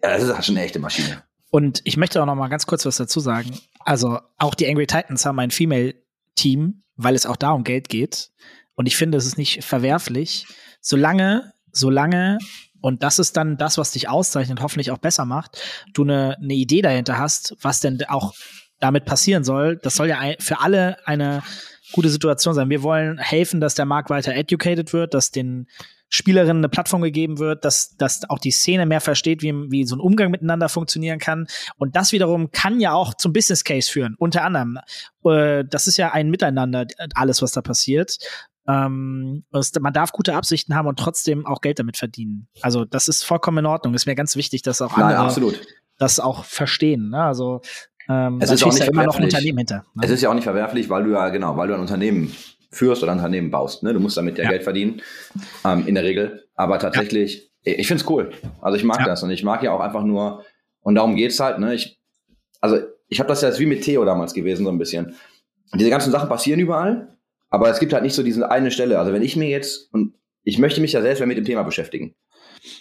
das 0.00 0.22
ist 0.22 0.34
halt 0.34 0.44
schon 0.44 0.56
eine 0.56 0.64
echte 0.64 0.78
Maschine. 0.78 1.22
Und 1.50 1.80
ich 1.84 1.96
möchte 1.96 2.20
auch 2.22 2.26
noch 2.26 2.34
mal 2.34 2.48
ganz 2.48 2.66
kurz 2.66 2.86
was 2.86 2.96
dazu 2.96 3.20
sagen. 3.20 3.58
Also 3.80 4.18
auch 4.38 4.54
die 4.54 4.66
Angry 4.68 4.86
Titans 4.86 5.26
haben 5.26 5.38
ein 5.38 5.50
Female-Team, 5.50 6.82
weil 6.96 7.14
es 7.14 7.26
auch 7.26 7.36
da 7.36 7.50
um 7.50 7.62
Geld 7.62 7.88
geht. 7.88 8.30
Und 8.74 8.86
ich 8.86 8.96
finde, 8.96 9.18
es 9.18 9.26
ist 9.26 9.38
nicht 9.38 9.64
verwerflich, 9.64 10.46
solange, 10.80 11.52
solange, 11.70 12.38
und 12.82 13.02
das 13.02 13.18
ist 13.18 13.36
dann 13.36 13.56
das, 13.56 13.78
was 13.78 13.92
dich 13.92 14.08
auszeichnet, 14.08 14.60
hoffentlich 14.60 14.90
auch 14.90 14.98
besser 14.98 15.24
macht, 15.24 15.62
du 15.94 16.02
eine, 16.02 16.36
eine 16.38 16.54
Idee 16.54 16.82
dahinter 16.82 17.18
hast, 17.18 17.56
was 17.62 17.80
denn 17.80 17.98
auch 18.08 18.34
damit 18.80 19.04
passieren 19.04 19.44
soll. 19.44 19.76
Das 19.76 19.94
soll 19.94 20.08
ja 20.08 20.18
für 20.40 20.60
alle 20.60 20.96
eine 21.06 21.42
gute 21.92 22.08
Situation 22.08 22.54
sein. 22.54 22.68
Wir 22.68 22.82
wollen 22.82 23.18
helfen, 23.18 23.60
dass 23.60 23.74
der 23.74 23.86
Markt 23.86 24.10
weiter 24.10 24.34
educated 24.34 24.92
wird, 24.92 25.14
dass 25.14 25.30
den 25.30 25.68
Spielerinnen 26.08 26.58
eine 26.58 26.68
Plattform 26.68 27.00
gegeben 27.00 27.38
wird, 27.38 27.64
dass, 27.64 27.96
dass 27.96 28.28
auch 28.28 28.38
die 28.38 28.50
Szene 28.50 28.84
mehr 28.84 29.00
versteht, 29.00 29.40
wie, 29.40 29.54
wie 29.70 29.84
so 29.86 29.96
ein 29.96 30.00
Umgang 30.00 30.30
miteinander 30.30 30.68
funktionieren 30.68 31.18
kann. 31.18 31.46
Und 31.78 31.96
das 31.96 32.12
wiederum 32.12 32.50
kann 32.50 32.80
ja 32.80 32.92
auch 32.92 33.14
zum 33.14 33.32
Business 33.32 33.64
Case 33.64 33.90
führen. 33.90 34.14
Unter 34.18 34.44
anderem, 34.44 34.78
äh, 35.24 35.64
das 35.64 35.86
ist 35.86 35.96
ja 35.96 36.12
ein 36.12 36.28
Miteinander, 36.28 36.86
alles, 37.14 37.40
was 37.40 37.52
da 37.52 37.62
passiert. 37.62 38.18
Ähm, 38.72 39.44
es, 39.52 39.72
man 39.80 39.92
darf 39.92 40.12
gute 40.12 40.34
Absichten 40.34 40.74
haben 40.74 40.86
und 40.88 40.98
trotzdem 40.98 41.46
auch 41.46 41.60
Geld 41.60 41.78
damit 41.78 41.96
verdienen. 41.96 42.48
Also 42.60 42.84
das 42.84 43.08
ist 43.08 43.24
vollkommen 43.24 43.58
in 43.58 43.66
Ordnung. 43.66 43.94
Ist 43.94 44.06
mir 44.06 44.14
ganz 44.14 44.36
wichtig, 44.36 44.62
dass 44.62 44.80
auch 44.80 44.96
Nein, 44.96 45.06
andere 45.08 45.24
absolut. 45.26 45.60
das 45.98 46.20
auch 46.20 46.44
verstehen. 46.44 47.10
Ne? 47.10 47.22
Also 47.22 47.60
ähm, 48.08 48.38
Es 48.40 48.50
ist 48.50 48.62
auch 48.64 48.72
nicht 48.72 48.80
immer 48.86 49.04
noch 49.04 49.14
ein 49.14 49.22
verwerflich. 49.22 49.34
Unternehmen 49.34 49.58
hinter. 49.58 49.84
Ne? 49.94 50.02
Es 50.04 50.10
ist 50.10 50.22
ja 50.22 50.30
auch 50.30 50.34
nicht 50.34 50.44
verwerflich, 50.44 50.88
weil 50.88 51.04
du 51.04 51.10
ja, 51.10 51.28
genau, 51.28 51.56
weil 51.56 51.68
du 51.68 51.74
ein 51.74 51.80
Unternehmen 51.80 52.34
führst 52.70 53.02
oder 53.02 53.12
ein 53.12 53.18
Unternehmen 53.18 53.50
baust. 53.50 53.82
Ne? 53.82 53.92
Du 53.92 54.00
musst 54.00 54.16
damit 54.16 54.38
ja, 54.38 54.44
Ja. 54.44 54.50
Geld 54.50 54.62
verdienen, 54.64 55.02
ähm, 55.64 55.86
in 55.86 55.94
der 55.94 56.04
Regel. 56.04 56.44
Aber 56.54 56.78
tatsächlich, 56.78 57.50
ich 57.62 57.86
finde 57.86 58.02
es 58.02 58.10
cool. 58.10 58.30
Also 58.60 58.76
ich 58.76 58.84
mag 58.84 59.00
Ja. 59.00 59.06
das 59.06 59.22
und 59.22 59.30
ich 59.30 59.42
mag 59.44 59.62
ja 59.62 59.72
auch 59.72 59.80
einfach 59.80 60.04
nur, 60.04 60.44
und 60.80 60.94
darum 60.94 61.14
geht's 61.16 61.38
halt, 61.38 61.58
ne? 61.58 61.74
Ich, 61.74 62.00
also 62.60 62.78
ich 63.08 63.20
habe 63.20 63.28
das 63.28 63.42
ja 63.42 63.48
jetzt 63.48 63.60
wie 63.60 63.66
mit 63.66 63.82
Theo 63.82 64.04
damals 64.04 64.32
gewesen, 64.34 64.64
so 64.64 64.70
ein 64.70 64.78
bisschen. 64.78 65.14
Und 65.70 65.80
diese 65.80 65.90
ganzen 65.90 66.10
Sachen 66.12 66.28
passieren 66.28 66.60
überall, 66.60 67.16
aber 67.52 67.68
es 67.68 67.78
gibt 67.78 67.92
halt 67.92 68.02
nicht 68.02 68.14
so 68.14 68.22
diese 68.22 68.50
eine 68.50 68.70
Stelle. 68.70 68.98
Also 68.98 69.12
wenn 69.12 69.20
ich 69.20 69.36
mir 69.36 69.48
jetzt, 69.48 69.92
und 69.92 70.14
ich 70.42 70.58
möchte 70.58 70.80
mich 70.80 70.94
ja 70.94 71.02
selbst 71.02 71.20
mehr 71.20 71.26
mit 71.26 71.36
dem 71.36 71.44
Thema 71.44 71.62
beschäftigen. 71.62 72.14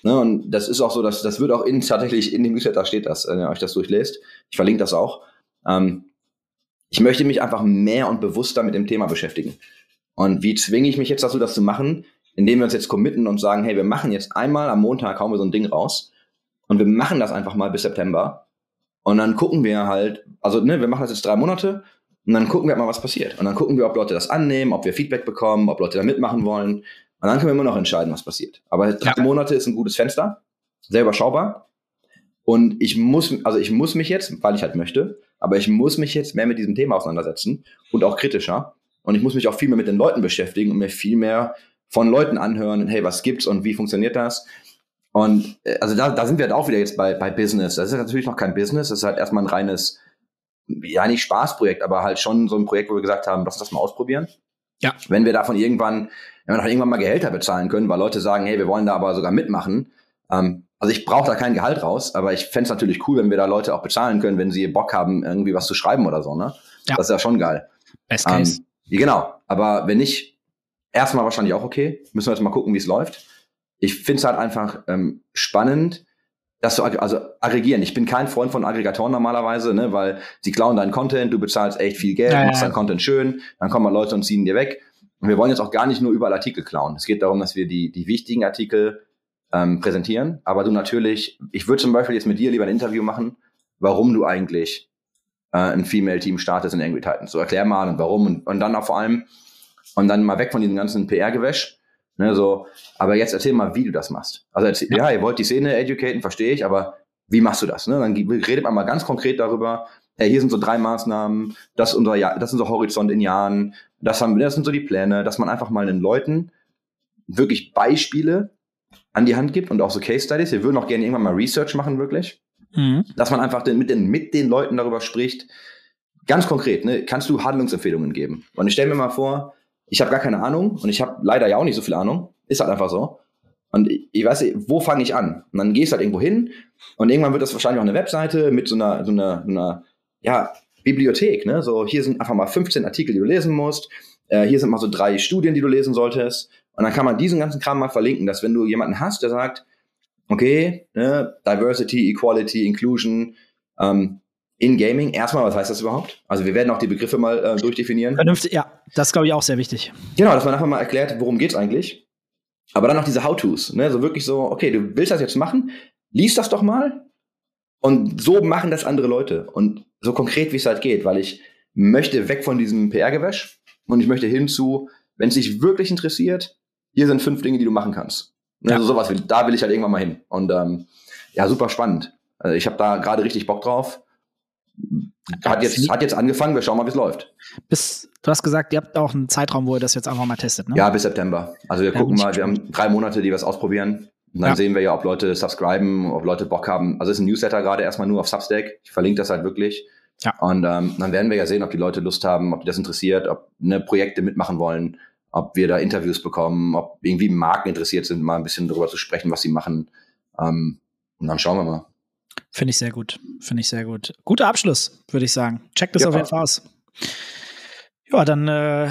Ne, 0.04 0.18
und 0.18 0.50
das 0.50 0.70
ist 0.70 0.80
auch 0.80 0.92
so, 0.92 1.02
dass 1.02 1.22
das 1.22 1.42
wird 1.42 1.52
auch 1.52 1.66
in, 1.66 1.82
tatsächlich 1.82 2.34
in 2.34 2.44
dem 2.44 2.54
Newsletter 2.54 2.86
steht 2.86 3.06
das, 3.06 3.28
wenn 3.28 3.40
ihr 3.40 3.50
euch 3.50 3.60
das 3.60 3.74
durchlest. 3.74 4.20
Ich 4.50 4.56
verlinke 4.56 4.80
das 4.80 4.94
auch. 4.94 5.24
Ähm, 5.68 6.06
ich 6.90 7.02
möchte 7.02 7.26
mich 7.26 7.42
einfach 7.42 7.64
mehr 7.64 8.08
und 8.08 8.22
bewusster 8.22 8.64
mit 8.64 8.74
dem 8.74 8.88
Thema 8.88 9.08
beschäftigen. 9.08 9.58
Und 10.16 10.42
wie 10.42 10.56
zwinge 10.56 10.88
ich 10.88 10.98
mich 10.98 11.10
jetzt 11.10 11.24
dazu, 11.24 11.38
das 11.38 11.54
zu 11.54 11.62
machen? 11.62 12.06
Indem 12.36 12.60
wir 12.60 12.64
uns 12.64 12.74
jetzt 12.74 12.88
committen 12.88 13.28
und 13.28 13.40
sagen, 13.40 13.66
hey, 13.66 13.76
wir 13.76 13.84
machen 13.84 14.14
jetzt 14.14 14.38
einmal 14.38 14.70
am 14.70 14.80
Montag, 14.80 15.20
hauen 15.20 15.32
wir 15.32 15.38
so 15.38 15.44
ein 15.44 15.52
Ding 15.52 15.66
raus. 15.66 16.14
Und 16.68 16.80
wir 16.80 16.86
machen 16.86 17.20
das 17.20 17.34
einfach 17.34 17.56
mal 17.56 17.72
bis 17.72 17.82
September. 17.82 18.48
Und 19.04 19.18
dann 19.18 19.36
gucken 19.36 19.66
wir 19.66 19.88
halt, 19.88 20.24
also 20.40 20.62
ne, 20.62 20.80
wir 20.80 20.88
machen 20.88 21.02
das 21.02 21.12
jetzt 21.12 21.26
drei 21.26 21.36
Monate 21.36 21.84
und 22.26 22.34
dann 22.34 22.48
gucken 22.48 22.70
wir 22.70 22.76
mal, 22.76 22.88
was 22.88 23.02
passiert. 23.02 23.40
Und 23.40 23.46
dann 23.46 23.56
gucken 23.56 23.78
wir, 23.78 23.86
ob 23.86 23.96
Leute 23.96 24.14
das 24.14 24.30
annehmen, 24.30 24.74
ob 24.74 24.86
wir 24.86 24.94
Feedback 24.94 25.26
bekommen, 25.26 25.70
ob 25.70 25.80
Leute 25.80 25.98
da 25.98 26.04
mitmachen 26.04 26.46
wollen. 26.46 26.76
Und 26.76 26.86
dann 27.28 27.38
können 27.38 27.48
wir 27.48 27.54
immer 27.54 27.64
noch 27.64 27.78
entscheiden, 27.78 28.14
was 28.14 28.24
passiert. 28.24 28.62
Aber 28.70 28.92
drei 28.94 29.14
Ja. 29.18 29.24
Monate 29.24 29.56
ist 29.56 29.68
ein 29.68 29.76
gutes 29.76 29.96
Fenster, 29.96 30.42
sehr 30.82 31.02
überschaubar. 31.02 31.70
Und 32.44 32.76
ich 32.80 32.98
muss, 32.98 33.34
also 33.44 33.58
ich 33.58 33.72
muss 33.72 33.96
mich 33.96 34.10
jetzt, 34.10 34.44
weil 34.44 34.56
ich 34.56 34.64
halt 34.64 34.76
möchte, 34.76 35.20
aber 35.40 35.58
ich 35.58 35.68
muss 35.68 35.98
mich 35.98 36.14
jetzt 36.14 36.36
mehr 36.36 36.46
mit 36.46 36.58
diesem 36.58 36.76
Thema 36.76 36.96
auseinandersetzen 36.96 37.64
und 37.92 38.04
auch 38.04 38.18
kritischer. 38.18 38.76
Und 39.04 39.16
ich 39.16 39.24
muss 39.24 39.34
mich 39.34 39.48
auch 39.48 39.56
viel 39.56 39.70
mehr 39.70 39.78
mit 39.78 39.88
den 39.88 39.98
Leuten 39.98 40.22
beschäftigen 40.22 40.72
und 40.72 40.78
mir 40.78 40.90
viel 40.90 41.18
mehr 41.18 41.56
von 41.90 42.10
Leuten 42.10 42.38
anhören, 42.38 42.88
hey, 42.88 43.04
was 43.04 43.24
gibt's 43.24 43.46
und 43.46 43.64
wie 43.64 43.74
funktioniert 43.74 44.16
das? 44.16 44.46
Und 45.12 45.58
äh, 45.64 45.78
also 45.80 45.96
da, 45.96 46.10
da 46.10 46.26
sind 46.26 46.38
wir 46.38 46.46
halt 46.46 46.54
auch 46.54 46.68
wieder 46.68 46.78
jetzt 46.78 46.96
bei, 46.98 47.14
bei 47.14 47.32
Business. 47.32 47.76
Das 47.76 47.92
ist 47.92 47.98
natürlich 47.98 48.26
noch 48.26 48.36
kein 48.38 48.54
Business, 48.54 48.90
das 48.90 49.00
ist 49.00 49.04
halt 49.04 49.18
erstmal 49.18 49.44
ein 49.44 49.50
reines, 49.50 50.00
ja 50.68 51.08
nicht 51.08 51.24
Spaßprojekt, 51.24 51.82
aber 51.82 52.04
halt 52.04 52.20
schon 52.20 52.48
so 52.48 52.58
ein 52.58 52.66
Projekt, 52.66 52.90
wo 52.90 52.96
wir 52.96 53.02
gesagt 53.02 53.28
haben, 53.28 53.44
lass 53.46 53.56
uns 53.56 53.70
das 53.70 53.72
mal 53.72 53.80
ausprobieren. 53.80 54.28
Ja. 54.80 54.94
Wenn 55.10 55.26
wir 55.26 55.34
davon 55.34 55.56
irgendwann, 55.56 56.10
wenn 56.46 56.56
wir 56.56 56.62
noch 56.62 56.68
irgendwann 56.68 56.90
mal 56.90 56.98
Gehälter 56.98 57.30
bezahlen 57.30 57.70
können, 57.70 57.88
weil 57.90 58.00
Leute 58.00 58.20
sagen, 58.20 58.46
hey, 58.46 58.58
wir 58.58 58.68
wollen 58.68 58.86
da 58.86 58.96
aber 58.96 59.14
sogar 59.14 59.32
mitmachen. 59.32 59.92
Ähm, 60.32 60.66
also 60.80 60.92
ich 60.92 61.06
brauche 61.06 61.28
da 61.28 61.36
kein 61.36 61.54
Gehalt 61.54 61.84
raus, 61.84 62.16
aber 62.16 62.34
ich 62.34 62.48
fänd's 62.48 62.70
natürlich 62.70 63.08
cool, 63.08 63.18
wenn 63.18 63.30
wir 63.30 63.38
da 63.38 63.46
Leute 63.46 63.76
auch 63.76 63.84
bezahlen 63.84 64.20
können, 64.20 64.40
wenn 64.40 64.52
sie 64.52 64.68
Bock 64.68 64.94
haben, 64.94 65.24
irgendwie 65.24 65.54
was 65.54 65.68
zu 65.68 65.76
schreiben 65.76 66.08
oder 66.08 66.24
so, 66.24 66.36
ne? 66.36 66.56
Ja. 66.88 66.96
Das 66.96 67.08
ist 67.08 67.12
ja 67.12 67.20
schon 67.20 67.38
geil. 67.38 67.70
Best 68.08 68.26
Case. 68.26 68.58
Ähm, 68.58 68.66
ja, 68.86 69.00
genau, 69.00 69.34
aber 69.48 69.86
wenn 69.86 70.00
nicht, 70.00 70.40
erstmal 70.92 71.24
wahrscheinlich 71.24 71.54
auch 71.54 71.64
okay. 71.64 72.04
Müssen 72.14 72.28
wir 72.28 72.34
jetzt 72.34 72.42
mal 72.42 72.50
gucken, 72.50 72.74
wie 72.74 72.80
es 72.80 72.88
läuft. 72.88 73.28
Ich 73.80 74.04
finde 74.04 74.20
es 74.20 74.24
halt 74.24 74.38
einfach 74.38 74.84
ähm, 74.88 75.24
spannend, 75.34 76.06
dass 76.62 76.76
du, 76.76 76.84
also 76.84 77.20
aggregieren. 77.40 77.82
Ich 77.82 77.94
bin 77.94 78.06
kein 78.06 78.28
Freund 78.28 78.52
von 78.52 78.64
Aggregatoren 78.64 79.12
normalerweise, 79.12 79.74
ne, 79.74 79.92
weil 79.92 80.20
sie 80.42 80.52
klauen 80.52 80.78
deinen 80.78 80.92
Content, 80.92 81.34
du 81.34 81.40
bezahlst 81.40 81.80
echt 81.80 81.98
viel 81.98 82.16
Geld, 82.16 82.34
ja, 82.34 82.46
machst 82.46 82.62
ja. 82.62 82.68
deinen 82.68 82.74
Content 82.74 83.02
schön, 83.02 83.42
dann 83.60 83.70
kommen 83.70 83.84
mal 83.84 83.92
Leute 83.92 84.16
und 84.16 84.24
ziehen 84.24 84.46
dir 84.46 84.56
weg. 84.56 84.82
Und 85.20 85.30
wir 85.30 85.38
wollen 85.38 85.50
jetzt 85.50 85.60
auch 85.60 85.72
gar 85.72 85.88
nicht 85.88 86.02
nur 86.02 86.12
überall 86.12 86.34
Artikel 86.34 86.64
klauen. 86.64 86.96
Es 86.96 87.06
geht 87.06 87.22
darum, 87.22 87.40
dass 87.40 87.56
wir 87.56 87.68
die, 87.68 87.92
die 87.92 88.08
wichtigen 88.08 88.44
Artikel 88.44 89.06
ähm, 89.52 89.80
präsentieren. 89.80 90.42
Aber 90.44 90.64
du 90.64 90.72
natürlich, 90.72 91.40
ich 91.52 91.68
würde 91.68 91.82
zum 91.82 91.94
Beispiel 91.94 92.16
jetzt 92.16 92.26
mit 92.26 92.40
dir 92.40 92.52
lieber 92.52 92.64
ein 92.64 92.70
Interview 92.70 93.04
machen, 93.04 93.38
warum 93.80 94.14
du 94.14 94.26
eigentlich 94.26 94.90
äh, 95.52 95.58
ein 95.58 95.86
Female-Team 95.86 96.38
startest 96.38 96.74
in 96.74 96.82
Angry 96.82 97.02
Titans. 97.02 97.32
So 97.32 97.40
erklär 97.40 97.66
mal 97.66 97.90
und 97.90 98.00
warum 98.00 98.26
und, 98.26 98.48
und 98.48 98.60
dann 98.60 98.76
auch 98.76 98.86
vor 98.86 98.98
allem 98.98 99.26
und 99.96 100.08
dann 100.08 100.24
mal 100.24 100.40
weg 100.40 100.52
von 100.52 100.62
diesem 100.62 100.76
ganzen 100.76 101.08
PR-Gewäsch. 101.08 101.80
Ne, 102.22 102.36
so, 102.36 102.68
aber 103.00 103.16
jetzt 103.16 103.34
erzähl 103.34 103.54
mal, 103.54 103.74
wie 103.74 103.84
du 103.84 103.92
das 103.92 104.12
machst. 104.12 104.46
Also 104.52 104.68
erzähl, 104.68 104.90
ja. 104.96 105.10
ihr 105.10 105.22
wollt 105.22 105.40
die 105.40 105.44
Szene 105.44 105.76
educaten, 105.76 106.22
verstehe 106.22 106.54
ich, 106.54 106.64
aber 106.64 106.98
wie 107.28 107.42
machst 107.42 107.64
du 107.64 107.66
das? 107.66 107.88
Ne? 107.88 108.00
Dann 108.00 108.14
redet 108.14 108.64
man 108.64 108.76
mal 108.76 108.84
ganz 108.84 109.06
konkret 109.06 109.40
darüber, 109.40 109.88
hey, 110.18 110.30
hier 110.30 110.40
sind 110.40 110.52
so 110.52 110.58
drei 110.58 110.78
Maßnahmen, 110.78 111.56
das 111.76 111.92
ist 111.92 111.96
unser, 111.96 112.16
Jahr, 112.16 112.38
das 112.38 112.50
ist 112.50 112.60
unser 112.60 112.70
Horizont 112.70 113.10
in 113.10 113.22
Jahren, 113.22 113.74
das 114.02 114.22
haben 114.22 114.38
das 114.38 114.54
sind 114.54 114.66
so 114.66 114.72
die 114.72 114.82
Pläne, 114.82 115.24
dass 115.24 115.40
man 115.40 115.50
einfach 115.50 115.72
mal 115.72 115.88
den 115.88 116.00
Leuten 116.00 116.52
wirklich 117.28 117.74
Beispiele 117.74 118.52
an 119.14 119.26
die 119.26 119.36
Hand 119.36 119.52
gibt 119.54 119.72
und 119.72 119.82
auch 119.82 119.90
so 119.90 120.00
Case 120.00 120.26
Studies. 120.26 120.52
Wir 120.52 120.64
würden 120.64 120.78
auch 120.78 120.88
gerne 120.88 121.04
irgendwann 121.04 121.24
mal 121.24 121.34
Research 121.34 121.74
machen, 121.74 121.98
wirklich 121.98 122.42
Mhm. 122.76 123.06
dass 123.16 123.32
man 123.32 123.40
einfach 123.40 123.64
den, 123.64 123.78
mit, 123.78 123.90
den, 123.90 124.08
mit 124.08 124.34
den 124.34 124.48
Leuten 124.48 124.78
darüber 124.78 125.02
spricht. 125.02 125.48
Ganz 126.28 126.48
konkret, 126.48 126.86
ne, 126.86 127.04
kannst 127.06 127.30
du 127.30 127.44
Handlungsempfehlungen 127.44 128.14
geben? 128.14 128.46
Und 128.56 128.68
ich 128.68 128.74
stelle 128.74 128.90
mir 128.90 128.96
mal 128.96 129.10
vor, 129.10 129.56
ich 129.92 130.00
habe 130.00 130.10
gar 130.10 130.22
keine 130.22 130.42
Ahnung 130.42 130.80
und 130.82 130.90
ich 130.90 131.02
habe 131.02 131.18
leider 131.22 131.48
ja 131.48 131.58
auch 131.58 131.66
nicht 131.66 131.76
so 131.76 131.82
viel 131.82 131.94
Ahnung. 131.94 132.34
Ist 132.48 132.62
halt 132.62 132.72
einfach 132.72 132.90
so. 132.90 133.20
Und 133.72 133.92
ich, 133.92 134.08
ich 134.14 134.26
weiß 134.26 134.54
wo 134.68 134.80
fange 134.80 135.04
ich 135.04 135.14
an? 135.14 135.44
Und 135.52 135.60
dann 135.60 135.74
gehst 135.74 135.92
du 135.92 135.98
halt 135.98 136.02
irgendwo 136.02 136.22
hin 136.22 136.52
und 136.96 137.10
irgendwann 137.10 137.34
wird 137.34 137.42
das 137.42 137.52
wahrscheinlich 137.54 137.80
auch 137.80 137.86
eine 137.86 137.94
Webseite 137.94 138.52
mit 138.52 138.70
so 138.70 138.76
einer, 138.76 139.04
so 139.04 139.12
einer, 139.12 139.44
einer 139.46 139.84
ja, 140.22 140.54
Bibliothek. 140.86 141.46
Ne? 141.46 141.62
So, 141.62 141.86
hier 141.86 142.04
sind 142.04 142.22
einfach 142.22 142.34
mal 142.34 142.48
15 142.48 142.86
Artikel, 142.86 143.12
die 143.12 143.20
du 143.20 143.26
lesen 143.26 143.54
musst. 143.54 143.90
Äh, 144.30 144.48
hier 144.48 144.60
sind 144.60 144.70
mal 144.70 144.78
so 144.78 144.90
drei 144.90 145.18
Studien, 145.18 145.54
die 145.54 145.62
du 145.62 145.68
lesen 145.68 145.94
solltest. 145.94 146.50
Und 146.78 146.86
dann 146.86 146.94
kann 146.94 147.06
man 147.06 147.18
diesen 147.18 147.40
ganzen 147.40 147.60
Kram 147.60 147.78
mal 147.80 147.90
verlinken, 147.90 148.26
dass 148.26 148.44
wenn 148.44 148.54
du 148.54 148.66
jemanden 148.66 149.02
hast, 149.02 149.22
der 149.22 149.30
sagt, 149.30 149.66
okay, 150.30 150.88
ne, 150.94 151.36
Diversity, 151.46 152.10
Equality, 152.12 152.66
Inclusion 152.66 153.36
ähm, 153.78 154.21
in 154.62 154.78
Gaming. 154.78 155.12
Erstmal, 155.12 155.44
was 155.44 155.56
heißt 155.56 155.72
das 155.72 155.82
überhaupt? 155.82 156.22
Also 156.28 156.46
wir 156.46 156.54
werden 156.54 156.70
auch 156.70 156.78
die 156.78 156.88
Begriffe 156.88 157.18
mal 157.18 157.44
äh, 157.44 157.56
durchdefinieren. 157.58 158.16
Vernünftig, 158.16 158.54
ja, 158.54 158.72
das 158.94 159.12
glaube 159.12 159.26
ich, 159.28 159.34
auch 159.34 159.42
sehr 159.42 159.58
wichtig. 159.58 159.92
Genau, 160.16 160.34
dass 160.34 160.46
man 160.46 160.54
einfach 160.54 160.68
mal 160.68 160.78
erklärt, 160.78 161.20
worum 161.20 161.40
geht's 161.40 161.56
eigentlich. 161.56 162.08
Aber 162.74 162.88
dann 162.88 162.96
noch 162.96 163.04
diese 163.04 163.24
How-Tos, 163.24 163.74
ne? 163.74 163.92
So 163.92 164.02
wirklich 164.02 164.24
so, 164.24 164.40
okay, 164.44 164.72
du 164.72 164.96
willst 164.96 165.12
das 165.12 165.20
jetzt 165.20 165.36
machen, 165.36 165.72
lies 166.12 166.36
das 166.36 166.48
doch 166.48 166.62
mal. 166.62 167.06
Und 167.82 168.22
so 168.22 168.44
machen 168.44 168.70
das 168.70 168.86
andere 168.86 169.08
Leute. 169.08 169.50
Und 169.52 169.86
so 170.00 170.14
konkret, 170.14 170.52
wie 170.52 170.58
es 170.58 170.68
halt 170.68 170.82
geht, 170.82 171.04
weil 171.04 171.18
ich 171.18 171.42
möchte 171.74 172.30
weg 172.30 172.44
von 172.44 172.60
diesem 172.60 172.92
PR-Gewäsch 172.92 173.60
und 173.88 174.00
ich 174.00 174.08
möchte 174.08 174.28
hinzu, 174.28 174.90
wenn 175.18 175.30
es 175.30 175.36
dich 175.36 175.62
wirklich 175.62 175.90
interessiert, 175.90 176.56
hier 176.94 177.08
sind 177.08 177.22
fünf 177.22 177.42
Dinge, 177.42 177.58
die 177.58 177.66
du 177.66 177.72
machen 177.72 177.94
kannst. 177.94 178.36
Ne, 178.60 178.72
Ja. 178.72 178.78
Also 178.78 178.88
sowas, 178.88 179.12
da 179.28 179.48
will 179.48 179.56
ich 179.56 179.64
halt 179.64 179.72
irgendwann 179.72 179.92
mal 179.92 180.00
hin. 180.00 180.22
Und 180.30 180.52
ähm, 180.52 180.86
ja, 181.34 181.48
super 181.48 181.68
spannend. 181.68 182.14
Also 182.38 182.56
ich 182.56 182.68
habe 182.68 182.78
da 182.78 182.98
gerade 182.98 183.24
richtig 183.24 183.48
Bock 183.48 183.62
drauf. 183.64 184.02
Hat 185.46 185.64
jetzt, 185.64 185.90
hat 185.90 186.02
jetzt 186.02 186.14
angefangen, 186.14 186.56
wir 186.56 186.62
schauen 186.62 186.78
mal, 186.78 186.86
wie 186.86 186.90
es 186.90 186.96
läuft. 186.96 187.34
Bis, 187.70 188.10
du 188.22 188.32
hast 188.32 188.44
gesagt, 188.44 188.74
ihr 188.74 188.78
habt 188.78 188.98
auch 188.98 189.14
einen 189.14 189.30
Zeitraum, 189.30 189.66
wo 189.68 189.76
ihr 189.76 189.80
das 189.80 189.94
jetzt 189.94 190.08
einfach 190.08 190.26
mal 190.26 190.36
testet, 190.36 190.68
ne? 190.70 190.76
Ja, 190.76 190.90
bis 190.90 191.04
September. 191.04 191.56
Also 191.70 191.84
wir 191.84 191.94
Ja, 191.94 192.00
gucken 192.00 192.18
mal, 192.18 192.36
wir 192.36 192.44
haben 192.44 192.72
drei 192.72 192.90
Monate, 192.90 193.22
die 193.22 193.30
wir 193.30 193.36
es 193.36 193.44
ausprobieren. 193.44 194.10
Und 194.34 194.42
dann 194.42 194.52
Ja. 194.52 194.56
sehen 194.56 194.74
wir 194.76 194.82
ja, 194.82 194.94
ob 194.94 195.04
Leute 195.04 195.36
subscriben, 195.36 196.12
ob 196.12 196.24
Leute 196.26 196.46
Bock 196.46 196.68
haben. 196.68 197.00
Also 197.00 197.12
es 197.12 197.18
ist 197.18 197.22
ein 197.22 197.26
Newsletter 197.26 197.62
gerade 197.62 197.84
erstmal 197.84 198.08
nur 198.08 198.20
auf 198.22 198.28
Substack. 198.28 198.66
Ich 198.84 198.92
verlinke 198.92 199.18
das 199.22 199.30
halt 199.30 199.44
wirklich. 199.44 199.86
Ja. 200.24 200.34
Und 200.40 200.64
ähm, 200.64 200.96
dann 201.00 201.12
werden 201.12 201.30
wir 201.30 201.38
ja 201.38 201.46
sehen, 201.46 201.64
ob 201.64 201.72
die 201.72 201.78
Leute 201.78 202.00
Lust 202.00 202.24
haben, 202.24 202.54
ob 202.54 202.62
die 202.62 202.68
das 202.68 202.78
interessiert, 202.78 203.28
ob 203.28 203.50
ne, 203.60 203.80
Projekte 203.82 204.22
mitmachen 204.22 204.58
wollen, 204.60 204.98
ob 205.32 205.56
wir 205.56 205.68
da 205.68 205.78
Interviews 205.78 206.22
bekommen, 206.22 206.76
ob 206.76 207.00
irgendwie 207.02 207.30
Marken 207.30 207.70
interessiert 207.70 208.06
sind, 208.06 208.22
mal 208.22 208.36
ein 208.36 208.44
bisschen 208.44 208.68
darüber 208.68 208.88
zu 208.88 208.98
sprechen, 208.98 209.32
was 209.32 209.42
sie 209.42 209.50
machen. 209.50 209.90
Ähm, 210.40 210.80
und 211.20 211.28
dann 211.28 211.40
schauen 211.40 211.58
wir 211.58 211.64
mal. 211.64 211.86
Finde 212.52 212.72
ich 212.72 212.78
sehr 212.78 212.92
gut. 212.92 213.20
Finde 213.40 213.62
ich 213.62 213.70
sehr 213.70 213.86
gut. 213.86 214.14
Guter 214.26 214.48
Abschluss, 214.48 215.04
würde 215.10 215.26
ich 215.26 215.32
sagen. 215.32 215.62
Check 215.76 215.94
das 215.94 216.04
Ja. 216.04 216.10
auf 216.10 216.16
jeden 216.16 216.28
Fall 216.28 216.42
aus. 216.44 216.62
Ja, 218.12 218.26
dann 218.26 218.48
äh, 218.50 218.90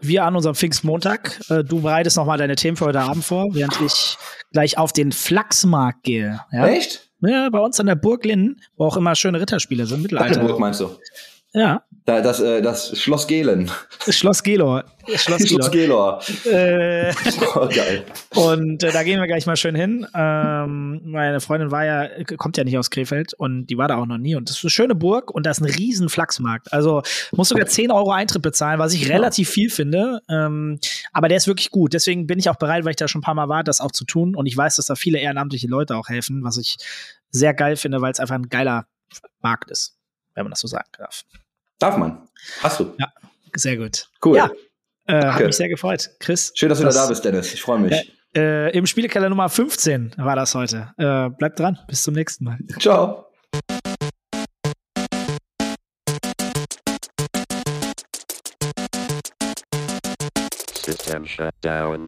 wir 0.00 0.24
an 0.24 0.34
unserem 0.34 0.56
Pfingstmontag. 0.56 1.38
Äh, 1.48 1.62
du 1.62 1.82
bereitest 1.82 2.16
noch 2.16 2.26
mal 2.26 2.36
deine 2.36 2.56
Themen 2.56 2.76
für 2.76 2.86
heute 2.86 3.00
Abend 3.00 3.24
vor, 3.24 3.46
während 3.54 3.80
ich 3.80 4.16
gleich 4.52 4.76
auf 4.76 4.92
den 4.92 5.12
Flachsmarkt 5.12 6.02
gehe. 6.02 6.40
Ja? 6.50 6.66
Echt? 6.66 7.08
ja, 7.20 7.48
bei 7.48 7.60
uns 7.60 7.78
an 7.78 7.86
der 7.86 7.94
Burg 7.94 8.24
Linden, 8.24 8.60
wo 8.76 8.86
auch 8.86 8.96
immer 8.96 9.14
schöne 9.14 9.40
Ritterspiele 9.40 9.86
sind, 9.86 10.02
Mittelalter. 10.02 10.40
Altenburg 10.40 10.58
meinst 10.58 10.80
du? 10.80 10.98
Ja, 11.52 11.84
Da, 12.06 12.20
das, 12.20 12.38
äh, 12.38 12.62
das 12.62 12.96
Schloss 12.96 13.26
Gehlen. 13.26 13.68
Schloss 14.08 14.44
Gelor. 14.44 14.84
Schloss 15.16 15.48
Schloss 15.48 15.72
Gelor. 15.72 16.22
Äh, 16.44 17.12
Oh, 17.56 17.66
geil. 17.68 18.04
Und 18.34 18.84
äh, 18.84 18.92
da 18.92 19.02
gehen 19.02 19.18
wir 19.18 19.26
gleich 19.26 19.44
mal 19.46 19.56
schön 19.56 19.74
hin. 19.74 20.06
Ähm, 20.14 21.00
meine 21.04 21.40
Freundin 21.40 21.72
war 21.72 21.84
ja, 21.84 22.08
kommt 22.36 22.58
ja 22.58 22.64
nicht 22.64 22.78
aus 22.78 22.90
Krefeld 22.90 23.34
und 23.34 23.66
die 23.66 23.76
war 23.76 23.88
da 23.88 23.96
auch 23.96 24.06
noch 24.06 24.18
nie. 24.18 24.36
Und 24.36 24.48
das 24.48 24.58
ist 24.58 24.64
eine 24.64 24.70
schöne 24.70 24.94
Burg 24.94 25.32
und 25.32 25.46
da 25.46 25.50
ist 25.50 25.60
ein 25.60 25.64
riesen 25.64 26.08
Flachsmarkt. 26.08 26.72
Also 26.72 27.02
muss 27.32 27.48
sogar 27.48 27.66
10 27.66 27.90
Euro 27.90 28.12
Eintritt 28.12 28.42
bezahlen, 28.42 28.78
was 28.78 28.94
ich 28.94 29.08
relativ 29.08 29.50
viel 29.50 29.68
finde. 29.68 30.20
Ähm, 30.28 30.78
aber 31.12 31.26
der 31.26 31.38
ist 31.38 31.48
wirklich 31.48 31.72
gut. 31.72 31.92
Deswegen 31.92 32.28
bin 32.28 32.38
ich 32.38 32.48
auch 32.48 32.56
bereit, 32.56 32.84
weil 32.84 32.90
ich 32.90 32.96
da 32.96 33.08
schon 33.08 33.18
ein 33.18 33.24
paar 33.24 33.34
Mal 33.34 33.48
war, 33.48 33.64
das 33.64 33.80
auch 33.80 33.90
zu 33.90 34.04
tun. 34.04 34.36
Und 34.36 34.46
ich 34.46 34.56
weiß, 34.56 34.76
dass 34.76 34.86
da 34.86 34.94
viele 34.94 35.18
ehrenamtliche 35.18 35.66
Leute 35.66 35.96
auch 35.96 36.08
helfen, 36.08 36.44
was 36.44 36.56
ich 36.56 36.76
sehr 37.30 37.52
geil 37.52 37.74
finde, 37.74 38.00
weil 38.00 38.12
es 38.12 38.20
einfach 38.20 38.36
ein 38.36 38.48
geiler 38.48 38.86
Markt 39.42 39.72
ist, 39.72 39.96
wenn 40.34 40.44
man 40.44 40.50
das 40.50 40.60
so 40.60 40.68
sagen 40.68 40.88
darf. 40.98 41.24
Darf 41.78 41.96
man. 41.98 42.26
Hast 42.62 42.80
du. 42.80 42.96
Sehr 43.54 43.76
gut. 43.76 44.08
Cool. 44.24 44.36
Ja, 44.36 44.50
äh, 45.06 45.26
hat 45.26 45.44
mich 45.44 45.56
sehr 45.56 45.68
gefreut. 45.68 46.10
Chris. 46.20 46.52
Schön, 46.54 46.68
dass 46.68 46.78
du 46.78 46.84
das- 46.84 46.94
wieder 46.94 47.04
da 47.04 47.08
bist, 47.08 47.24
Dennis. 47.24 47.54
Ich 47.54 47.62
freue 47.62 47.78
mich. 47.78 48.12
Äh, 48.34 48.76
Im 48.76 48.86
Spielekeller 48.86 49.28
Nummer 49.28 49.48
15 49.48 50.12
war 50.18 50.36
das 50.36 50.54
heute. 50.54 50.92
Äh, 50.98 51.30
bleibt 51.30 51.58
dran. 51.58 51.78
Bis 51.88 52.02
zum 52.02 52.14
nächsten 52.14 52.44
Mal. 52.44 52.58
Ciao. 52.80 53.26
System 60.84 61.26
shut 61.26 61.54
down. 61.62 62.04